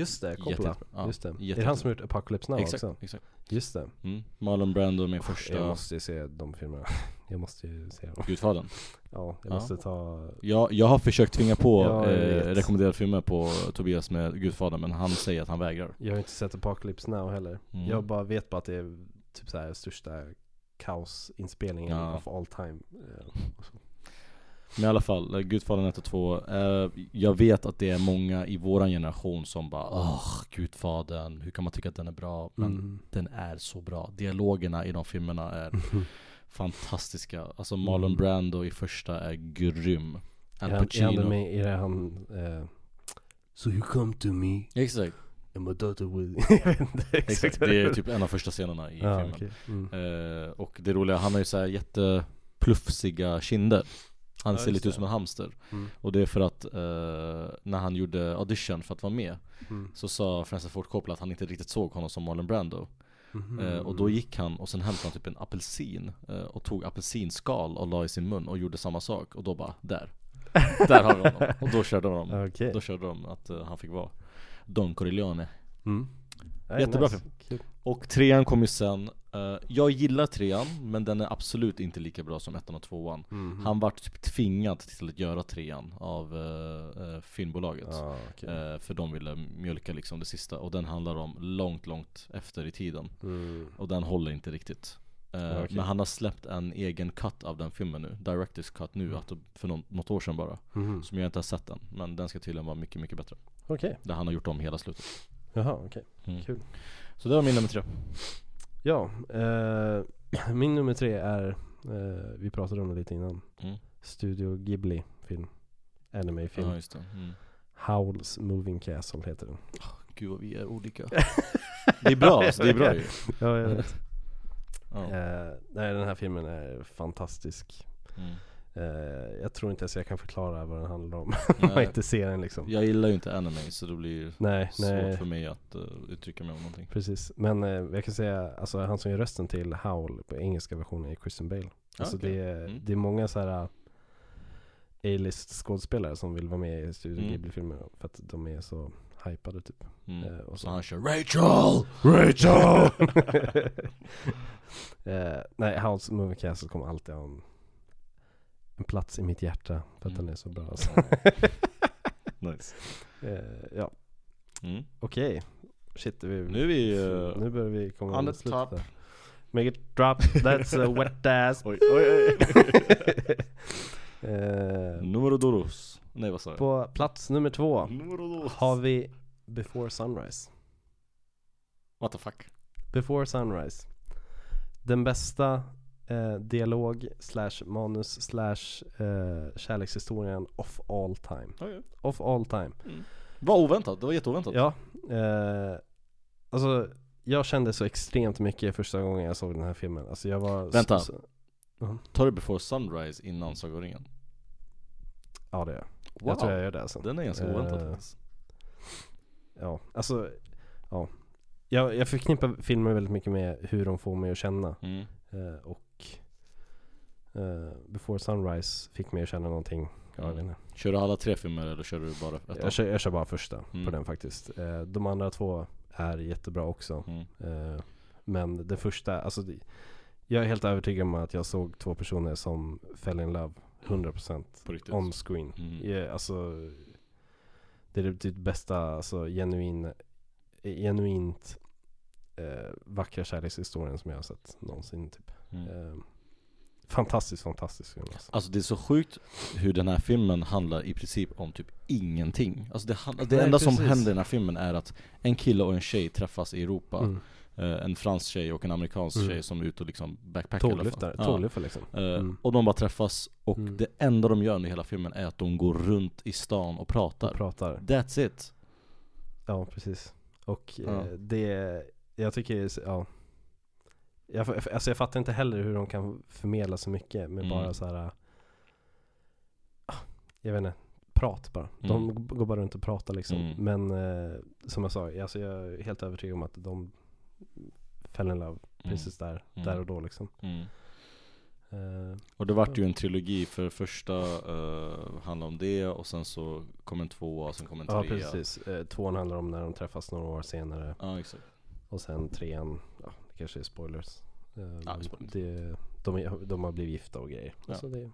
Just 0.00 0.20
det, 0.20 0.36
Coppola. 0.36 0.76
Ja, 0.94 1.06
Just 1.06 1.22
det. 1.22 1.28
Är 1.28 1.54
det 1.56 1.64
han 1.64 1.76
som 1.76 1.88
har 1.88 1.94
gjort 1.96 2.04
Apocalypse 2.04 2.52
Now 2.52 2.60
exakt, 2.60 2.84
också? 2.84 3.04
exakt. 3.04 3.24
Just 3.48 3.74
det. 3.74 3.88
Mm. 4.02 4.22
Marlon 4.38 4.72
Brando 4.72 5.02
min 5.06 5.14
Jag 5.14 5.24
första 5.24 5.66
måste 5.66 5.94
ju 5.94 6.00
se 6.00 6.26
de 6.26 6.54
filmerna. 6.54 6.84
Jag 7.28 7.40
måste 7.40 7.66
ju 7.66 7.90
se 7.90 8.06
dem. 8.06 8.24
Gudfadern. 8.26 8.66
Ja, 9.10 9.36
jag 9.42 9.50
Ja. 9.50 9.54
måste 9.54 9.76
ta... 9.76 10.28
Jag, 10.42 10.72
jag 10.72 10.86
har 10.86 10.98
försökt 10.98 11.32
tvinga 11.32 11.56
på 11.56 11.82
Ja, 11.84 12.10
jag 12.10 12.36
eh, 12.36 12.54
rekommenderade 12.54 12.92
filmer 12.96 13.20
på 13.20 13.48
Tobias 13.74 14.10
med 14.10 14.40
Gudfadern 14.40 14.80
men 14.80 14.92
han 14.92 15.10
säger 15.10 15.42
att 15.42 15.48
han 15.48 15.58
vägrar. 15.58 15.94
Jag 15.98 16.12
har 16.12 16.18
inte 16.18 16.30
sett 16.30 16.54
Apocalypse 16.54 17.10
Now 17.10 17.30
heller. 17.30 17.58
Mm. 17.72 17.86
Jag 17.88 18.04
bara 18.04 18.22
vet 18.24 18.50
bara 18.50 18.58
att 18.58 18.64
det 18.64 18.74
är 18.74 19.06
typ 19.32 19.50
så 19.50 19.58
här 19.58 19.72
största 19.72 20.10
kaosinspelningen 20.76 21.96
Ja. 21.96 22.16
of 22.16 22.28
all 22.28 22.46
time. 22.46 22.78
Men 24.76 24.84
i 24.84 24.88
alla 24.88 25.00
fall, 25.00 25.34
eh, 25.34 25.40
Gudfadern 25.40 25.84
1 25.86 25.98
och 25.98 26.04
2. 26.04 26.44
Eh, 26.46 26.90
jag 27.12 27.38
vet 27.38 27.66
att 27.66 27.78
det 27.78 27.90
är 27.90 27.98
många 27.98 28.46
i 28.46 28.56
våran 28.56 28.88
generation 28.90 29.46
som 29.46 29.70
bara 29.70 29.90
Åh, 29.90 30.42
Gudfadern, 30.50 31.40
hur 31.40 31.50
kan 31.50 31.64
man 31.64 31.72
tycka 31.72 31.88
att 31.88 31.94
den 31.96 32.08
är 32.08 32.12
bra? 32.12 32.50
Men 32.54 32.72
Mm. 32.72 32.98
den 33.10 33.26
är 33.26 33.56
så 33.56 33.80
bra. 33.80 34.10
Dialogerna 34.16 34.86
i 34.86 34.92
de 34.92 35.04
filmerna 35.04 35.50
är 35.50 35.70
fantastiska. 36.48 37.46
Alltså 37.56 37.76
Marlon 37.76 38.04
Mm. 38.12 38.16
Brando 38.16 38.64
i 38.64 38.70
första 38.70 39.20
är 39.20 39.34
grym. 39.34 40.14
Al 40.14 40.20
han, 40.58 40.70
är 40.70 40.78
Pacino. 40.84 41.28
med 41.28 41.54
i 41.54 41.58
det 41.58 41.70
han... 41.70 42.26
Eh, 42.30 42.66
so 43.54 43.70
you 43.70 43.80
come 43.80 44.14
to 44.14 44.28
me. 44.32 44.62
Exakt. 44.74 45.16
I'm 45.54 45.70
a 45.70 45.74
daughter 45.78 46.04
inte 46.80 47.04
Exakt, 47.18 47.60
det 47.60 47.80
är 47.82 47.94
typ 47.94 48.08
en 48.08 48.22
av 48.22 48.26
första 48.26 48.50
scenerna 48.50 48.92
i 48.92 48.98
ja, 49.02 49.18
filmen 49.18 49.34
okej. 49.34 49.50
mm. 49.68 50.44
eh, 50.44 50.50
Och 50.50 50.76
det 50.82 50.92
roliga, 50.92 51.16
han 51.16 51.32
har 51.32 51.38
ju 51.38 51.44
såhär 51.44 51.66
jätteplufsiga 51.66 53.40
kinder 53.40 53.82
Han 54.44 54.54
Ja, 54.54 54.58
ser 54.60 54.72
lite 54.72 54.88
ut 54.88 54.94
som 54.94 55.04
en 55.04 55.10
hamster 55.10 55.50
Mm. 55.72 55.88
Och 56.00 56.12
det 56.12 56.20
är 56.22 56.26
för 56.26 56.40
att 56.40 56.64
eh, 56.64 57.54
när 57.62 57.78
han 57.78 57.96
gjorde 57.96 58.36
audition 58.36 58.82
för 58.82 58.94
att 58.94 59.02
vara 59.02 59.12
med 59.12 59.36
Mm. 59.70 59.88
Så 59.94 60.08
sa 60.08 60.44
Francis 60.44 60.70
Ford 60.72 60.88
Coppola 60.88 61.14
att 61.14 61.20
han 61.20 61.30
inte 61.30 61.46
riktigt 61.46 61.68
såg 61.68 61.92
honom 61.92 62.10
som 62.10 62.22
Marlon 62.22 62.46
Brando 62.46 62.88
Mhm. 63.32 63.58
eh, 63.58 63.78
Och 63.78 63.96
då 63.96 64.10
gick 64.10 64.36
han 64.36 64.56
och 64.56 64.68
sen 64.68 64.80
hämtade 64.80 65.02
han 65.08 65.12
typ 65.12 65.26
en 65.26 65.36
apelsin 65.38 66.12
eh, 66.28 66.34
Och 66.42 66.62
tog 66.62 66.84
apelsinskal 66.84 67.76
och 67.76 67.86
la 67.88 68.04
i 68.04 68.08
sin 68.08 68.28
mun 68.28 68.48
och 68.48 68.58
gjorde 68.58 68.78
samma 68.78 69.00
sak 69.00 69.34
Och 69.34 69.44
då 69.44 69.54
bara, 69.54 69.74
där 69.80 70.10
Där 70.88 71.02
har 71.02 71.14
vi 71.16 71.22
honom 71.30 71.54
Och 71.60 71.70
då 71.70 71.84
körde 71.84 72.08
de 72.08 72.46
Okej 72.48 72.70
Då 72.72 72.80
körde 72.80 73.06
de 73.06 73.26
att 73.26 73.50
eh, 73.50 73.64
han 73.64 73.78
fick 73.78 73.90
vara 73.90 74.08
Don 74.66 74.94
Corleone 74.94 75.48
mm. 75.86 76.08
Jättebra 76.78 77.06
nice. 77.08 77.20
Kul. 77.48 77.62
Och 77.82 78.08
trean 78.08 78.44
kom 78.44 78.60
ju 78.60 78.66
sen 78.66 79.10
eh, 79.32 79.56
Jag 79.68 79.90
gillar 79.90 80.26
trean 80.26 80.66
men 80.80 81.04
den 81.04 81.20
är 81.20 81.32
absolut 81.32 81.80
inte 81.80 82.00
lika 82.00 82.22
bra 82.22 82.40
som 82.40 82.54
ettan 82.56 82.74
och 82.74 82.82
tvåan 82.82 83.24
Mhm. 83.28 83.60
Han 83.64 83.80
vart 83.80 84.02
typ 84.02 84.20
tvingad 84.22 84.78
till 84.78 85.08
att 85.08 85.18
göra 85.18 85.42
trean 85.42 85.94
av 85.98 86.36
eh, 86.36 87.20
filmbolaget 87.20 87.88
Ja, 87.90 88.16
okej. 88.30 88.48
eh, 88.48 88.78
För 88.78 88.94
de 88.94 89.12
ville 89.12 89.36
mjölka 89.36 89.92
liksom 89.92 90.20
det 90.20 90.26
sista 90.26 90.58
Och 90.58 90.70
den 90.70 90.84
handlar 90.84 91.16
om 91.16 91.36
långt, 91.40 91.86
långt 91.86 92.28
efter 92.32 92.66
i 92.66 92.70
tiden 92.72 93.10
Mm. 93.22 93.66
Och 93.76 93.88
den 93.88 94.02
håller 94.02 94.30
inte 94.30 94.50
riktigt 94.50 94.96
Ja, 95.32 95.62
okej. 95.64 95.76
Men 95.76 95.84
han 95.84 95.98
har 95.98 96.06
släppt 96.06 96.46
en 96.46 96.72
egen 96.72 97.10
cut 97.12 97.44
av 97.44 97.56
den 97.56 97.70
filmen 97.70 98.02
nu 98.02 98.16
Directors 98.20 98.70
cut 98.70 98.94
nu, 98.94 99.04
Mm. 99.04 99.22
för 99.54 99.68
någon, 99.68 99.82
något 99.88 100.10
år 100.10 100.20
sedan 100.20 100.36
bara 100.36 100.58
Mhm. 100.72 101.02
Som 101.02 101.18
jag 101.18 101.26
inte 101.28 101.38
har 101.38 101.42
sett 101.42 101.70
än 101.70 101.78
Men 101.92 102.16
den 102.16 102.28
ska 102.28 102.38
tydligen 102.38 102.66
vara 102.66 102.74
mycket, 102.76 103.00
mycket 103.02 103.16
bättre 103.16 103.36
Okej, 103.66 103.98
Där 104.02 104.14
han 104.14 104.26
har 104.26 104.34
gjort 104.34 104.46
om 104.46 104.60
hela 104.60 104.78
slutet 104.78 105.04
jaha 105.52 105.72
okej. 105.74 106.04
mm. 106.24 106.42
Kul. 106.42 106.60
Så 107.16 107.28
det 107.28 107.34
var 107.34 107.42
min 107.42 107.54
nummer 107.54 107.68
tre 107.68 107.82
Ja, 108.82 109.10
eh, 109.28 110.02
min 110.54 110.74
nummer 110.74 110.94
tre 110.94 111.12
är, 111.12 111.48
eh, 111.84 112.38
vi 112.38 112.50
pratade 112.50 112.80
om 112.80 112.88
det 112.88 112.94
lite 112.94 113.14
innan. 113.14 113.40
Mm. 113.60 113.76
Studio 114.00 114.56
Ghibli 114.56 115.04
film. 115.24 115.46
Anime 116.12 116.48
film. 116.48 116.68
Ja 116.68 116.74
just 116.74 116.92
det 116.92 116.98
mm. 117.14 117.30
Howl's 117.86 118.40
Moving 118.40 118.80
Castle 118.80 119.22
heter 119.26 119.46
den. 119.46 119.56
Gud 120.14 120.30
vad 120.30 120.40
vi 120.40 120.54
är 120.54 120.64
olika 120.66 121.04
Det 122.02 122.12
är 122.12 122.16
bra 122.16 122.42
alltså, 122.44 122.62
det 122.62 122.70
är 122.70 122.74
bra 122.74 122.94
ju 122.94 123.02
Ja, 123.38 123.58
jag 123.58 123.68
vet. 123.68 123.94
ja. 124.92 125.04
Eh, 125.04 125.54
nej, 125.70 125.94
den 125.94 126.08
här 126.08 126.14
filmen 126.14 126.44
är 126.44 126.82
fantastisk. 126.82 127.86
mm. 128.16 128.30
Eh, 128.74 128.82
jag 129.42 129.52
tror 129.52 129.70
inte 129.70 129.82
ens 129.82 129.96
jag 129.96 130.06
kan 130.06 130.18
förklara 130.18 130.64
vad 130.64 130.78
den 130.80 130.86
handlar 130.90 131.18
om. 131.18 131.32
om 131.62 131.68
man 131.74 131.82
inte 131.82 132.02
ser 132.02 132.30
den 132.30 132.40
liksom. 132.40 132.70
Jag 132.70 132.84
gillar 132.84 133.08
ju 133.08 133.14
inte 133.14 133.36
anime 133.36 133.56
så 133.56 133.86
det 133.86 133.94
blir 133.96 134.32
Nej, 134.38 134.68
svårt 134.72 134.86
nej. 134.90 135.16
för 135.16 135.24
mig 135.24 135.46
att 135.46 135.74
uh, 135.74 135.82
uttrycka 136.08 136.44
mig 136.44 136.52
om 136.52 136.58
någonting 136.58 136.86
Precis, 136.86 137.32
men 137.36 137.62
eh, 137.64 137.70
jag 137.70 138.04
kan 138.04 138.14
säga, 138.14 138.54
alltså 138.58 138.78
han 138.78 138.98
som 138.98 139.10
gör 139.10 139.18
rösten 139.18 139.48
till 139.48 139.72
Howl 139.74 140.22
på 140.26 140.36
engelska 140.36 140.76
versionen 140.76 141.10
är 141.10 141.14
Christian 141.14 141.48
Bale. 141.48 141.70
Alltså 141.98 142.16
okej. 142.16 142.30
det, 142.32 142.42
är, 142.44 142.64
Mm. 142.66 142.80
det 142.84 142.92
är 142.92 142.96
många 142.96 143.28
så 143.28 143.40
här 143.40 143.62
uh, 143.62 143.68
A-list 145.02 145.50
skådespelare 145.66 146.16
som 146.16 146.34
vill 146.34 146.48
vara 146.48 146.60
med 146.60 146.84
i 146.88 146.92
Studio 146.92 147.18
Mm. 147.18 147.30
Ghibli-filmer 147.30 147.76
för 147.98 148.06
att 148.06 148.20
de 148.22 148.46
är 148.46 148.60
så 148.60 148.90
hypade 149.24 149.60
typ. 149.60 149.84
mm. 150.06 150.40
Och 150.40 150.58
Så 150.60 150.66
så- 150.66 150.70
han 150.70 150.82
kör 150.82 150.98
Rachel! 150.98 151.86
Rachel! 152.12 152.90
nej, 155.56 155.80
House 155.80 156.12
Moving 156.12 156.36
Castle 156.36 156.68
kommer 156.68 156.86
alltid 156.86 157.14
ha 157.14 157.24
en, 157.24 157.42
en 158.80 158.84
plats 158.84 159.18
i 159.18 159.22
mitt 159.22 159.42
hjärta 159.42 159.82
för 160.00 160.08
att 160.08 160.14
Mm. 160.14 160.26
den 160.26 160.28
är 160.28 160.36
så 160.36 160.48
bra 160.48 160.64
alltså. 160.70 160.90
Nice 162.38 162.74
eh, 163.22 163.68
Ja, 163.76 163.90
mm. 164.62 164.84
okej. 165.00 165.42
Shit, 165.94 166.24
vi, 166.24 166.42
Nu 166.42 166.62
är 166.62 166.66
vi 166.66 166.98
uh, 166.98 167.36
nu 167.38 167.50
börjar 167.50 167.68
vi 167.68 167.90
komma 167.90 168.18
on 168.18 168.24
mot 168.24 168.34
the 168.34 168.40
slutet 168.40 168.60
top. 168.60 168.70
där. 168.70 168.82
Make 169.50 169.66
it 169.66 169.96
drop, 169.96 170.18
that's 170.22 170.84
a 170.88 170.92
wet 170.96 171.26
ass 171.50 171.62
Oj, 171.64 171.78
oj, 171.92 172.04
oj. 172.06 172.36
eh, 174.30 175.02
Numero 175.02 175.36
dos 175.36 176.00
Nej 176.12 176.30
vad 176.30 176.40
sa 176.40 176.50
jag? 176.50 176.58
På 176.58 176.90
plats 176.94 177.30
nummer 177.30 177.50
två 177.50 177.78
har 178.50 178.76
vi 178.76 179.10
Before 179.44 179.90
Sunrise 179.90 180.50
What 181.98 182.12
the 182.12 182.18
fuck? 182.18 182.46
Before 182.92 183.26
Sunrise 183.26 183.86
Den 184.82 185.04
bästa 185.04 185.62
eh, 186.10 186.34
dialog 186.34 187.08
slash 187.18 187.64
manus 187.66 188.22
slash 188.22 188.82
eh, 188.98 189.56
kärlekshistorien 189.56 190.46
of 190.56 190.80
all 190.88 191.16
time. 191.16 191.52
Okay. 191.54 191.82
Of 192.00 192.20
all 192.20 192.44
time. 192.44 192.70
Var 193.40 193.56
oväntat, 193.56 194.00
det 194.00 194.06
var 194.06 194.12
jätteoväntat. 194.12 194.54
Ja, 194.54 194.74
eh, 195.10 195.78
alltså 196.50 196.88
jag 197.24 197.44
kände 197.46 197.72
så 197.72 197.84
extremt 197.84 198.38
mycket 198.40 198.76
första 198.76 199.02
gången 199.02 199.24
jag 199.24 199.36
såg 199.36 199.54
den 199.54 199.62
här 199.62 199.74
filmen. 199.74 200.08
Alltså 200.08 200.28
jag 200.28 200.40
var 200.40 200.64
Vänta. 200.64 200.98
Så, 200.98 201.20
så, 201.78 201.98
Tar 202.12 202.24
du 202.24 202.30
Before 202.30 202.58
Sunrise 202.58 203.26
innan 203.26 203.56
Saga 203.56 203.74
om 203.74 203.80
ringen? 203.80 204.08
ja 205.50 205.64
det 205.64 205.72
är 205.72 205.76
jag. 205.76 205.86
Wow, 206.20 206.28
Jag 206.28 206.38
tror 206.38 206.52
jag 206.52 206.62
gör 206.62 206.70
det 206.70 206.82
alltså 206.82 207.00
den 207.00 207.18
är 207.18 207.24
ganska 207.24 207.44
Eh, 207.44 207.54
oväntad 207.54 207.90
faktiskt. 207.90 208.16
Ja, 209.60 209.80
alltså 209.94 210.30
Ja. 210.90 211.08
Jag, 211.68 211.94
jag 211.96 212.08
förknippar 212.08 212.62
filmer 212.62 212.92
väldigt 212.92 213.12
mycket 213.12 213.32
med 213.32 213.58
hur 213.60 213.84
de 213.84 213.98
får 213.98 214.16
mig 214.16 214.30
att 214.30 214.38
känna. 214.38 214.76
Mm. 214.82 215.04
Eh, 215.30 215.60
och 215.64 215.82
eh, 217.34 217.72
Before 217.88 218.18
Sunrise 218.18 218.90
fick 218.92 219.12
mig 219.12 219.22
att 219.22 219.28
känna 219.28 219.48
någonting 219.48 219.88
ja, 220.16 220.26
jag, 220.26 220.34
vet 220.34 220.42
inte. 220.42 220.56
Kör 220.74 220.92
du 220.92 220.98
alla 220.98 221.16
tre 221.16 221.36
filmer 221.36 221.66
eller 221.66 221.82
kör 221.82 222.00
du 222.00 222.12
bara 222.20 222.36
ettan? 222.36 222.56
jag, 222.60 222.72
kör, 222.72 222.86
jag 222.86 223.00
kör 223.00 223.10
bara 223.10 223.24
första 223.24 223.64
Mm. 223.72 223.84
på 223.84 223.90
den 223.90 224.04
faktiskt 224.04 224.58
eh, 224.58 224.80
De 224.80 225.06
andra 225.06 225.30
två 225.30 225.66
är 225.90 226.18
jättebra 226.18 226.62
också 226.64 227.04
Mm. 227.06 227.74
eh, 227.74 227.80
Men 228.24 228.66
det 228.66 228.76
första, 228.76 229.20
alltså 229.20 229.42
det, 229.42 229.58
Jag 230.26 230.44
är 230.44 230.48
helt 230.48 230.64
övertygad 230.64 231.02
om 231.02 231.14
att 231.14 231.34
jag 231.34 231.46
såg 231.46 231.78
två 231.78 231.94
personer 231.94 232.34
som 232.34 232.78
fell 232.96 233.20
in 233.20 233.32
love 233.32 233.54
100% 233.86 234.44
På 234.64 234.72
riktigt? 234.72 234.94
on 234.94 235.12
screen 235.12 235.52
Mm. 235.58 235.90
ja, 235.90 236.12
Alltså 236.12 236.34
Det 237.92 238.00
är 238.00 238.04
det, 238.04 238.12
det 238.12 238.32
bästa, 238.32 238.78
alltså 238.78 239.24
genuin 239.26 239.92
Genuint 240.62 241.58
vackra 242.84 243.24
kärlekshistorien 243.24 243.98
som 243.98 244.10
jag 244.10 244.18
har 244.18 244.22
sett 244.22 244.56
någonsin 244.60 245.10
typ 245.10 245.30
Mm. 245.52 246.02
Fantastiskt, 246.90 247.42
fantastisk 247.42 247.94
film 247.94 248.06
alltså. 248.12 248.32
Alltså 248.32 248.50
det 248.50 248.58
är 248.58 248.62
så 248.62 248.76
sjukt 248.76 249.18
hur 249.56 249.72
den 249.72 249.88
här 249.88 249.98
filmen 249.98 250.42
handlar 250.42 250.84
i 250.84 250.94
princip 250.94 251.40
om 251.40 251.52
typ 251.52 251.66
ingenting 251.86 252.68
Alltså 252.72 252.88
det, 252.88 252.94
handlar, 252.94 253.24
det 253.24 253.36
Nej, 253.36 253.44
enda 253.44 253.58
som 253.58 253.76
precis. 253.76 253.88
händer 253.88 254.06
i 254.06 254.08
den 254.10 254.16
här 254.16 254.24
filmen 254.24 254.56
är 254.56 254.74
att 254.74 254.94
en 255.22 255.34
kille 255.34 255.64
och 255.64 255.74
en 255.74 255.80
tjej 255.80 256.08
träffas 256.08 256.54
i 256.54 256.62
Europa 256.62 256.98
Mm. 256.98 257.20
eh, 257.56 257.84
En 257.84 257.96
fransk 257.96 258.26
tjej 258.26 258.52
och 258.52 258.64
en 258.64 258.70
amerikansk 258.70 259.16
Mm. 259.16 259.28
tjej 259.28 259.42
som 259.42 259.60
är 259.60 259.64
ute 259.64 259.82
och 259.82 259.86
liksom 259.86 260.16
backpackar. 260.22 260.68
Tåglyftare, 260.70 261.14
Ja. 261.18 261.24
tåglyftare 261.24 261.62
liksom. 261.62 261.82
Eh, 261.92 261.98
Mm. 262.02 262.36
Och 262.42 262.52
de 262.52 262.64
bara 262.64 262.72
träffas 262.76 263.30
och 263.44 263.58
Mm. 263.58 263.76
det 263.76 263.86
enda 263.98 264.28
de 264.28 264.42
gör 264.42 264.54
under 264.54 264.68
hela 264.68 264.84
filmen 264.84 265.12
är 265.12 265.26
att 265.26 265.38
de 265.38 265.56
går 265.56 265.74
runt 265.74 266.20
i 266.24 266.32
stan 266.32 266.78
och 266.78 266.88
pratar 266.88 267.30
Och 267.30 267.36
pratar. 267.36 267.76
That's 267.76 268.26
it 268.26 268.52
Ja, 269.46 269.64
precis. 269.64 270.14
Och 270.44 270.72
Ja. 270.86 270.90
eh, 271.00 271.04
det, 271.18 271.82
jag 272.16 272.34
tycker, 272.34 272.68
ja. 272.84 273.06
Jag, 274.32 274.48
alltså 274.72 274.90
jag 274.90 274.96
fattar 274.96 275.20
inte 275.20 275.32
heller 275.32 275.62
hur 275.62 275.74
de 275.74 275.86
kan 275.86 276.22
förmedla 276.28 276.76
så 276.76 276.90
mycket 276.90 277.30
med 277.30 277.44
Mm. 277.44 277.48
bara 277.48 277.74
så 277.74 277.86
här. 277.86 278.10
ah, 279.86 279.94
Jag 280.40 280.52
vet 280.52 280.58
inte, 280.58 280.72
prat 281.12 281.52
bara. 281.52 281.68
De 281.80 282.02
Mm. 282.10 282.26
går 282.26 282.46
bara 282.46 282.60
runt 282.60 282.74
och 282.74 282.82
pratar 282.82 283.14
liksom. 283.14 283.36
Mm. 283.36 283.64
Men 283.88 283.90
eh, 284.30 284.36
som 284.66 284.82
jag 284.82 284.92
sa, 284.92 285.20
alltså 285.22 285.38
jag 285.38 285.52
är 285.52 285.82
helt 285.82 286.02
övertygad 286.02 286.34
om 286.34 286.42
att 286.42 286.54
de 286.54 286.90
fell 288.04 288.30
in 288.30 288.38
love 288.38 288.58
precis 288.84 289.18
där, 289.18 289.44
Mm. 289.54 289.66
där 289.66 289.78
och 289.78 289.86
då 289.86 290.00
liksom. 290.00 290.28
mm. 290.40 290.64
Eh, 291.72 292.16
Och 292.36 292.46
det 292.46 292.52
vart 292.54 292.78
ju 292.78 292.84
en 292.84 292.94
trilogi 292.94 293.46
för 293.46 293.68
första 293.70 294.14
uh, 294.52 295.20
handlade 295.22 295.48
om 295.48 295.58
det 295.58 295.86
och 295.86 296.06
sen 296.06 296.24
så 296.24 296.64
kom 296.84 297.00
en 297.00 297.08
tvåa 297.08 297.48
och 297.48 297.54
sen 297.54 297.66
kom 297.66 297.80
en 297.80 297.86
trea 297.86 297.96
ja, 298.02 298.08
precis. 298.08 298.58
Eh, 298.58 298.84
tvåan 298.84 299.16
handlar 299.16 299.36
om 299.36 299.50
när 299.50 299.60
de 299.60 299.72
träffas 299.72 300.12
några 300.12 300.24
år 300.24 300.42
senare. 300.42 300.94
Ja 301.00 301.20
exakt 301.20 301.42
Och 301.88 302.00
sen 302.00 302.28
trean, 302.28 302.80
ja 303.02 303.12
kanske 303.40 303.58
är 303.60 303.64
spoilers. 303.64 304.18
Eh, 304.56 304.80
Ja, 304.84 305.02
spoilers. 305.02 305.32
det, 305.32 305.76
de, 306.04 306.16
är- 306.16 306.46
de 306.46 306.64
har 306.64 306.72
blivit 306.72 306.92
gifta 306.92 307.18
och 307.18 307.30
grejer. 307.30 307.54
Ja. 307.66 307.72
Alltså 307.72 307.88
det, 307.88 307.98
mm. 307.98 308.10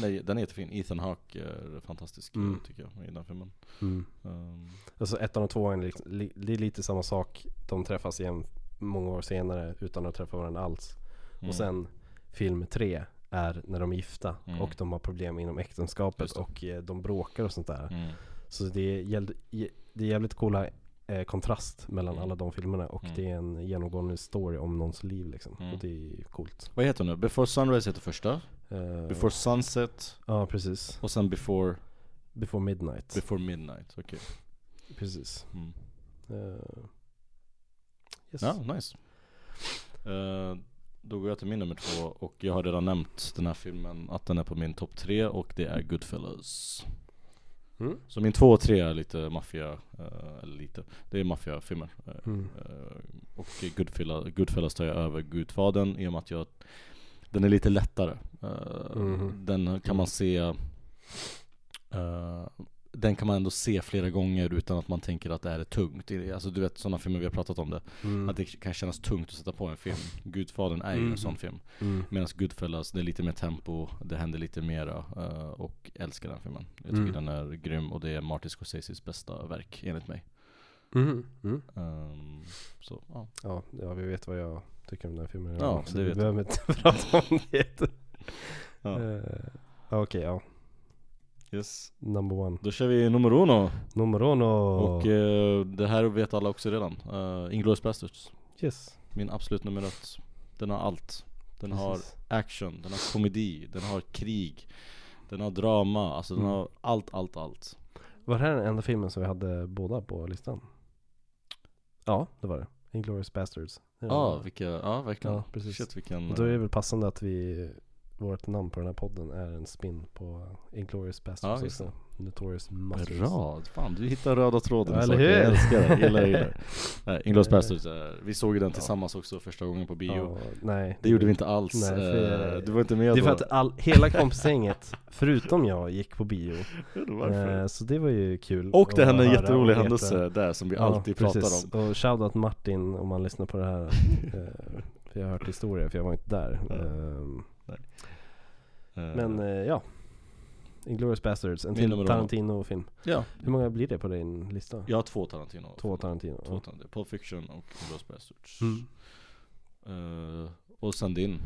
Nej, 0.00 0.20
den 0.22 0.36
är 0.36 0.40
jättefin, 0.40 0.68
Ethan 0.72 0.98
Hawke 0.98 1.40
är 1.42 1.80
fantastisk 1.80 2.36
Mm. 2.36 2.60
tycker 2.66 2.82
jag 2.82 3.08
i 3.08 3.10
den 3.10 3.24
filmen 3.24 3.52
mm. 3.82 4.06
um, 4.22 4.68
Alltså 4.98 5.18
ettan 5.20 5.42
och 5.42 5.50
tvåan, 5.50 5.80
är 5.80 5.86
liksom, 5.86 6.12
li, 6.12 6.32
det 6.34 6.52
är 6.52 6.58
lite 6.58 6.82
samma 6.82 7.02
sak. 7.02 7.46
De 7.68 7.84
träffas 7.84 8.20
igen 8.20 8.46
många 8.78 9.10
år 9.10 9.22
senare 9.22 9.74
utan 9.80 10.06
att 10.06 10.14
träffa 10.14 10.36
varandra 10.36 10.60
alls. 10.60 10.96
mm. 11.38 11.48
Och 11.48 11.54
sen 11.54 11.86
film 12.32 12.66
tre 12.70 13.04
är 13.30 13.62
när 13.64 13.80
de 13.80 13.92
är 13.92 13.96
gifta 13.96 14.36
Mm. 14.46 14.60
och 14.60 14.74
de 14.78 14.92
har 14.92 14.98
problem 14.98 15.38
inom 15.38 15.58
äktenskapet 15.58 16.32
och 16.32 16.64
eh, 16.64 16.82
de 16.82 17.02
bråkar 17.02 17.44
och 17.44 17.52
sånt 17.52 17.66
där. 17.66 17.86
mm. 17.92 18.10
Så 18.48 18.64
det 18.64 18.80
är, 19.00 19.26
det 19.92 20.04
är 20.04 20.08
jävligt 20.08 20.34
coola 20.34 20.68
eh, 21.06 21.24
kontrast 21.24 21.88
mellan 21.88 22.14
Mm. 22.14 22.22
alla 22.24 22.34
de 22.34 22.52
filmerna 22.52 22.86
och 22.86 23.04
Mm. 23.04 23.16
det 23.16 23.30
är 23.30 23.36
en 23.36 23.66
genomgående 23.66 24.16
story 24.16 24.56
om 24.56 24.78
någons 24.78 25.02
liv 25.04 25.26
liksom. 25.28 25.56
Mm. 25.60 25.72
Och 25.74 25.78
det 25.80 25.88
är 26.18 26.22
coolt. 26.24 26.70
Vad 26.74 26.86
heter 26.86 27.04
den 27.04 27.12
nu? 27.14 27.16
Before 27.16 27.46
Sunrise 27.46 27.90
heter 27.90 28.00
första 28.00 28.40
Eh, 28.68 29.06
Before 29.08 29.30
Sunset 29.30 30.16
Ja 30.26 30.46
precis. 30.46 30.98
och 31.02 31.10
sen 31.10 31.28
Before 31.30 31.76
Before 32.32 32.62
Midnight. 32.64 33.14
Before 33.14 33.40
Midnight, 33.42 33.94
okej 33.98 34.18
precis. 34.98 35.46
mm. 35.54 35.72
Eh, 36.28 36.84
yes. 38.32 38.42
Ja, 38.42 38.74
nice. 38.74 38.96
Eh, 40.04 40.56
då 41.02 41.18
går 41.20 41.28
jag 41.28 41.38
till 41.38 41.46
min 41.48 41.58
nummer 41.58 41.74
två 41.74 42.04
och 42.06 42.34
jag 42.38 42.52
har 42.54 42.62
redan 42.62 42.84
nämnt 42.84 43.32
den 43.36 43.46
här 43.46 43.54
filmen 43.54 44.10
att 44.10 44.26
den 44.26 44.38
är 44.38 44.44
på 44.44 44.54
min 44.54 44.74
topp 44.74 44.96
tre 44.96 45.26
och 45.26 45.52
det 45.56 45.64
är 45.66 45.82
Goodfellas. 45.82 46.84
Mm. 47.78 47.96
Så 48.08 48.20
min 48.20 48.32
två 48.32 48.50
och 48.50 48.60
tre 48.60 48.80
är 48.80 48.94
lite 48.94 49.30
maffia, 49.30 49.72
eh, 49.98 50.42
eller 50.42 50.56
lite, 50.58 50.82
det 51.10 51.20
är 51.20 51.24
maffiafilmer. 51.24 51.88
Eh, 52.06 52.12
Mm. 52.26 52.48
eh, 52.58 52.96
och 53.34 53.46
Goodfellas, 53.76 54.24
Goodfellas 54.36 54.74
tar 54.74 54.84
jag 54.84 54.96
över 54.96 55.20
Gudfadern 55.22 55.96
i 55.98 56.08
och 56.08 56.12
med 56.12 56.18
att 56.18 56.30
jag 56.30 56.46
Den 57.30 57.44
är 57.44 57.48
lite 57.48 57.68
lättare. 57.70 58.16
Mhm. 58.94 59.32
Den 59.46 59.80
kan 59.80 59.96
man 59.96 60.06
se 60.06 60.36
eh, 61.90 62.46
Den 62.94 63.16
kan 63.16 63.26
man 63.26 63.36
ändå 63.36 63.50
se 63.50 63.82
flera 63.82 64.10
gånger 64.10 64.52
utan 64.54 64.78
att 64.78 64.88
man 64.88 65.00
tänker 65.00 65.30
att 65.30 65.42
det 65.42 65.50
här 65.50 65.58
är 65.60 65.64
tungt. 65.64 66.10
Alltså 66.34 66.50
du 66.50 66.60
vet 66.60 66.78
sådana 66.78 66.98
filmer 66.98 67.18
vi 67.18 67.24
har 67.24 67.32
pratat 67.32 67.58
om 67.58 67.70
det. 67.70 67.80
Mm. 68.04 68.28
Att 68.28 68.36
det 68.36 68.44
kan 68.44 68.74
kännas 68.74 68.98
tungt 68.98 69.28
att 69.28 69.34
sätta 69.34 69.52
på 69.52 69.66
en 69.66 69.76
film. 69.76 69.96
Gudfadern 70.24 70.82
är 70.82 70.94
ju 70.94 71.00
Mhm. 71.00 71.10
en 71.12 71.18
sån 71.18 71.36
film. 71.36 71.58
Mm. 71.80 72.04
Medan 72.08 72.28
Goodfellas, 72.36 72.92
det 72.92 73.00
är 73.00 73.02
lite 73.02 73.22
mer 73.22 73.32
tempo, 73.32 73.88
det 74.04 74.16
händer 74.16 74.38
lite 74.38 74.62
mera 74.62 75.04
eh, 75.16 75.48
och 75.50 75.90
älskar 75.94 76.28
den 76.28 76.40
filmen. 76.40 76.66
Jag 76.76 76.90
tycker 76.90 77.00
Mm. 77.00 77.12
den 77.12 77.28
är 77.28 77.54
grym 77.54 77.92
och 77.92 78.00
det 78.00 78.10
är 78.10 78.20
Martin 78.20 78.50
Scorseses 78.50 79.04
bästa 79.04 79.46
verk 79.46 79.82
enligt 79.86 80.08
mig. 80.08 80.24
Mm. 80.94 81.26
Mm. 81.44 81.62
Ehm, 81.76 82.44
så 82.80 83.02
ja. 83.12 83.28
Ja, 83.42 83.62
ja, 83.80 83.94
vi 83.94 84.02
vet 84.06 84.26
vad 84.26 84.38
jag 84.40 84.62
tycker 84.88 85.08
om 85.08 85.14
den 85.14 85.20
här 85.20 85.28
filmen. 85.32 85.56
Ja, 85.60 85.82
så 85.86 85.96
det 85.96 86.02
vi 86.02 86.08
vet 86.08 86.18
behöver 86.18 86.38
inte 86.40 86.58
prata 86.82 87.18
om 87.30 87.38
det. 87.50 87.80
ja. 88.82 89.00
Eh, 89.00 89.20
Okej, 89.88 90.20
ja. 90.22 90.40
Yes. 91.52 91.92
Number 91.98 92.36
one. 92.38 92.58
Då 92.62 92.70
kör 92.70 92.86
vi 92.88 93.10
nummer 93.10 93.32
uno. 93.32 93.70
Nummer 93.94 94.22
uno. 94.22 94.44
Och 94.44 95.06
eh, 95.06 95.64
det 95.64 95.86
här 95.86 96.04
vet 96.04 96.34
alla 96.34 96.48
också 96.48 96.70
redan. 96.70 96.92
Uh, 97.12 97.54
Inglourious 97.54 97.82
Basterds. 97.82 98.32
yes. 98.60 98.98
Min 99.10 99.30
absolut 99.30 99.64
nummer 99.64 99.82
ett. 99.82 100.16
Den 100.58 100.70
har 100.70 100.78
allt. 100.78 101.24
Den 101.60 101.72
har 101.72 101.94
Precis. 101.94 102.14
action, 102.28 102.82
den 102.82 102.92
har 102.92 103.12
komedi, 103.12 103.68
den 103.72 103.82
har 103.82 104.00
krig, 104.00 104.68
den 105.28 105.40
har 105.40 105.50
drama, 105.50 106.14
alltså 106.14 106.34
den 106.34 106.44
Mm. 106.44 106.54
har 106.56 106.68
allt, 106.80 107.14
allt, 107.14 107.36
allt. 107.36 107.78
Var 108.24 108.38
det 108.38 108.44
här 108.44 108.54
den 108.56 108.66
enda 108.66 108.82
filmen 108.82 109.10
som 109.10 109.22
vi 109.22 109.26
hade 109.26 109.66
båda 109.66 110.00
på 110.00 110.26
listan? 110.26 110.60
Ja, 112.04 112.26
det 112.40 112.46
var 112.46 112.58
det. 112.58 112.66
Inglourious 112.98 113.32
Basterds. 113.32 113.80
Ja, 113.98 114.34
det. 114.38 114.44
vilka, 114.44 114.64
ja 114.64 115.02
verkligen. 115.02 115.36
Ja, 115.36 115.44
precis. 115.52 115.76
Shit 115.76 115.96
vilken... 115.96 116.34
Då 116.34 116.42
är 116.42 116.48
det 116.48 116.58
väl 116.58 116.68
passande 116.68 117.06
att 117.06 117.22
vi 117.22 117.70
Vårt 118.18 118.46
namn 118.46 118.70
på 118.70 118.80
den 118.80 118.86
här 118.86 118.94
podden 118.94 119.30
är 119.30 119.46
en 119.56 119.66
spin 119.66 120.04
på 120.14 120.42
Inglourious 120.72 121.24
Basterds 121.24 121.60
Ja, 121.62 121.66
också. 121.66 121.92
Notorious 122.16 122.70
Masters. 122.70 123.18
Bra, 123.18 123.60
fan 123.74 123.94
du 123.98 124.08
hittar 124.08 124.36
röda 124.36 124.60
tråden 124.60 124.94
Ja, 124.94 125.02
eller 125.02 125.16
hur? 125.18 125.30
Jag 125.30 125.44
älskar 125.44 125.88
det, 125.96 126.02
gillar 126.06 126.20
det, 126.20 126.26
gillar 126.26 126.54
det. 127.04 127.22
Inglourious 127.24 127.46
Eh, 127.48 127.50
Basterds, 127.52 127.86
är- 127.86 128.24
vi 128.24 128.34
såg 128.34 128.54
ju 128.54 128.60
den 128.60 128.68
ja. 128.68 128.74
tillsammmas 128.74 129.14
också 129.14 129.40
första 129.40 129.66
gången 129.66 129.86
på 129.86 129.94
bio 129.94 130.12
Ja, 130.14 130.36
nej. 130.62 130.98
Det 131.02 131.08
gjorde 131.08 131.24
vi 131.26 131.30
inte 131.30 131.46
alls, 131.46 131.74
Nej, 131.74 131.90
för- 131.90 132.56
Eh, 132.56 132.62
du 132.62 132.72
var 132.72 132.80
inte 132.80 132.96
med 132.96 133.14
Det 133.16 133.20
är 133.20 133.22
för 133.22 133.30
att 133.30 133.52
all, 133.52 133.72
hela 133.78 134.10
kompisgänget, 134.10 134.92
förutom 135.10 135.64
jag, 135.64 135.90
gick 135.90 136.16
på 136.16 136.24
bio. 136.24 136.54
Eh, 137.32 137.66
så 137.66 137.84
det 137.84 137.98
var 137.98 138.08
ju 138.08 138.38
kul. 138.38 138.70
Och 138.72 138.92
det 138.96 139.04
hände 139.04 139.24
en 139.24 139.30
jätterolig 139.32 139.74
händelse 139.74 140.28
där 140.28 140.52
som 140.52 140.68
vi 140.68 140.76
alltid 140.76 141.16
pratar 141.16 141.40
precis. 141.40 141.74
om 141.74 141.88
Och 141.88 141.96
shoutout 141.96 142.34
Martin 142.34 142.94
om 142.94 143.08
man 143.08 143.22
lyssnar 143.22 143.46
på 143.46 143.56
det 143.58 143.64
här. 143.64 143.82
Eh, 144.34 144.80
för 145.12 145.20
jag 145.20 145.26
har 145.26 145.32
hört 145.32 145.48
historier, 145.48 145.88
för 145.88 145.98
jag 145.98 146.04
var 146.04 146.12
inte 146.12 146.30
där. 146.30 146.60
Ja. 147.66 147.74
Ehm, 147.74 147.80
Eh, 148.96 149.02
men 149.28 149.38
eh, 149.38 149.66
ja. 149.66 149.82
Inglourious 150.86 151.22
Basterds, 151.22 151.64
en 151.64 151.72
Min 151.72 151.90
till 151.90 152.06
Tarantino-film. 152.06 152.84
Ja, 153.04 153.24
Hur 153.42 153.50
många 153.50 153.70
blir 153.70 153.86
det 153.86 153.98
på 153.98 154.08
din 154.08 154.48
lista? 154.48 154.84
jag 154.86 154.96
har 154.96 155.02
två 155.02 155.26
Tarantino 155.26 155.74
Två 155.80 155.96
Tarantino. 155.96 156.36
Två. 156.46 156.60
Tarantino, 156.60 156.88
Pulp 156.90 157.08
Fiction 157.08 157.44
och 157.48 157.64
Inglourious 157.82 158.08
Basterds 158.08 158.60
Mm. 158.60 158.86
Eh, 160.44 160.50
Och 160.80 160.94
sen 160.94 161.14
din 161.14 161.38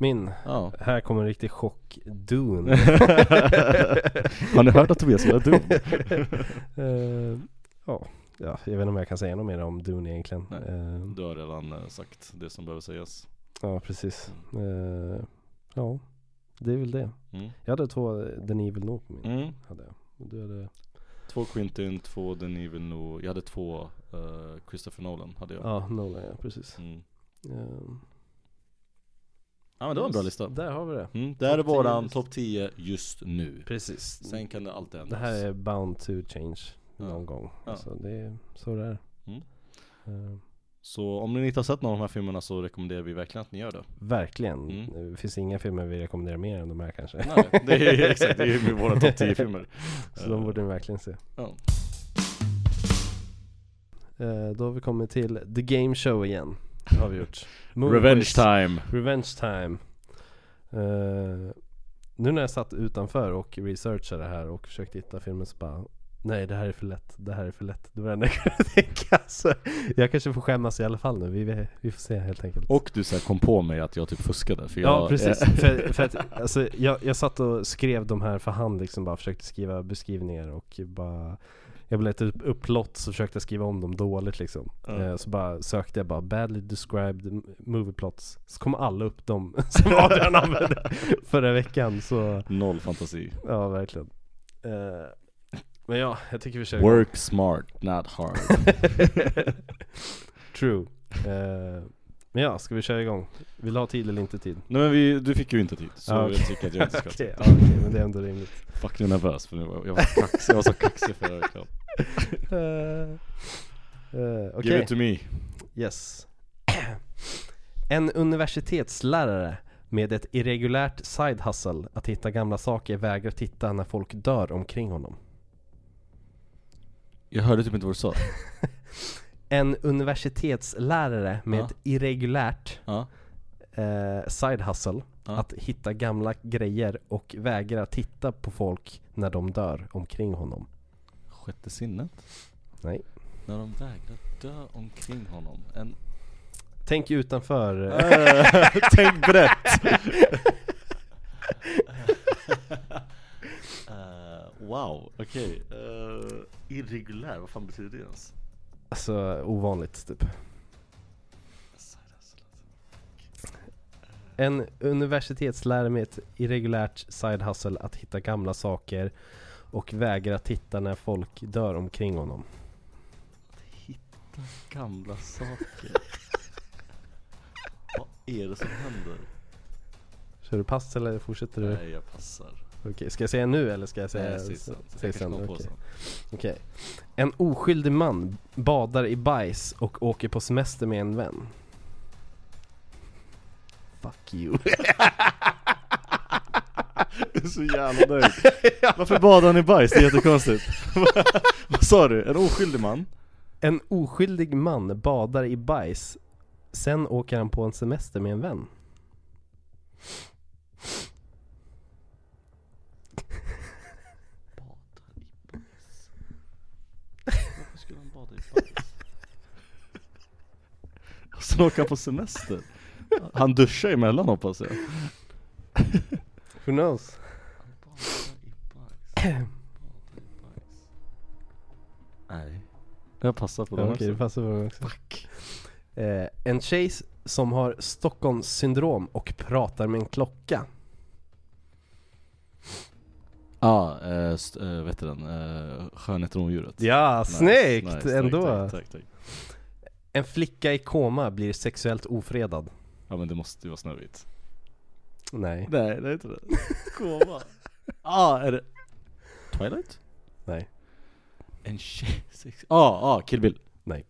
Min, 0.00 0.30
Ja 0.44 0.72
här 0.80 1.00
kommer 1.00 1.20
en 1.20 1.26
riktig 1.26 1.50
chock. 1.50 1.98
Dune. 2.04 2.76
Har 4.54 4.62
ni 4.62 4.70
hört 4.70 4.90
att 4.90 4.98
Tobias 4.98 5.24
gillar 5.24 5.40
Doom? 5.40 5.60
Eh, 6.76 7.38
ja. 7.84 8.06
ja, 8.38 8.58
jag 8.64 8.72
vet 8.72 8.80
inte 8.80 8.82
om 8.88 8.96
jag 8.96 9.08
kan 9.08 9.18
säga 9.18 9.36
något 9.36 9.46
mer 9.46 9.58
om 9.62 9.82
Dune 9.82 10.10
egentligen. 10.10 10.46
Nej. 10.50 10.60
Eh, 10.68 10.98
Du 11.16 11.22
har 11.22 11.34
redan 11.36 11.72
eh, 11.72 11.86
sagt 11.88 12.32
det 12.34 12.50
som 12.50 12.64
behöver 12.64 12.80
sägas 12.80 13.28
ja, 13.62 13.80
precis. 13.80 14.32
Eh, 14.52 15.24
ja, 15.74 15.98
det 16.58 16.72
är 16.72 16.76
väl 16.76 16.90
det. 16.90 17.10
mm. 17.32 17.50
Jag 17.64 17.72
hade 17.72 17.86
två 17.86 18.14
Denis 18.22 18.74
Villeneuve 18.76 18.98
på 19.06 19.12
min. 19.12 19.24
Mm. 19.24 19.52
Hade 19.68 19.82
jag. 19.84 19.94
Du 20.30 20.40
hade, 20.42 20.68
Två 21.28 21.44
Quentin, 21.44 22.00
två 22.00 22.34
Denis 22.34 22.72
Villeneuve 22.72 23.22
Jag 23.22 23.30
hade 23.30 23.42
två 23.42 23.80
eh, 24.12 24.56
Christopher 24.68 25.02
Nolan 25.02 25.34
hade 25.38 25.54
jag 25.54 25.64
ja, 25.64 25.88
Nolan 25.88 26.22
ja, 26.30 26.36
precis. 26.36 26.78
mm. 26.78 27.02
Eh, 27.50 27.94
Ja 29.78 29.86
men 29.86 29.94
det 29.96 30.00
var 30.00 30.06
en 30.08 30.12
bra 30.12 30.22
lista 30.22 30.48
Där 30.48 30.70
har 30.70 30.84
vi 30.86 30.94
det. 30.96 31.08
mm. 31.14 31.34
Det 31.38 31.46
här 31.46 31.58
är 31.58 31.62
Topp 31.62 31.66
10 31.66 31.76
våran 31.76 32.08
topp 32.08 32.30
10 32.30 32.70
just 32.76 33.22
nu 33.26 33.62
Precis. 33.66 34.02
Sen 34.02 34.48
kan 34.48 34.64
det 34.64 34.72
alltid 34.72 35.00
Det 35.00 35.02
ändras 35.02 35.20
här 35.20 35.44
är 35.46 35.52
bound 35.52 35.98
to 35.98 36.12
change 36.28 36.60
Ja. 36.96 37.04
någon 37.04 37.26
gång. 37.26 37.50
Ja. 37.64 37.70
Alltså 37.72 37.94
det 37.94 38.10
är 38.10 38.38
så 38.54 38.76
det 38.76 38.84
är. 38.84 38.98
Mm. 39.26 39.42
Eh, 40.04 40.38
Så 40.86 41.18
om 41.20 41.32
ni 41.32 41.46
inte 41.46 41.58
har 41.58 41.64
sett 41.64 41.82
någon 41.82 41.92
av 41.92 41.98
de 41.98 42.00
här 42.00 42.08
filmerna 42.08 42.40
så 42.40 42.62
rekommenderar 42.62 43.02
vi 43.02 43.12
verkligen 43.12 43.42
att 43.42 43.52
ni 43.52 43.58
gör 43.58 43.70
det 43.70 43.84
verkligen. 43.98 44.70
Mm. 44.70 45.10
Det 45.10 45.16
finns 45.16 45.38
inga 45.38 45.58
filmer 45.58 45.86
vi 45.86 46.00
rekommenderar 46.00 46.36
mer 46.36 46.58
än 46.58 46.68
de 46.68 46.80
här 46.80 46.90
kanske. 46.90 47.16
Nej, 47.16 47.62
det 47.66 47.74
är 47.74 48.10
exakt, 48.10 48.36
det 48.36 48.42
är 48.42 48.46
ju 48.46 48.72
våra 48.72 49.00
topp 49.00 49.16
10 49.16 49.34
filmer 49.34 49.66
Så 50.14 50.28
de 50.28 50.44
borde 50.44 50.62
ni 50.62 50.68
verkligen 50.68 50.98
se. 50.98 51.16
ja. 51.36 51.54
Eh, 54.18 54.50
då 54.56 54.64
har 54.64 54.70
vi 54.70 54.80
kommit 54.80 55.10
till 55.10 55.40
The 55.54 55.62
Game 55.62 55.94
Show 55.94 56.26
igen. 56.26 56.56
Har 57.00 57.08
vi 57.08 57.18
gjort. 57.18 57.46
Movie 57.74 57.96
Revenge 57.96 58.24
time 58.34 58.82
Revenge 58.92 59.28
time. 59.40 59.78
Eh, 60.70 61.52
nu 62.16 62.32
när 62.32 62.40
jag 62.40 62.50
satt 62.50 62.72
utanför 62.72 63.32
och 63.32 63.58
researchade 63.58 64.22
det 64.22 64.28
här 64.28 64.48
och 64.48 64.66
försökte 64.66 64.98
hitta 64.98 65.20
filmen 65.20 65.46
så 65.46 65.56
bara 65.56 65.84
Nej 66.24 66.46
det 66.46 66.54
här 66.54 66.66
är 66.66 66.72
för 66.72 66.86
lätt, 66.86 67.14
det 67.16 67.32
här 67.34 67.44
är 67.44 67.50
för 67.50 67.64
lätt. 67.64 67.90
Det 67.92 68.00
var 68.00 68.08
det 68.08 68.12
enda 68.12 68.26
jag 68.26 68.34
kunde 68.34 68.70
tänka. 68.74 69.18
Så 69.26 69.52
jag 69.96 70.10
kanske 70.10 70.32
får 70.32 70.40
skämmas 70.40 70.80
i 70.80 70.84
alla 70.84 70.98
fall 70.98 71.18
nu. 71.18 71.28
Vi, 71.30 71.66
vi 71.80 71.90
får 71.90 72.00
se 72.00 72.18
helt 72.18 72.44
enkelt. 72.44 72.66
Och 72.68 72.90
du 72.94 73.04
så 73.04 73.14
här, 73.14 73.22
kom 73.22 73.38
på 73.38 73.62
mig 73.62 73.80
att 73.80 73.96
jag 73.96 74.08
typ 74.08 74.20
fuskade 74.20 74.68
för 74.68 74.80
jag, 74.80 74.90
Ja 74.90 75.08
precis, 75.08 75.38
för, 75.60 75.92
för 75.92 76.02
att, 76.02 76.32
alltså, 76.32 76.68
jag, 76.76 76.98
jag 77.02 77.16
satt 77.16 77.40
och 77.40 77.66
skrev 77.66 78.06
de 78.06 78.22
här 78.22 78.38
för 78.38 78.50
hand 78.50 78.80
liksom 78.80 79.04
bara 79.04 79.16
försökte 79.16 79.44
skriva 79.44 79.82
beskrivningar 79.82 80.48
och 80.48 80.80
bara 80.86 81.36
Jag 81.88 82.00
blev 82.00 82.22
upp, 82.22 82.34
upplott 82.44 82.96
så 82.96 83.12
försökte 83.12 83.36
jag 83.36 83.42
skriva 83.42 83.64
om 83.64 83.80
dem 83.80 83.96
dåligt 83.96 84.38
liksom 84.38 84.68
eh, 84.88 85.16
Så 85.16 85.30
bara 85.30 85.62
sökte 85.62 86.00
jag 86.00 86.06
bara 86.06 86.20
'badly 86.20 86.60
described 86.60 87.42
movie 87.58 87.92
plots' 87.92 88.38
Så 88.46 88.58
kom 88.58 88.74
alla 88.74 89.04
upp 89.04 89.26
de 89.26 89.54
som 89.68 89.92
Adrian 89.94 90.34
använde 90.34 90.90
förra 91.26 91.52
veckan 91.52 92.00
så 92.00 92.42
Noll 92.48 92.80
fantasi 92.80 93.32
Ja 93.46 93.68
verkligen 93.68 94.10
eh, 94.64 95.08
Men 95.86 95.98
ja, 95.98 96.18
jag 96.30 96.40
tycker 96.40 96.58
vi 96.58 96.64
kör 96.64 96.80
Work 96.80 97.16
smart, 97.16 97.82
not 97.82 98.06
hard. 98.06 98.38
True. 100.58 100.86
Eh, 101.10 101.82
Men 102.32 102.42
ja, 102.42 102.58
ska 102.58 102.74
vi 102.74 102.82
köra 102.82 103.02
igång? 103.02 103.26
Vill 103.56 103.74
du 103.74 103.80
ha 103.80 103.86
tid 103.86 104.08
eller 104.08 104.20
inte 104.22 104.38
tid? 104.38 104.56
Nej 104.66 104.82
men 104.82 104.90
vi, 104.90 105.20
du 105.20 105.34
fick 105.34 105.52
ju 105.52 105.60
inte 105.60 105.76
tid, 105.76 105.88
så 105.94 106.12
Ja, 106.12 106.30
jag 106.30 106.46
tycker 106.46 106.66
att 106.68 106.74
jag 106.74 106.86
inte 106.86 106.98
ska 106.98 107.08
Okej, 107.14 107.34
ja, 107.38 107.42
okej, 107.42 107.78
men 107.82 107.92
det 107.92 107.98
är 107.98 108.04
ändå 108.04 108.20
rimligt. 108.20 108.50
Fuck 108.74 108.98
nu 108.98 109.06
är 109.06 109.10
jag 109.10 109.22
nervös 109.22 109.46
för 109.46 109.56
nu 109.56 109.64
var 109.64 109.86
jag, 109.86 109.94
var 109.94 110.02
kaxig, 110.02 110.52
jag 110.52 110.54
var 110.54 110.62
så 110.62 110.72
kaxig 110.72 111.14
förra 111.16 111.34
veckan. 111.38 111.66
Eh, 112.50 113.10
eh, 114.20 114.48
Okej. 114.54 114.70
Give 114.70 114.82
it 114.82 114.88
to 114.88 114.96
me. 114.96 115.18
Yes. 115.74 116.26
En 117.90 118.10
universitetslärare 118.10 119.56
med 119.88 120.12
ett 120.12 120.26
irregulärt 120.32 121.04
side 121.04 121.40
hustle 121.40 121.84
att 121.92 122.06
hitta 122.06 122.30
gamla 122.30 122.58
saker 122.58 122.96
vägrar 122.96 123.30
titta 123.30 123.72
när 123.72 123.84
folk 123.84 124.10
dör 124.14 124.52
omkring 124.52 124.90
honom. 124.90 125.16
Jag 127.36 127.42
hörde 127.42 127.64
typ 127.64 127.74
inte 127.74 127.86
vad 127.86 127.94
du 127.94 127.98
sa 127.98 128.12
En 129.48 129.76
universitetslärare 129.76 131.40
med 131.44 131.58
Ja. 131.60 131.64
ett 131.66 131.72
irregulärt 131.82 132.78
Ja, 132.84 133.06
eh, 133.72 134.28
side 134.28 134.60
hustle 134.60 135.02
Ja. 135.26 135.32
att 135.36 135.52
hitta 135.52 135.92
gamla 135.92 136.34
grejer 136.42 136.98
och 137.08 137.34
vägrar 137.38 137.86
titta 137.86 138.32
på 138.32 138.50
folk 138.50 139.02
när 139.14 139.30
de 139.30 139.52
dör 139.52 139.86
omkring 139.92 140.34
honom. 140.34 140.66
sjätte 141.28 141.70
sinnet? 141.70 142.10
Nej. 142.80 143.00
När 143.46 143.58
de 143.58 143.72
vägrar 143.72 144.18
dö 144.42 144.66
omkring 144.72 145.26
honom 145.30 145.58
En 145.74 145.94
Tänk 146.86 147.10
utanför 147.10 147.86
Eh, 148.02 148.70
Tänk 148.92 149.26
brett! 149.26 149.82
Wow, 154.66 155.12
okej. 155.16 155.62
Eh, 155.70 156.76
irregulär, 156.76 157.38
vad 157.38 157.50
fan 157.50 157.66
betyder 157.66 157.98
det 157.98 158.04
ens? 158.04 158.32
Alltså 158.88 159.42
ovanligt 159.44 160.06
typ. 160.06 160.24
En 164.36 164.66
universitetslärare 164.80 165.90
med 165.90 166.02
ett 166.02 166.18
irregulärt 166.36 167.06
side 167.08 167.42
hustle 167.42 167.78
att 167.80 167.96
hitta 167.96 168.20
gamla 168.20 168.54
saker 168.54 169.12
och 169.70 169.94
vägra 169.94 170.38
titta 170.38 170.80
när 170.80 170.94
folk 170.94 171.40
dör 171.40 171.74
omkring 171.74 172.16
honom. 172.16 172.44
gamla 174.70 175.16
saker. 175.16 175.90
Vad 177.98 178.08
är 178.26 178.48
det 178.48 178.56
som 178.56 178.68
händer? 178.68 179.16
Kör 180.42 180.56
du 180.56 180.64
pass 180.64 180.96
eller 180.96 181.18
fortsätter 181.18 181.62
du? 181.62 181.68
Nej, 181.68 181.90
jag 181.90 182.12
passar. 182.12 182.63
Okej, 182.90 183.10
ska 183.10 183.22
jag 183.22 183.30
säga 183.30 183.46
nu 183.46 183.70
eller 183.70 183.86
ska 183.86 184.00
jag 184.00 184.10
säga 184.10 184.30
Nej, 184.30 184.40
säg 184.46 184.56
sen. 184.56 184.76
säg 184.96 185.12
sen? 185.12 185.34
Okej. 185.34 185.56
sen. 185.60 185.72
Okej. 186.30 186.58
En 187.16 187.32
oskyldig 187.36 187.92
man 187.92 188.36
badar 188.54 189.06
i 189.06 189.16
bajs 189.16 189.74
och 189.78 190.02
åker 190.02 190.28
på 190.28 190.40
semester 190.40 190.86
med 190.86 191.00
en 191.00 191.16
vän. 191.16 191.46
Fuck 194.00 194.34
you. 194.34 194.58
Jag 197.32 197.44
är 197.44 197.48
så 197.48 197.62
jävla 197.64 198.06
nöjd. 198.06 198.32
Varför 198.96 199.18
badar 199.18 199.46
han 199.46 199.56
i 199.56 199.62
bajs? 199.62 199.90
Det 199.90 199.98
är 199.98 200.02
jättekonstigt. 200.02 200.64
Vad 201.68 201.84
sa 201.84 202.08
du? 202.08 202.24
En 202.24 202.36
oskyldig 202.36 202.80
man? 202.80 203.06
En 203.60 203.80
oskyldig 203.88 204.54
man 204.54 205.00
badar 205.00 205.44
i 205.44 205.56
bajs. 205.56 206.18
Sen 206.72 207.06
åker 207.06 207.38
han 207.38 207.48
på 207.48 207.62
en 207.64 207.72
semester 207.72 208.20
med 208.20 208.32
en 208.32 208.40
vän. 208.40 208.66
Badar 214.56 215.12
i 215.16 215.26
bajs. 215.52 216.10
Varför 217.24 217.78
skulle 217.78 217.98
han 217.98 218.10
bada 218.14 218.32
i 218.32 218.40
bajs? 218.54 218.94
Och 221.33 221.33
sen 221.44 221.66
åker 221.66 221.78
han 221.78 221.86
på 221.86 221.96
semester. 221.96 222.60
Han 223.32 223.54
duschar 223.54 223.88
emellan 223.90 224.28
hoppas 224.28 224.60
jag. 224.60 224.70
Who 226.64 226.72
knows? 226.72 227.18
Nej. 232.28 232.60
Jag 233.20 233.36
passar 233.36 233.64
på 233.66 233.76
den 233.76 233.88
Okej, 233.88 234.06
det 234.06 234.12
också. 234.12 234.18
passar 234.24 234.42
på 234.42 234.48
mig 234.48 234.66
också. 234.66 234.82
Fuck. 234.82 235.28
Eh, 235.94 236.26
en 236.44 236.60
tjej 236.60 236.90
som 237.24 237.52
har 237.52 237.76
Stockholms 237.78 238.46
syndrom 238.48 239.06
och 239.12 239.34
pratar 239.36 239.86
med 239.86 240.00
en 240.00 240.06
klocka. 240.06 240.64
Ja, 243.60 243.68
ah, 244.00 244.06
eh, 244.12 244.32
st- 244.32 244.60
eh, 244.60 244.82
vet 244.82 244.98
du 244.98 245.06
den? 245.06 245.26
Eh, 245.26 245.84
Skönheten 245.94 246.40
och 246.40 246.46
odjuret. 246.46 246.80
Ja, 246.80 247.24
snyggt 247.24 247.94
nice, 247.94 248.18
ändå! 248.18 248.42
Tack, 248.42 248.70
tack, 248.70 248.88
tack. 248.90 249.02
En 250.16 250.24
flicka 250.24 250.72
i 250.72 250.78
koma 250.78 251.30
blir 251.30 251.52
sexuellt 251.52 252.06
ofredad. 252.06 252.70
Ja 253.08 253.16
men 253.16 253.28
det 253.28 253.34
måste 253.34 253.66
ju 253.66 253.70
vara 253.70 253.76
Snövit. 253.76 254.26
Nej, 255.32 255.66
Nej, 255.70 256.00
det 256.00 256.08
är 256.08 256.12
inte 256.12 256.28
det. 256.28 256.38
Koma. 256.98 257.40
ah, 258.02 258.38
är 258.38 258.52
det 258.52 258.60
Twilight? 259.52 260.00
nej, 260.44 260.68
En 261.62 261.78
tjej, 261.78 262.24
sex... 262.30 262.64
Ah, 262.68 263.14
ah, 263.16 263.20
Kill 263.20 263.40
Bill. 263.40 263.58
nej. 263.84 264.04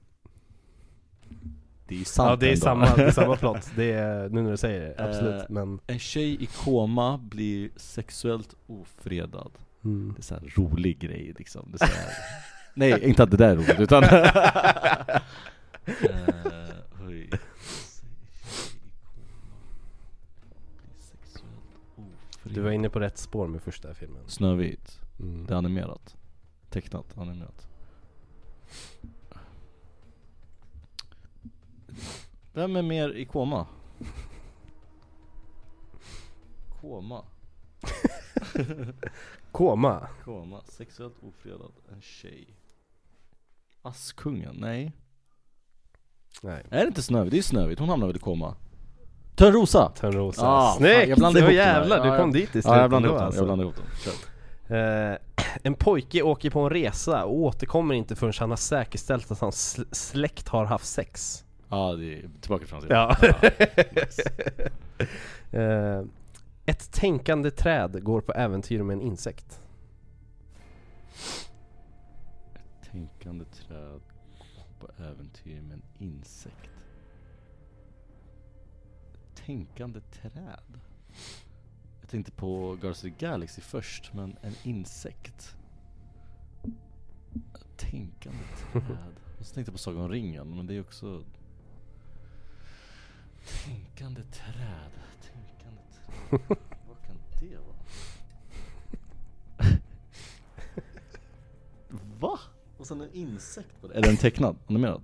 Det 1.88 1.94
är 1.94 1.98
ju 1.98 2.04
sant 2.04 2.30
Ja 2.30 2.36
det 2.36 2.46
är, 2.46 2.50
ändå. 2.50 2.60
samma, 2.64 2.96
det 2.96 3.02
är 3.04 3.10
samma 3.10 3.36
plott, 3.36 3.70
det 3.76 3.92
är, 3.92 4.28
nu 4.28 4.42
när 4.42 4.50
du 4.50 4.56
säger 4.56 4.80
det, 4.80 5.04
absolut. 5.08 5.42
Eh, 5.42 5.46
Men, 5.48 5.80
En 5.86 5.98
tjej 5.98 6.42
i 6.42 6.46
koma 6.46 7.18
blir 7.18 7.70
sexuellt 7.76 8.54
ofredad. 8.66 9.52
mm. 9.84 10.12
Det 10.16 10.20
är 10.20 10.22
så 10.22 10.34
här 10.34 10.52
rolig 10.56 10.98
grej 10.98 11.34
liksom. 11.38 11.68
Det 11.72 11.82
är 11.82 11.86
så 11.86 11.92
här... 11.94 12.10
Nej, 12.74 13.04
inte 13.04 13.22
att 13.22 13.30
det 13.30 13.36
där 13.36 13.48
är 13.50 13.56
roligt 13.56 13.80
utan... 13.80 14.02
Eh, 15.86 17.38
sexuellt 20.98 21.78
ofredad. 21.96 22.54
Du 22.54 22.60
var 22.60 22.70
inne 22.70 22.90
på 22.90 23.00
rätt 23.00 23.18
spår 23.18 23.46
med 23.46 23.62
första 23.62 23.94
filmen. 23.94 24.22
Snövit. 24.28 25.00
Mm. 25.20 25.46
Det 25.46 25.54
är 25.54 25.58
animerat. 25.58 26.16
Tecknat, 26.70 27.18
animerat. 27.18 27.68
Vem 32.52 32.76
är 32.76 32.82
mer 32.82 33.14
i 33.14 33.24
koma? 33.24 33.66
Koma. 36.80 37.24
Koma? 39.52 40.08
Koma. 40.24 40.62
Sexuellt 40.64 41.22
ofredad. 41.22 41.72
En 41.92 42.02
tjej. 42.02 42.56
Askungen? 43.82 44.56
Nej. 44.56 44.92
Nej. 46.42 46.62
Är 46.70 46.78
det 46.80 46.86
inte 46.86 47.02
Snövit? 47.02 47.30
Det 47.30 47.38
är 47.38 47.42
Snövit. 47.42 47.78
Hon 47.78 47.88
hamnar 47.88 48.06
väl 48.06 48.16
i 48.16 48.18
koma? 48.18 48.54
Törnrosa! 49.36 49.92
Törnrosa. 49.96 50.46
Ah, 50.48 50.72
Snyggt! 50.76 51.08
jag 51.08 51.18
blandade 51.18 51.38
ihop 51.46 51.50
dem 51.50 51.58
här. 51.64 51.74
jävlar, 51.74 52.10
du 52.12 52.18
kom 52.18 52.32
dit 52.32 52.42
i 52.48 52.50
slutet 52.52 52.64
Ja 52.70 52.80
jag 52.80 52.90
blandade 52.90 52.96
ändå, 52.96 53.08
ihop 53.08 53.18
dem, 53.18 53.26
alltså. 53.26 53.40
jag 53.40 53.46
blandade 53.46 53.68
ihop 53.68 53.76
dem. 54.04 54.76
Eh, 54.76 55.16
en 55.62 55.74
pojke 55.74 56.22
åker 56.22 56.50
på 56.50 56.60
en 56.60 56.70
resa 56.70 57.24
och 57.24 57.34
återkommer 57.38 57.94
inte 57.94 58.16
förrän 58.16 58.32
han 58.38 58.50
har 58.50 58.56
säkerställt 58.56 59.30
att 59.30 59.40
hans 59.40 59.78
sl- 59.78 59.86
släkt 59.94 60.48
har 60.48 60.64
haft 60.64 60.86
sex. 60.86 61.44
Ja 61.68 61.92
det 61.92 62.14
är 62.18 62.28
tillbaka 62.40 62.66
från 62.66 62.82
Ja. 62.88 63.16
nice. 63.92 64.22
Eh, 65.52 66.02
ett 66.66 66.92
tänkande 66.92 67.50
träd 67.50 68.04
går 68.04 68.20
på 68.20 68.32
äventyr 68.32 68.82
med 68.82 68.94
en 68.94 69.00
insekt. 69.00 69.60
Tänkande 72.92 73.44
träd 73.44 74.00
på 74.80 74.88
äventyr 75.02 75.60
med 75.60 75.72
en 75.72 75.82
insekt. 75.98 76.70
Tänkande 79.34 80.00
träd? 80.00 80.80
Jag 82.00 82.10
tänkte 82.10 82.32
på 82.32 82.68
Guardians 82.68 82.98
of 82.98 83.02
the 83.02 83.26
Galaxy 83.26 83.60
först, 83.62 84.14
men 84.14 84.36
en 84.42 84.54
insekt? 84.62 85.56
Tänkande 87.76 88.44
träd? 88.72 89.20
Och 89.38 89.46
så 89.46 89.54
tänkte 89.54 89.70
jag 89.70 89.74
på 89.74 89.78
Sagan 89.78 90.00
om 90.00 90.08
ringen, 90.08 90.56
men 90.56 90.66
det 90.66 90.74
är 90.74 90.80
också 90.80 91.24
Tänkande 93.64 94.22
träd, 94.22 94.92
tänkande 95.22 95.82
träd 95.92 96.58
Vad 96.88 97.02
kan 97.06 97.16
det 97.40 97.56
vara? 97.56 97.76
Va? 102.20 102.38
Och 102.78 102.86
sen 102.86 103.00
en 103.00 103.12
insekt 103.12 103.80
på 103.80 103.88
det? 103.88 103.94
Är 103.94 104.02
den 104.02 104.16
tecknad? 104.16 104.56
Animerad? 104.66 105.02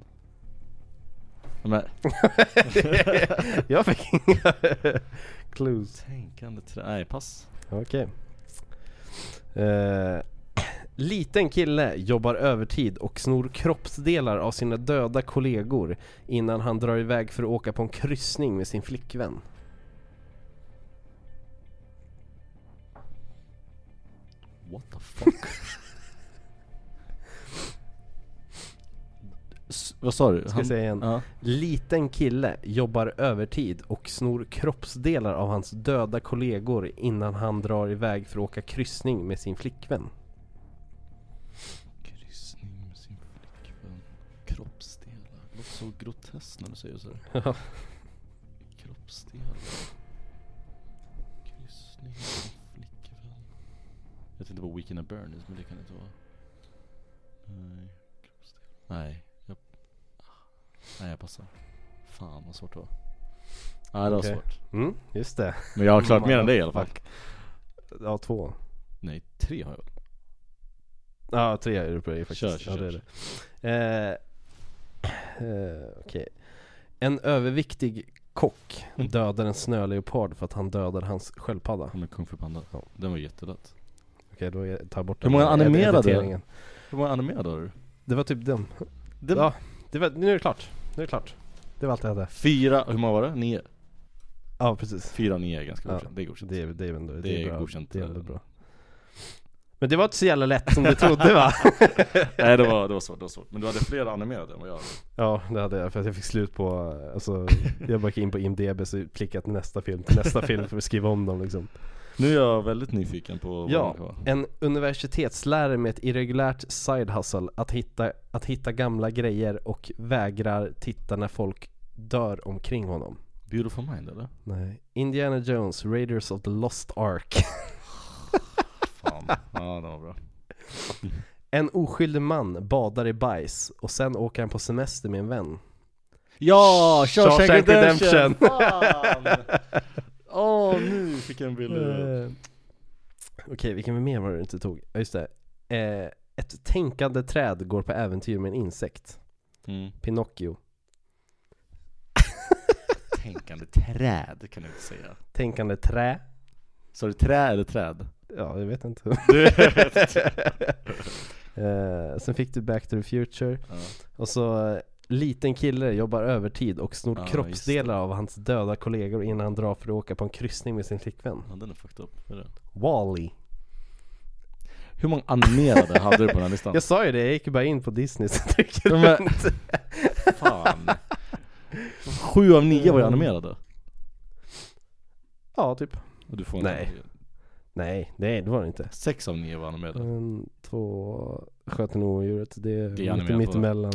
Men, 1.63 1.83
Jag 3.69 3.87
fick 3.87 4.13
inga 4.13 4.55
clues. 5.51 6.03
tänkande 6.07 6.61
träd, 6.61 6.85
nej 6.87 7.05
pass 7.05 7.49
Okej. 7.71 8.09
Eh, 9.55 10.21
liten 10.97 11.49
kille 11.49 11.95
jobbar 11.97 12.35
övertid 12.35 12.99
och 12.99 13.21
snor 13.21 13.51
kroppsdelar 13.53 14.39
av 14.39 14.51
sina 14.51 14.77
döda 14.77 15.23
kollegor 15.23 15.97
innan 16.27 16.61
han 16.61 16.79
drar 16.79 16.99
iväg 16.99 17.31
för 17.31 17.43
att 17.43 17.49
åka 17.49 17.73
på 17.73 17.83
en 17.83 17.89
kryssning 17.89 18.57
med 18.57 18.67
sin 18.69 18.83
flickvän. 18.83 19.41
What 24.71 24.83
the 24.93 24.99
fuck? 24.99 25.35
Vad 30.01 30.15
sa 30.15 30.33
du? 30.33 30.49
Ska 30.49 30.59
jag 30.59 30.67
säga 30.67 30.83
igen? 30.83 31.01
Ja. 31.03 31.23
Liten 31.41 32.09
kille 32.09 32.57
jobbar 32.63 33.15
övertid 33.17 33.83
och 33.87 34.09
snor 34.09 34.45
kroppsdelar 34.51 35.35
av 35.35 35.49
hans 35.49 35.71
döda 35.71 36.21
kollegor 36.21 36.91
innan 36.97 37.35
han 37.35 37.61
drar 37.63 37.89
iväg 37.91 38.27
för 38.27 38.39
att 38.39 38.45
åka 38.45 38.63
kryssning 38.63 39.27
med 39.27 39.41
sin 39.41 39.57
flickvän. 39.57 40.09
Kryssning 42.03 42.87
med 42.89 42.97
sin 42.97 43.17
flickvän 43.17 44.01
Kroppsdelar, 44.47 45.19
det 45.53 45.57
låter 45.57 45.71
så 45.71 45.93
groteskt 45.99 46.61
när 46.61 46.69
du 46.69 46.77
säger 46.77 46.99
så. 46.99 47.09
Ja. 47.33 47.55
Kroppsdelar 48.77 49.57
Kryssning 51.45 52.13
med 52.13 52.17
sin 52.17 52.53
flickvän 52.75 53.33
Jag 54.39 54.47
tänkte 54.47 54.63
på 54.63 54.73
Weekend 54.73 55.01
at 55.01 55.09
Bernies 55.09 55.43
men 55.49 55.57
det 55.57 55.63
kan 55.63 55.77
det 55.77 55.81
inte 55.81 55.93
vara 55.93 56.09
Nej, 57.47 57.89
kroppsdelar 58.23 59.03
Nej, 59.03 59.25
Nej 61.01 61.11
jag 61.11 61.19
passar 61.19 61.45
Fan 62.11 62.43
vad 62.47 62.55
svårt 62.55 62.73
det 62.73 62.79
var 62.79 62.89
Nej 63.93 64.05
det 64.05 64.11
var 64.11 64.19
Okej. 64.19 64.33
svårt 64.35 64.73
Mm, 64.73 64.95
just 65.13 65.37
det. 65.37 65.55
Men 65.77 65.87
jag 65.87 65.93
har 65.93 66.01
klart 66.01 66.27
mer 66.27 66.39
än 66.39 66.47
dig 66.47 66.57
i 66.57 66.61
alla 66.61 66.73
fall. 66.73 66.87
Ja, 68.01 68.19
två. 68.19 68.53
Nej, 69.01 69.23
tre 69.39 69.63
har 69.63 69.71
jag 69.71 69.77
väl? 69.79 69.87
Ja, 71.33 71.57
tre 71.57 71.77
är 71.77 71.91
du 71.91 72.01
på 72.01 72.11
det 72.11 72.19
faktiskt. 72.25 72.41
Kör, 72.41 72.59
kör, 72.59 72.73
ja, 72.73 72.77
det 72.77 72.87
är 72.87 73.03
det. 73.61 74.19
Eh, 75.41 75.47
eh, 75.49 75.89
Okej. 76.07 76.29
En 77.01 77.19
överviktig 77.21 78.15
kock 78.33 78.85
dödar 78.97 79.45
en 79.45 79.55
snöleopard 79.55 80.37
för 80.37 80.45
att 80.45 80.53
han 80.53 80.71
dödade 80.71 81.07
hans 81.07 81.31
sköldpadda. 81.37 81.91
Ja 81.93 81.99
men 81.99 82.09
Kung 82.09 82.27
Fu 82.27 82.37
Panda 82.37 82.63
Ja. 82.73 82.83
Den 82.97 83.11
var 83.11 83.19
jättelätt 83.19 83.75
Okej, 84.33 84.51
då 84.51 84.67
är- 84.67 84.77
tar 84.77 84.99
jag 85.01 85.07
bort 85.07 85.25
Hur 85.25 85.31
många 85.31 85.45
den 85.45 85.53
animerade? 85.61 86.13
Hur 86.91 86.99
många 86.99 87.11
animerade 87.11 87.51
har 87.51 87.59
du? 87.61 87.71
Det 88.05 88.15
var 88.15 88.25
typ 88.25 88.45
den. 88.45 88.67
Det 89.21 89.35
Ja, 89.35 89.55
det 89.91 89.99
var, 89.99 90.11
nu 90.11 90.29
är 90.29 90.33
det 90.33 90.39
klart. 90.39 90.71
Nu 90.97 91.03
är 91.03 91.07
det 91.07 91.11
klart. 91.11 91.35
Det 91.81 91.87
var 91.87 91.93
allt 91.93 92.03
jag 92.03 92.15
hade. 92.15 92.27
Fyra, 92.27 92.85
hur 92.89 92.99
många 92.99 93.13
var 93.13 93.23
det? 93.23 93.35
Nio? 93.35 93.61
Ja, 94.59 94.77
precis. 94.77 95.13
Fyra, 95.13 95.39
nio 95.39 95.61
är 95.61 95.65
ganska 95.65 95.89
Ja, 95.89 95.95
godkänt, 95.95 96.17
det 96.17 96.23
är 96.23 96.27
godkänt 96.27 96.51
Det 96.51 96.63
är, 96.63 96.67
det 96.67 96.87
är 96.87 96.95
ändå, 96.95 97.13
det 97.15 97.21
Det 97.21 97.43
är 97.43 97.49
bra. 97.49 97.59
godkänt, 97.59 97.91
Det 97.93 97.99
är 97.99 98.03
ändå 98.05 98.21
eh. 98.21 98.27
bra. 98.27 98.41
Men 99.79 99.91
det 99.91 99.97
var 99.97 100.05
inte 100.05 100.17
så 100.17 100.27
jävla 100.27 100.47
lätt 100.47 100.75
som 100.75 100.85
du 100.85 100.95
trodde 100.95 101.35
va? 101.35 101.53
Nej 102.39 102.57
det 102.57 102.65
var, 102.65 102.89
det 102.89 102.95
var 102.95 103.01
svårt, 103.01 103.19
det 103.19 103.25
var 103.25 103.29
svårt. 103.29 103.51
Men 103.51 103.61
du 103.61 103.67
hade 103.67 103.79
fler 103.79 104.07
animerade 104.07 104.55
än 104.55 104.61
vad 104.61 104.69
jag 104.69 104.75
hade. 104.75 104.85
Ja 105.17 105.43
det 105.55 105.61
hade 105.61 105.79
jag 105.79 105.93
för 105.93 106.01
att 106.01 106.07
jag 106.07 106.15
fick 106.15 106.25
slut 106.25 106.55
på, 106.55 106.95
alltså 107.15 107.47
jag 107.89 108.01
bara 108.01 108.09
gick 108.09 108.19
in 108.19 108.31
på 108.31 108.39
IMDB 108.39 108.87
så 108.87 109.05
klickat 109.15 109.47
nästa 109.47 109.81
film 109.83 110.03
till 110.03 110.17
nästa 110.17 110.43
film 110.47 110.69
för 110.69 110.77
att 110.77 110.85
skriva 110.85 111.09
om 111.09 111.27
dem 111.27 111.43
liksom 111.43 111.69
Nu 112.21 112.29
är 112.31 112.35
jag 112.41 112.63
väldigt 112.63 112.93
nyfiken 112.93 113.39
på 113.39 113.49
vad 113.61 113.71
Ja, 113.71 114.15
en 114.25 114.47
universitetslärare 114.59 115.77
med 115.77 115.91
ett 115.91 115.99
irregulärt 116.05 116.65
side 116.69 117.11
hustle 117.11 117.49
att 117.55 117.71
hitta, 117.71 118.13
att 118.31 118.45
hitta 118.45 118.73
gamla 118.73 119.11
grejer 119.11 119.69
och 119.69 119.93
vägrar 119.97 120.73
titta 120.81 121.17
när 121.17 121.29
folk 121.29 121.71
dör 121.95 122.49
omkring 122.49 122.85
honom 122.85 123.19
Beautiful 123.51 123.85
Mind 123.95 124.09
eller? 124.09 124.29
Nej 124.45 124.83
Indiana 124.93 125.39
Jones, 125.39 125.85
Raiders 125.85 126.31
of 126.31 126.43
the 126.43 126.51
Lost 126.51 126.93
Ark 126.97 127.35
Fan, 128.95 129.25
ja 129.53 129.75
det 129.75 129.89
var 129.89 129.99
bra. 129.99 130.17
En 131.51 131.71
oskyldig 131.73 132.23
man 132.23 132.69
badar 132.69 133.07
i 133.07 133.13
bajs 133.13 133.73
och 133.81 133.91
sen 133.91 134.17
åker 134.17 134.43
han 134.43 134.49
på 134.49 134.59
semester 134.59 135.09
med 135.09 135.21
en 135.21 135.29
vän 135.29 135.59
Ja! 136.39 137.05
Shawshank 137.09 137.51
Redemption! 137.51 138.09
Redemption. 138.09 138.35
Åh, 140.33 140.81
nu 140.81 141.17
fick 141.17 141.41
jag 141.41 141.49
en 141.49 141.55
bild. 141.55 141.77
Eh, 141.77 142.31
Okej, 143.47 143.75
vilken 143.75 144.05
mer 144.05 144.19
var 144.19 144.31
det 144.31 144.37
du 144.37 144.41
inte 144.41 144.59
tog? 144.59 144.81
Ja 144.93 144.99
just 144.99 145.13
det 145.13 145.27
eh, 145.77 146.11
Ett 146.37 146.65
tänkande 146.65 147.23
träd 147.23 147.69
går 147.69 147.83
på 147.83 147.93
äventyr 147.93 148.39
med 148.39 148.49
en 148.49 148.55
insekt 148.55 149.21
mm. 149.67 149.91
Pinocchio 150.01 150.57
Tänkande 153.23 153.67
träd 153.67 154.51
kan 154.51 154.63
du 154.63 154.69
inte 154.69 154.83
säga. 154.83 155.17
Tänkande 155.33 155.77
trä 155.77 156.21
Så 156.93 157.07
du 157.07 157.13
trä 157.13 157.49
eller 157.49 157.65
träd? 157.65 158.07
Ja, 158.37 158.59
jag 158.59 158.67
vet 158.67 158.85
inte 158.85 159.03
Du 159.29 159.45
eh, 161.63 162.19
Sen 162.19 162.35
fick 162.35 162.55
du 162.55 162.61
Back 162.61 162.87
to 162.87 162.97
the 162.97 163.03
Future 163.03 163.59
ja. 163.69 163.77
Och 164.17 164.29
så 164.29 164.81
Liten 165.13 165.55
kille 165.55 165.93
jobbar 165.93 166.23
övertid 166.23 166.79
och 166.79 166.97
snor 166.97 167.19
Ja, 167.19 167.27
kroppsdelar 167.27 167.95
av 167.95 168.13
hans 168.13 168.35
döda 168.35 168.77
kollegor 168.77 169.25
innan 169.25 169.41
han 169.41 169.55
drar 169.55 169.75
för 169.75 169.85
att 169.85 169.91
åka 169.91 170.15
på 170.15 170.25
en 170.25 170.31
kryssning 170.31 170.77
med 170.77 170.87
sin 170.87 170.99
flickvän 170.99 171.43
ja, 171.51 171.57
den 171.57 171.71
är 171.71 171.75
fucked 171.75 172.05
up. 172.05 172.31
Är 172.31 172.37
det? 172.37 172.47
Wall-E 172.73 173.31
Hur 174.97 175.09
många 175.09 175.23
animerade 175.27 176.01
hade 176.01 176.17
du 176.17 176.27
på 176.27 176.33
den 176.33 176.43
här 176.43 176.49
listan? 176.49 176.75
Jag 176.75 176.83
sa 176.83 177.05
ju 177.07 177.13
det, 177.13 177.19
jag 177.19 177.33
gick 177.33 177.49
bara 177.49 177.65
in 177.65 177.83
på 177.83 177.91
Disney 177.91 178.29
så 178.29 178.41
Ja, 178.85 178.99
men- 178.99 179.29
Fan. 180.35 180.91
Sju 182.21 182.55
av 182.55 182.65
nio 182.65 182.93
var 182.93 182.99
ju 183.01 183.07
animerade. 183.07 183.57
Ja, 185.57 185.75
typ 185.75 185.97
Och 186.31 186.37
du 186.37 186.45
får 186.45 186.59
en 186.59 186.65
Nej, 186.65 186.93
nej 187.73 188.13
det 188.17 188.43
var 188.43 188.61
det 188.61 188.67
inte 188.67 188.89
Sex 188.93 189.29
av 189.29 189.39
nio 189.39 189.59
var 189.59 189.69
animerade. 189.69 189.99
En, 189.99 190.49
två, 190.63 191.45
sköter 191.67 191.99
nog 191.99 192.25
djuret, 192.25 192.55
det 192.57 192.71
är, 192.73 192.89
Det 192.89 193.07
är 193.09 193.17
lite 193.17 193.37
mittemellan 193.37 193.93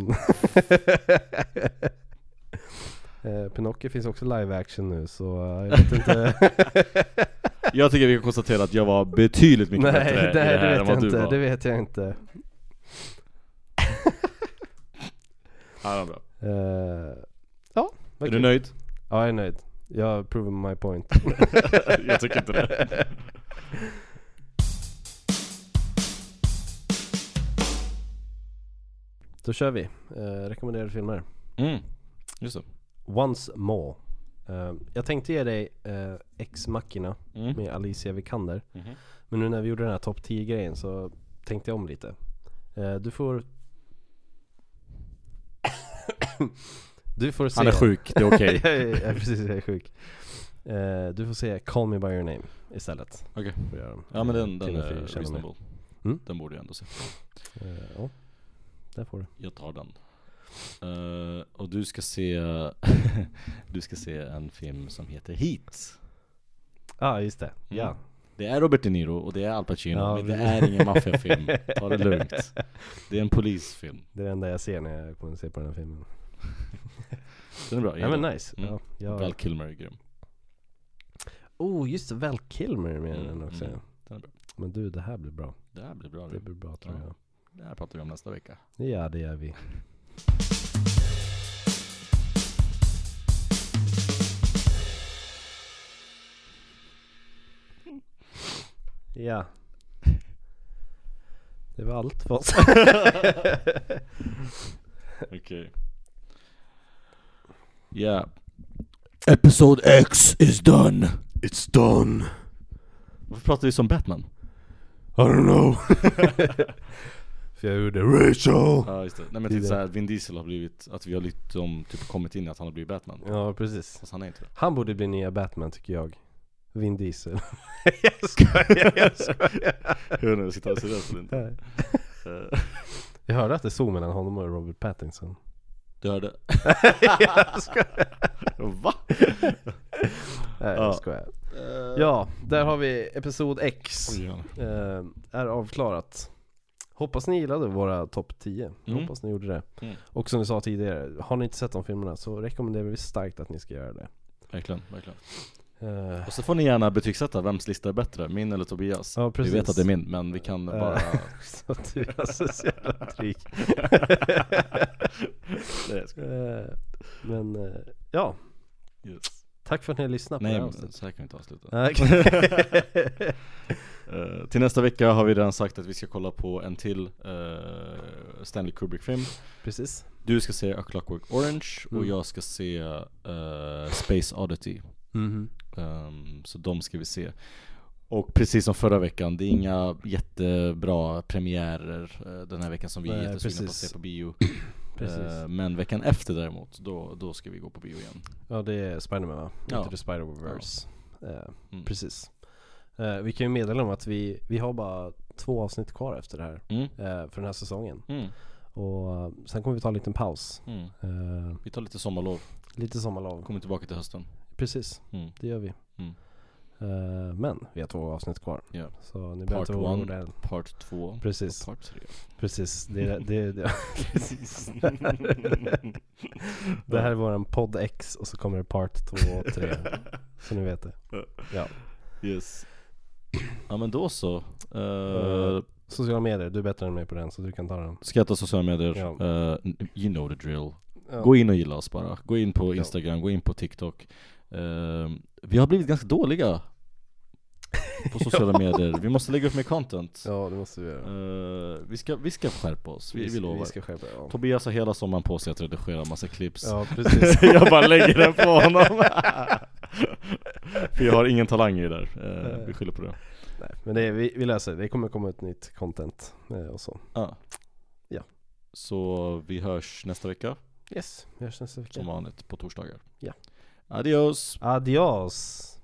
eh, 3.24 3.48
Pinocchio 3.56 3.90
finns 3.90 4.06
också 4.06 4.26
live 4.26 4.58
action 4.58 4.90
nu 4.90 5.08
så 5.08 5.36
eh, 5.44 5.68
jag 5.68 5.78
vet 5.78 5.92
inte 5.92 6.34
Jag 7.74 7.92
tycker 7.92 8.08
vi 8.08 8.14
kan 8.16 8.24
konstatera 8.24 8.64
att 8.64 8.74
jag 8.74 8.86
var 8.86 9.06
betydligt 9.06 9.72
mycket 9.72 9.84
Nej, 9.84 9.94
bättre 9.94 10.22
det, 10.22 10.30
i 10.30 10.34
det 10.34 10.44
här 10.44 10.58
än 10.58 10.70
vet 10.78 10.88
vad 10.88 10.96
jag 10.96 11.02
du 11.02 11.08
inte, 11.08 11.20
var. 11.20 11.32
det 11.32 11.38
vet 11.38 11.66
jag 11.66 11.80
inte 11.80 12.16
Ja, 15.84 15.92
det 15.94 16.00
var 16.00 16.06
bra. 16.06 16.20
Eh, 16.50 17.14
Ja, 17.74 17.92
vad 18.18 18.28
Är 18.28 18.32
du 18.32 18.36
kul. 18.38 18.42
nöjd? 18.42 18.68
Ja 19.10 19.20
jag 19.20 19.30
är 19.30 19.34
nöjd 19.34 19.56
Jag 19.88 20.06
har 20.06 20.24
proven 20.24 20.62
my 20.62 20.76
point 20.76 21.06
jag 22.08 22.20
tycker 22.20 22.38
inte 22.40 22.52
det. 22.52 23.08
Då 29.46 29.54
kör 29.54 29.72
vi, 29.72 29.82
eh, 30.16 30.50
rekommenderade 30.50 30.90
filmer 30.90 31.24
Mm, 31.56 31.80
just 32.40 32.56
det. 32.56 32.64
Once 33.06 33.52
more 33.56 33.96
Eh, 34.50 34.74
Jag 34.94 35.06
tänkte 35.06 35.34
ge 35.34 35.44
dig 35.44 35.70
uh, 35.88 36.16
Ex 36.38 36.68
Machina 36.68 37.16
Mm. 37.36 37.56
med 37.58 37.70
Alicia 37.70 38.12
Vikander 38.14 38.62
Mhm. 38.74 38.84
Men 39.30 39.40
nu 39.40 39.50
när 39.50 39.62
vi 39.62 39.70
gjorde 39.70 39.84
den 39.84 39.92
här 39.92 40.00
topp 40.00 40.24
10 40.24 40.46
grejen 40.46 40.76
så 40.76 41.12
tänkte 41.46 41.72
jag 41.72 41.76
om 41.76 41.88
lite 41.88 42.16
Eh, 42.76 42.96
Du 42.96 43.12
får 43.12 43.44
Du 47.18 47.32
får 47.32 47.50
se 47.50 47.60
Han 47.60 47.68
är 47.68 47.72
sjuk, 47.72 48.12
det 48.16 48.20
är 48.22 48.34
okej. 48.36 48.60
jag 48.64 48.74
är 49.02 49.14
precis, 49.14 49.40
jag 49.40 49.58
är 49.58 49.62
sjuk 49.62 49.92
Eh, 50.66 51.10
Du 51.10 51.26
får 51.26 51.34
se 51.34 51.60
Call 51.60 51.88
Me 51.88 52.00
By 52.00 52.08
Your 52.08 52.24
Name 52.24 52.42
istället 52.76 53.26
Okej. 53.34 53.54
Göra. 53.74 53.96
Ja 54.12 54.24
men 54.24 54.36
den, 54.36 54.60
den 54.60 54.76
är 54.76 54.94
reasonable. 55.08 55.54
Mm. 56.06 56.20
Den 56.26 56.38
borde 56.38 56.56
jag 56.56 56.62
ändå 56.62 56.74
se. 56.74 56.86
Eh, 57.62 57.68
Ja, 57.98 58.10
där 58.96 59.04
får 59.06 59.20
du 59.20 59.26
Jag 59.46 59.56
tar 59.56 59.74
den. 59.74 59.92
Eh, 60.82 61.44
och 61.54 61.70
du 61.70 61.86
ska 61.86 62.02
se 62.02 62.40
Du 63.72 63.82
ska 63.82 63.96
se 63.96 64.18
en 64.18 64.50
film 64.50 64.90
som 64.90 65.08
heter 65.08 65.34
Heat. 65.34 65.94
Ja 67.00 67.08
ah, 67.08 67.22
just 67.22 67.40
det, 67.40 67.46
Mm. 67.70 67.78
ja 67.86 67.96
Det 68.38 68.46
är 68.46 68.62
Robert 68.62 68.84
De 68.84 68.90
Niro 68.90 69.18
och 69.18 69.34
det 69.34 69.44
är 69.44 69.52
Al 69.52 69.66
Pacino, 69.66 70.00
Ja, 70.00 70.16
men 70.16 70.28
det 70.28 70.36
är 70.36 70.68
ingen 70.68 70.86
maffiafilm. 70.86 71.46
Ta 71.78 71.90
det 71.90 71.98
lugnt. 71.98 72.34
Det 73.10 73.18
är 73.18 73.22
en 73.22 73.30
polisfilm. 73.30 74.02
Det 74.14 74.22
är 74.22 74.26
det 74.26 74.32
enda 74.32 74.50
jag 74.50 74.60
ser 74.60 74.82
när 74.82 75.06
jag 75.08 75.18
kommer 75.18 75.34
att 75.34 75.40
se 75.40 75.50
på 75.50 75.60
den 75.60 75.70
här 75.70 75.76
filmen 75.76 76.06
Den 77.70 77.80
är 77.80 77.82
bra. 77.84 78.00
Ja 78.00 78.10
men 78.10 78.22
nice, 78.22 78.56
Mm. 78.58 78.70
ja, 78.74 78.80
ja. 78.98 79.18
Val 79.18 79.34
Kilmer 79.34 79.66
är 79.66 79.72
grym. 79.72 79.98
Oh 81.58 81.90
just 81.90 82.10
det, 82.10 82.16
Val 82.16 82.40
Kilmer 82.50 82.90
är 82.90 83.00
med 83.00 83.16
i 83.16 83.20
Mm, 83.20 83.40
den 83.40 83.48
också 83.48 83.66
mm. 83.66 83.80
Den 84.08 84.18
är 84.18 84.22
bra. 84.22 84.30
Men 84.58 84.72
du, 84.72 84.90
det 84.90 85.02
här 85.02 85.18
blir 85.18 85.32
bra 85.32 85.54
Det 85.72 85.82
här 85.82 85.94
blir 85.96 86.10
bra 86.10 86.28
Det 86.28 86.40
blir 86.40 86.54
bra 86.56 86.76
tror 86.76 86.96
Ja. 86.96 87.02
jag 87.06 87.16
Det 87.52 87.64
här 87.64 87.76
pratar 87.76 87.96
vi 87.98 88.02
om 88.02 88.08
nästa 88.08 88.32
vecka. 88.32 88.58
Ja 88.76 89.10
det 89.10 89.20
gör 89.20 89.36
vi 89.36 89.54
Ja 99.14 99.46
Det 101.76 101.84
var 101.84 101.94
allt 101.96 102.24
för 102.24 102.32
oss 102.32 102.54
Okej. 105.32 105.72
Ja. 107.90 108.26
Episode 109.28 109.82
X 110.00 110.36
is 110.40 110.60
done. 110.60 111.08
It's 111.42 111.72
done. 111.72 112.26
Varför 113.28 113.46
pratar 113.46 113.68
vi 113.68 113.72
som 113.72 113.88
Batman? 113.88 114.26
I 115.18 115.22
don't 115.22 115.44
know. 115.44 115.74
För 117.56 117.68
jag 117.68 117.78
gjorde 117.84 118.02
Rachel. 118.02 118.54
Ja 118.88 119.04
just 119.04 119.18
det. 119.18 119.24
Nej 119.32 119.42
men 119.42 119.46
är 119.46 119.50
typ 119.50 119.66
såhär, 119.66 119.88
Vin 119.88 120.06
Diesel 120.06 120.38
har 120.38 120.44
blivit, 120.44 120.88
att 120.92 121.08
vi 121.08 121.14
har 121.14 121.22
liksom 121.22 121.86
typ 121.90 122.08
kommit 122.08 122.36
in 122.36 122.48
i 122.48 122.50
att 122.50 122.58
han 122.58 122.68
har 122.68 122.72
blivit 122.72 122.90
Batman. 122.90 123.20
Ja 123.28 123.54
precis. 123.54 123.98
Fast 124.00 124.12
han 124.12 124.22
är 124.22 124.28
inte 124.28 124.42
det. 124.42 124.48
Han 124.54 124.76
borde 124.76 124.96
bli 124.96 125.08
nya 125.08 125.32
Batman 125.32 125.72
tycker 125.72 125.94
jag. 125.94 126.18
Vin 126.74 126.98
Diesel. 126.98 127.40
Jag 128.04 128.30
skojar, 128.30 128.94
jag 128.96 129.18
skojar. 129.18 129.74
Jag 130.10 130.18
vet 130.18 130.24
inte 130.24 130.34
om 130.34 130.40
jag 130.44 130.54
ska 130.54 130.62
ta 130.62 130.74
det 130.74 130.82
seriöst 130.82 131.10
eller 131.12 131.20
inte. 131.22 131.38
Eh, 132.26 132.60
Jag 133.26 133.36
hörde 133.36 133.56
att 133.56 133.62
det 133.62 133.72
stod 133.72 133.94
mellan 133.94 134.12
honom 134.12 134.38
och 134.38 134.48
Robert 134.48 134.80
Pattinson 134.80 135.36
Du 136.00 136.10
hörde? 136.10 136.34
Jag 137.20 137.62
skojar 137.64 138.08
Va? 138.58 138.94
Nej 139.10 139.54
Ja. 140.60 140.74
jag 140.74 140.96
skojar 140.96 141.28
Ja, 141.98 142.28
där 142.44 142.66
har 142.66 142.78
vi 142.78 143.10
Episod 143.14 143.60
X 143.62 144.10
eh, 144.58 145.04
Är 145.32 145.46
avklarat 145.46 146.32
Hoppas 146.94 147.28
ni 147.28 147.40
gillade 147.40 147.68
våra 147.68 148.08
topp 148.08 148.34
10 148.40 148.72
Mm. 148.88 149.00
Hoppas 149.02 149.24
ni 149.24 149.30
gjorde 149.32 149.48
det 149.48 149.62
Mm. 149.82 149.96
Och 150.06 150.30
som 150.30 150.40
vi 150.40 150.46
sa 150.46 150.62
tidigare, 150.62 151.12
har 151.22 151.36
ni 151.38 151.44
inte 151.46 151.58
sett 151.58 151.72
de 151.72 151.84
filmerna 151.84 152.16
så 152.16 152.42
rekommenderar 152.42 152.84
vi 152.84 152.98
starkt 152.98 153.40
att 153.40 153.50
ni 153.50 153.60
ska 153.60 153.74
göra 153.74 153.94
det 153.94 154.08
Verkligen, 154.52 154.82
verkligen. 154.92 155.18
Eh, 155.80 156.28
Och 156.28 156.34
så 156.34 156.44
får 156.44 156.56
ni 156.56 156.64
gärna 156.64 156.92
betygsätta 156.92 157.42
vems 157.42 157.68
lista 157.68 157.90
är 157.90 157.94
bättre, 157.94 158.30
min 158.30 158.52
eller 158.54 158.66
Tobias. 158.66 159.14
Ja 159.18 159.32
Vi 159.38 159.50
vet 159.50 159.70
att 159.70 159.76
det 159.76 159.82
är 159.82 159.86
min, 159.86 160.02
men 160.02 160.32
vi 160.32 160.40
kan 160.40 160.70
Eh. 160.70 160.80
bara... 160.80 161.00
Så 161.44 161.76
du 161.94 162.02
är 162.02 162.26
så 162.52 162.66
jävla 162.68 163.06
dryg. 163.18 163.38
Eh, 166.18 166.66
Men 167.22 167.74
ja, 168.12 168.36
Yes. 169.08 169.22
tack 169.64 169.84
för 169.84 169.92
att 169.92 169.98
ni 169.98 170.04
har 170.04 170.10
lyssnat 170.10 170.40
på 170.40 170.44
Nej 170.44 170.54
det 170.54 170.60
här 170.60 170.72
men 170.82 170.92
så 170.92 171.06
här 171.06 171.12
kan 171.12 171.18
vi 171.18 171.24
inte 171.24 171.38
avsluta. 171.38 171.92
Eh, 174.12 174.48
till 174.50 174.62
nästa 174.62 174.82
vecka 174.82 175.12
har 175.12 175.26
vi 175.26 175.34
redan 175.34 175.54
sagt 175.54 175.80
att 175.80 175.86
vi 175.86 175.94
ska 175.94 176.08
kolla 176.08 176.32
på 176.32 176.62
en 176.62 176.76
till 176.76 177.06
eh, 177.06 178.44
Stanley 178.44 178.72
Kubrick-film. 178.72 179.22
Precis 179.64 180.06
Du 180.24 180.40
ska 180.42 180.54
se 180.54 180.74
A 180.74 180.84
Clockwork 180.84 181.24
Orange 181.34 181.66
och 181.86 181.92
Mm. 181.98 182.10
jag 182.10 182.26
ska 182.26 182.42
se 182.42 182.78
eh, 182.78 183.88
Space 183.92 184.36
Oddity. 184.36 184.82
Mhm. 185.16 185.50
Ehm, 185.78 186.44
så 186.46 186.58
de 186.58 186.82
ska 186.82 186.98
vi 186.98 187.06
se. 187.06 187.32
Och 188.08 188.34
precis 188.34 188.66
som 188.66 188.74
förra 188.74 189.00
veckan, 189.00 189.38
det 189.38 189.46
är 189.46 189.50
inga 189.50 189.96
jättebra 190.04 191.22
premiärer 191.22 192.12
eh, 192.26 192.48
den 192.48 192.62
här 192.62 192.70
veckan 192.70 192.90
som 192.90 193.04
vi 193.04 193.10
är 193.10 193.24
jättesugna 193.24 193.66
på 193.68 193.70
att 193.72 193.76
se 193.76 193.94
på 193.94 194.00
bio. 194.00 194.34
Eh, 195.02 195.48
men 195.48 195.76
veckan 195.76 196.02
efter 196.04 196.34
däremot, 196.34 196.80
då, 196.80 197.16
då 197.16 197.34
ska 197.34 197.50
vi 197.50 197.60
gå 197.60 197.70
på 197.70 197.80
bio 197.80 197.98
igen. 197.98 198.22
Ja 198.48 198.62
det 198.62 198.74
är 198.74 199.00
Spiderman 199.00 199.38
va? 199.38 199.52
Ja. 199.70 199.78
Into 199.78 199.90
the 199.90 199.96
Spider-Verse 199.96 200.88
Eh, 201.22 201.50
Mm. 201.72 201.86
Precis 201.86 202.32
vi 203.24 203.32
kan 203.32 203.46
ju 203.46 203.50
meddela 203.50 203.84
om 203.84 203.90
att 203.90 204.08
vi, 204.08 204.40
vi 204.48 204.58
har 204.58 204.74
bara 204.74 205.12
två 205.36 205.64
avsnitt 205.64 205.94
kvar 205.94 206.18
efter 206.18 206.38
det 206.38 206.44
här. 206.44 206.62
Mm. 206.68 206.84
Eh, 206.84 207.30
för 207.30 207.36
den 207.36 207.46
här 207.46 207.52
säsongen. 207.54 208.02
Mm. 208.08 208.28
Och 208.74 209.16
eh, 209.16 209.32
sen 209.46 209.64
kommer 209.64 209.76
vi 209.76 209.82
ta 209.82 209.88
en 209.88 209.94
liten 209.94 210.14
paus. 210.14 210.62
Mm. 210.68 210.84
Eh, 210.84 211.58
Vi 211.64 211.72
tar 211.72 211.82
lite 211.82 212.00
sommarlov, 212.00 212.40
lite 212.76 213.00
sommarlov. 213.00 213.42
kommer 213.42 213.60
tillbaka 213.60 213.86
till 213.86 213.96
hösten. 213.96 214.26
Precis, 214.58 215.02
Mm. 215.12 215.30
det 215.40 215.48
gör 215.48 215.60
vi. 215.60 215.74
Mm. 215.98 216.14
Eh, 216.80 217.34
men 217.36 217.60
vi 217.74 217.82
har 217.82 217.88
två 217.88 218.12
avsnitt 218.12 218.40
kvar. 218.40 218.62
Ja. 218.72 218.86
Så 219.02 219.36
ni 219.36 219.46
Part 219.46 219.60
inte 219.70 219.74
vara 219.74 219.92
one. 219.94 220.02
oroliga 220.04 220.18
än. 220.18 220.32
Part 220.42 220.80
2 220.80 221.20
Precis. 221.22 221.62
och 221.62 221.66
part 221.68 221.82
3. 221.86 222.00
Precis, 222.40 222.86
det, 222.88 223.20
det, 223.20 223.52
det, 223.52 223.72
precis. 224.14 224.72
det 226.86 227.02
här 227.02 227.12
är 227.12 227.16
våran 227.16 227.46
podd 227.46 227.76
X 227.76 228.16
och 228.16 228.28
så 228.28 228.38
kommer 228.38 228.58
det 228.58 228.64
part 228.64 229.06
2 229.06 229.16
och 229.40 229.54
3. 229.54 229.76
Så 230.40 230.56
ni 230.56 230.64
vet 230.64 230.82
det. 230.82 230.92
Ja. 231.54 231.68
Yes. 232.22 232.66
Ja 233.70 233.78
men 233.78 233.92
då 233.92 234.10
så. 234.10 234.44
Eh, 234.76 234.82
Uh, 234.82 235.62
Sociala 235.88 236.20
medier, 236.20 236.50
du 236.50 236.60
är 236.60 236.64
bättre 236.64 236.86
än 236.88 236.94
mig 236.94 237.06
på 237.06 237.16
den 237.16 237.32
så 237.32 237.42
du 237.42 237.52
kan 237.52 237.68
ta 237.68 237.78
den. 237.80 237.98
ska 238.02 238.20
jag 238.20 238.28
ta 238.28 238.36
sociala 238.36 238.64
medier? 238.64 238.96
Ja. 238.96 239.08
You 239.94 240.14
know 240.14 240.30
the 240.30 240.36
drill. 240.36 240.72
Ja. 241.12 241.22
Gå 241.22 241.36
in 241.36 241.50
och 241.50 241.56
gilla 241.56 241.76
oss 241.76 241.92
bara. 241.92 242.18
Gå 242.26 242.38
in 242.38 242.54
på 242.54 242.76
Ja. 242.76 242.78
Instagram, 242.80 243.22
gå 243.22 243.30
in 243.30 243.42
på 243.42 243.54
TikTok. 243.54 244.08
Eh, 244.56 245.12
vi 245.42 245.58
har 245.58 245.68
blivit 245.68 245.88
ganska 245.88 246.08
dåliga 246.08 246.62
på 248.12 248.20
sociala 248.20 248.58
medier. 248.60 249.00
Vi 249.02 249.10
måste 249.10 249.32
lägga 249.32 249.48
upp 249.48 249.56
mer 249.56 249.64
content. 249.64 250.24
Ja 250.26 250.50
det 250.50 250.56
måste 250.56 250.82
vi 250.82 250.88
göra. 250.88 251.74
Eh, 251.76 251.80
vi, 251.88 251.98
ska, 251.98 252.16
vi 252.16 252.32
ska 252.32 252.50
skärpa 252.50 252.92
oss, 252.92 253.16
vi, 253.16 253.28
vi 253.28 253.40
lovar. 253.40 253.60
Vi 253.60 253.66
ska 253.66 253.82
skärpa 253.82 254.06
ja. 254.16 254.30
Tobias 254.30 254.66
har 254.66 254.72
hela 254.72 254.94
sommaren 254.94 255.24
på 255.24 255.40
sig 255.40 255.52
att 255.52 255.62
redigera 255.62 256.06
massa 256.06 256.28
clips. 256.28 256.64
ja 256.64 256.86
precis. 256.96 257.38
jag 257.42 257.70
bara 257.70 257.88
lägger 257.88 258.14
den 258.18 258.34
på 258.34 258.50
honom. 258.50 258.84
För 260.94 261.06
jag 261.06 261.14
har 261.14 261.26
ingen 261.26 261.48
talang 261.48 261.80
i 261.80 261.82
det 261.82 261.90
där. 261.90 262.10
Eh, 262.16 262.68
vi 262.68 262.74
skyller 262.74 262.92
på 262.92 263.02
det. 263.02 263.16
Nej, 263.60 263.72
men 263.84 263.96
det 263.96 264.02
är, 264.02 264.12
vi, 264.12 264.34
vi 264.38 264.46
läser, 264.46 264.76
det 264.76 264.88
kommer 264.88 265.08
komma 265.08 265.30
ut 265.30 265.42
nytt 265.42 265.72
content 265.76 266.34
eh, 266.50 266.58
och 266.68 266.82
så. 266.82 267.00
Ja. 267.14 267.38
Ja. 268.08 268.22
Så 268.74 269.38
vi 269.48 269.60
hörs 269.60 270.06
nästa 270.06 270.28
vecka, 270.28 270.56
Yes, 270.92 271.28
vi 271.38 271.46
hörs 271.46 271.62
nästa 271.62 271.82
vecka. 271.82 271.94
som 271.94 272.06
vanligt 272.06 272.48
på 272.48 272.58
torsdagar. 272.58 272.98
Ja. 273.20 273.34
Adiós. 273.90 274.58
Adiós. 274.60 275.75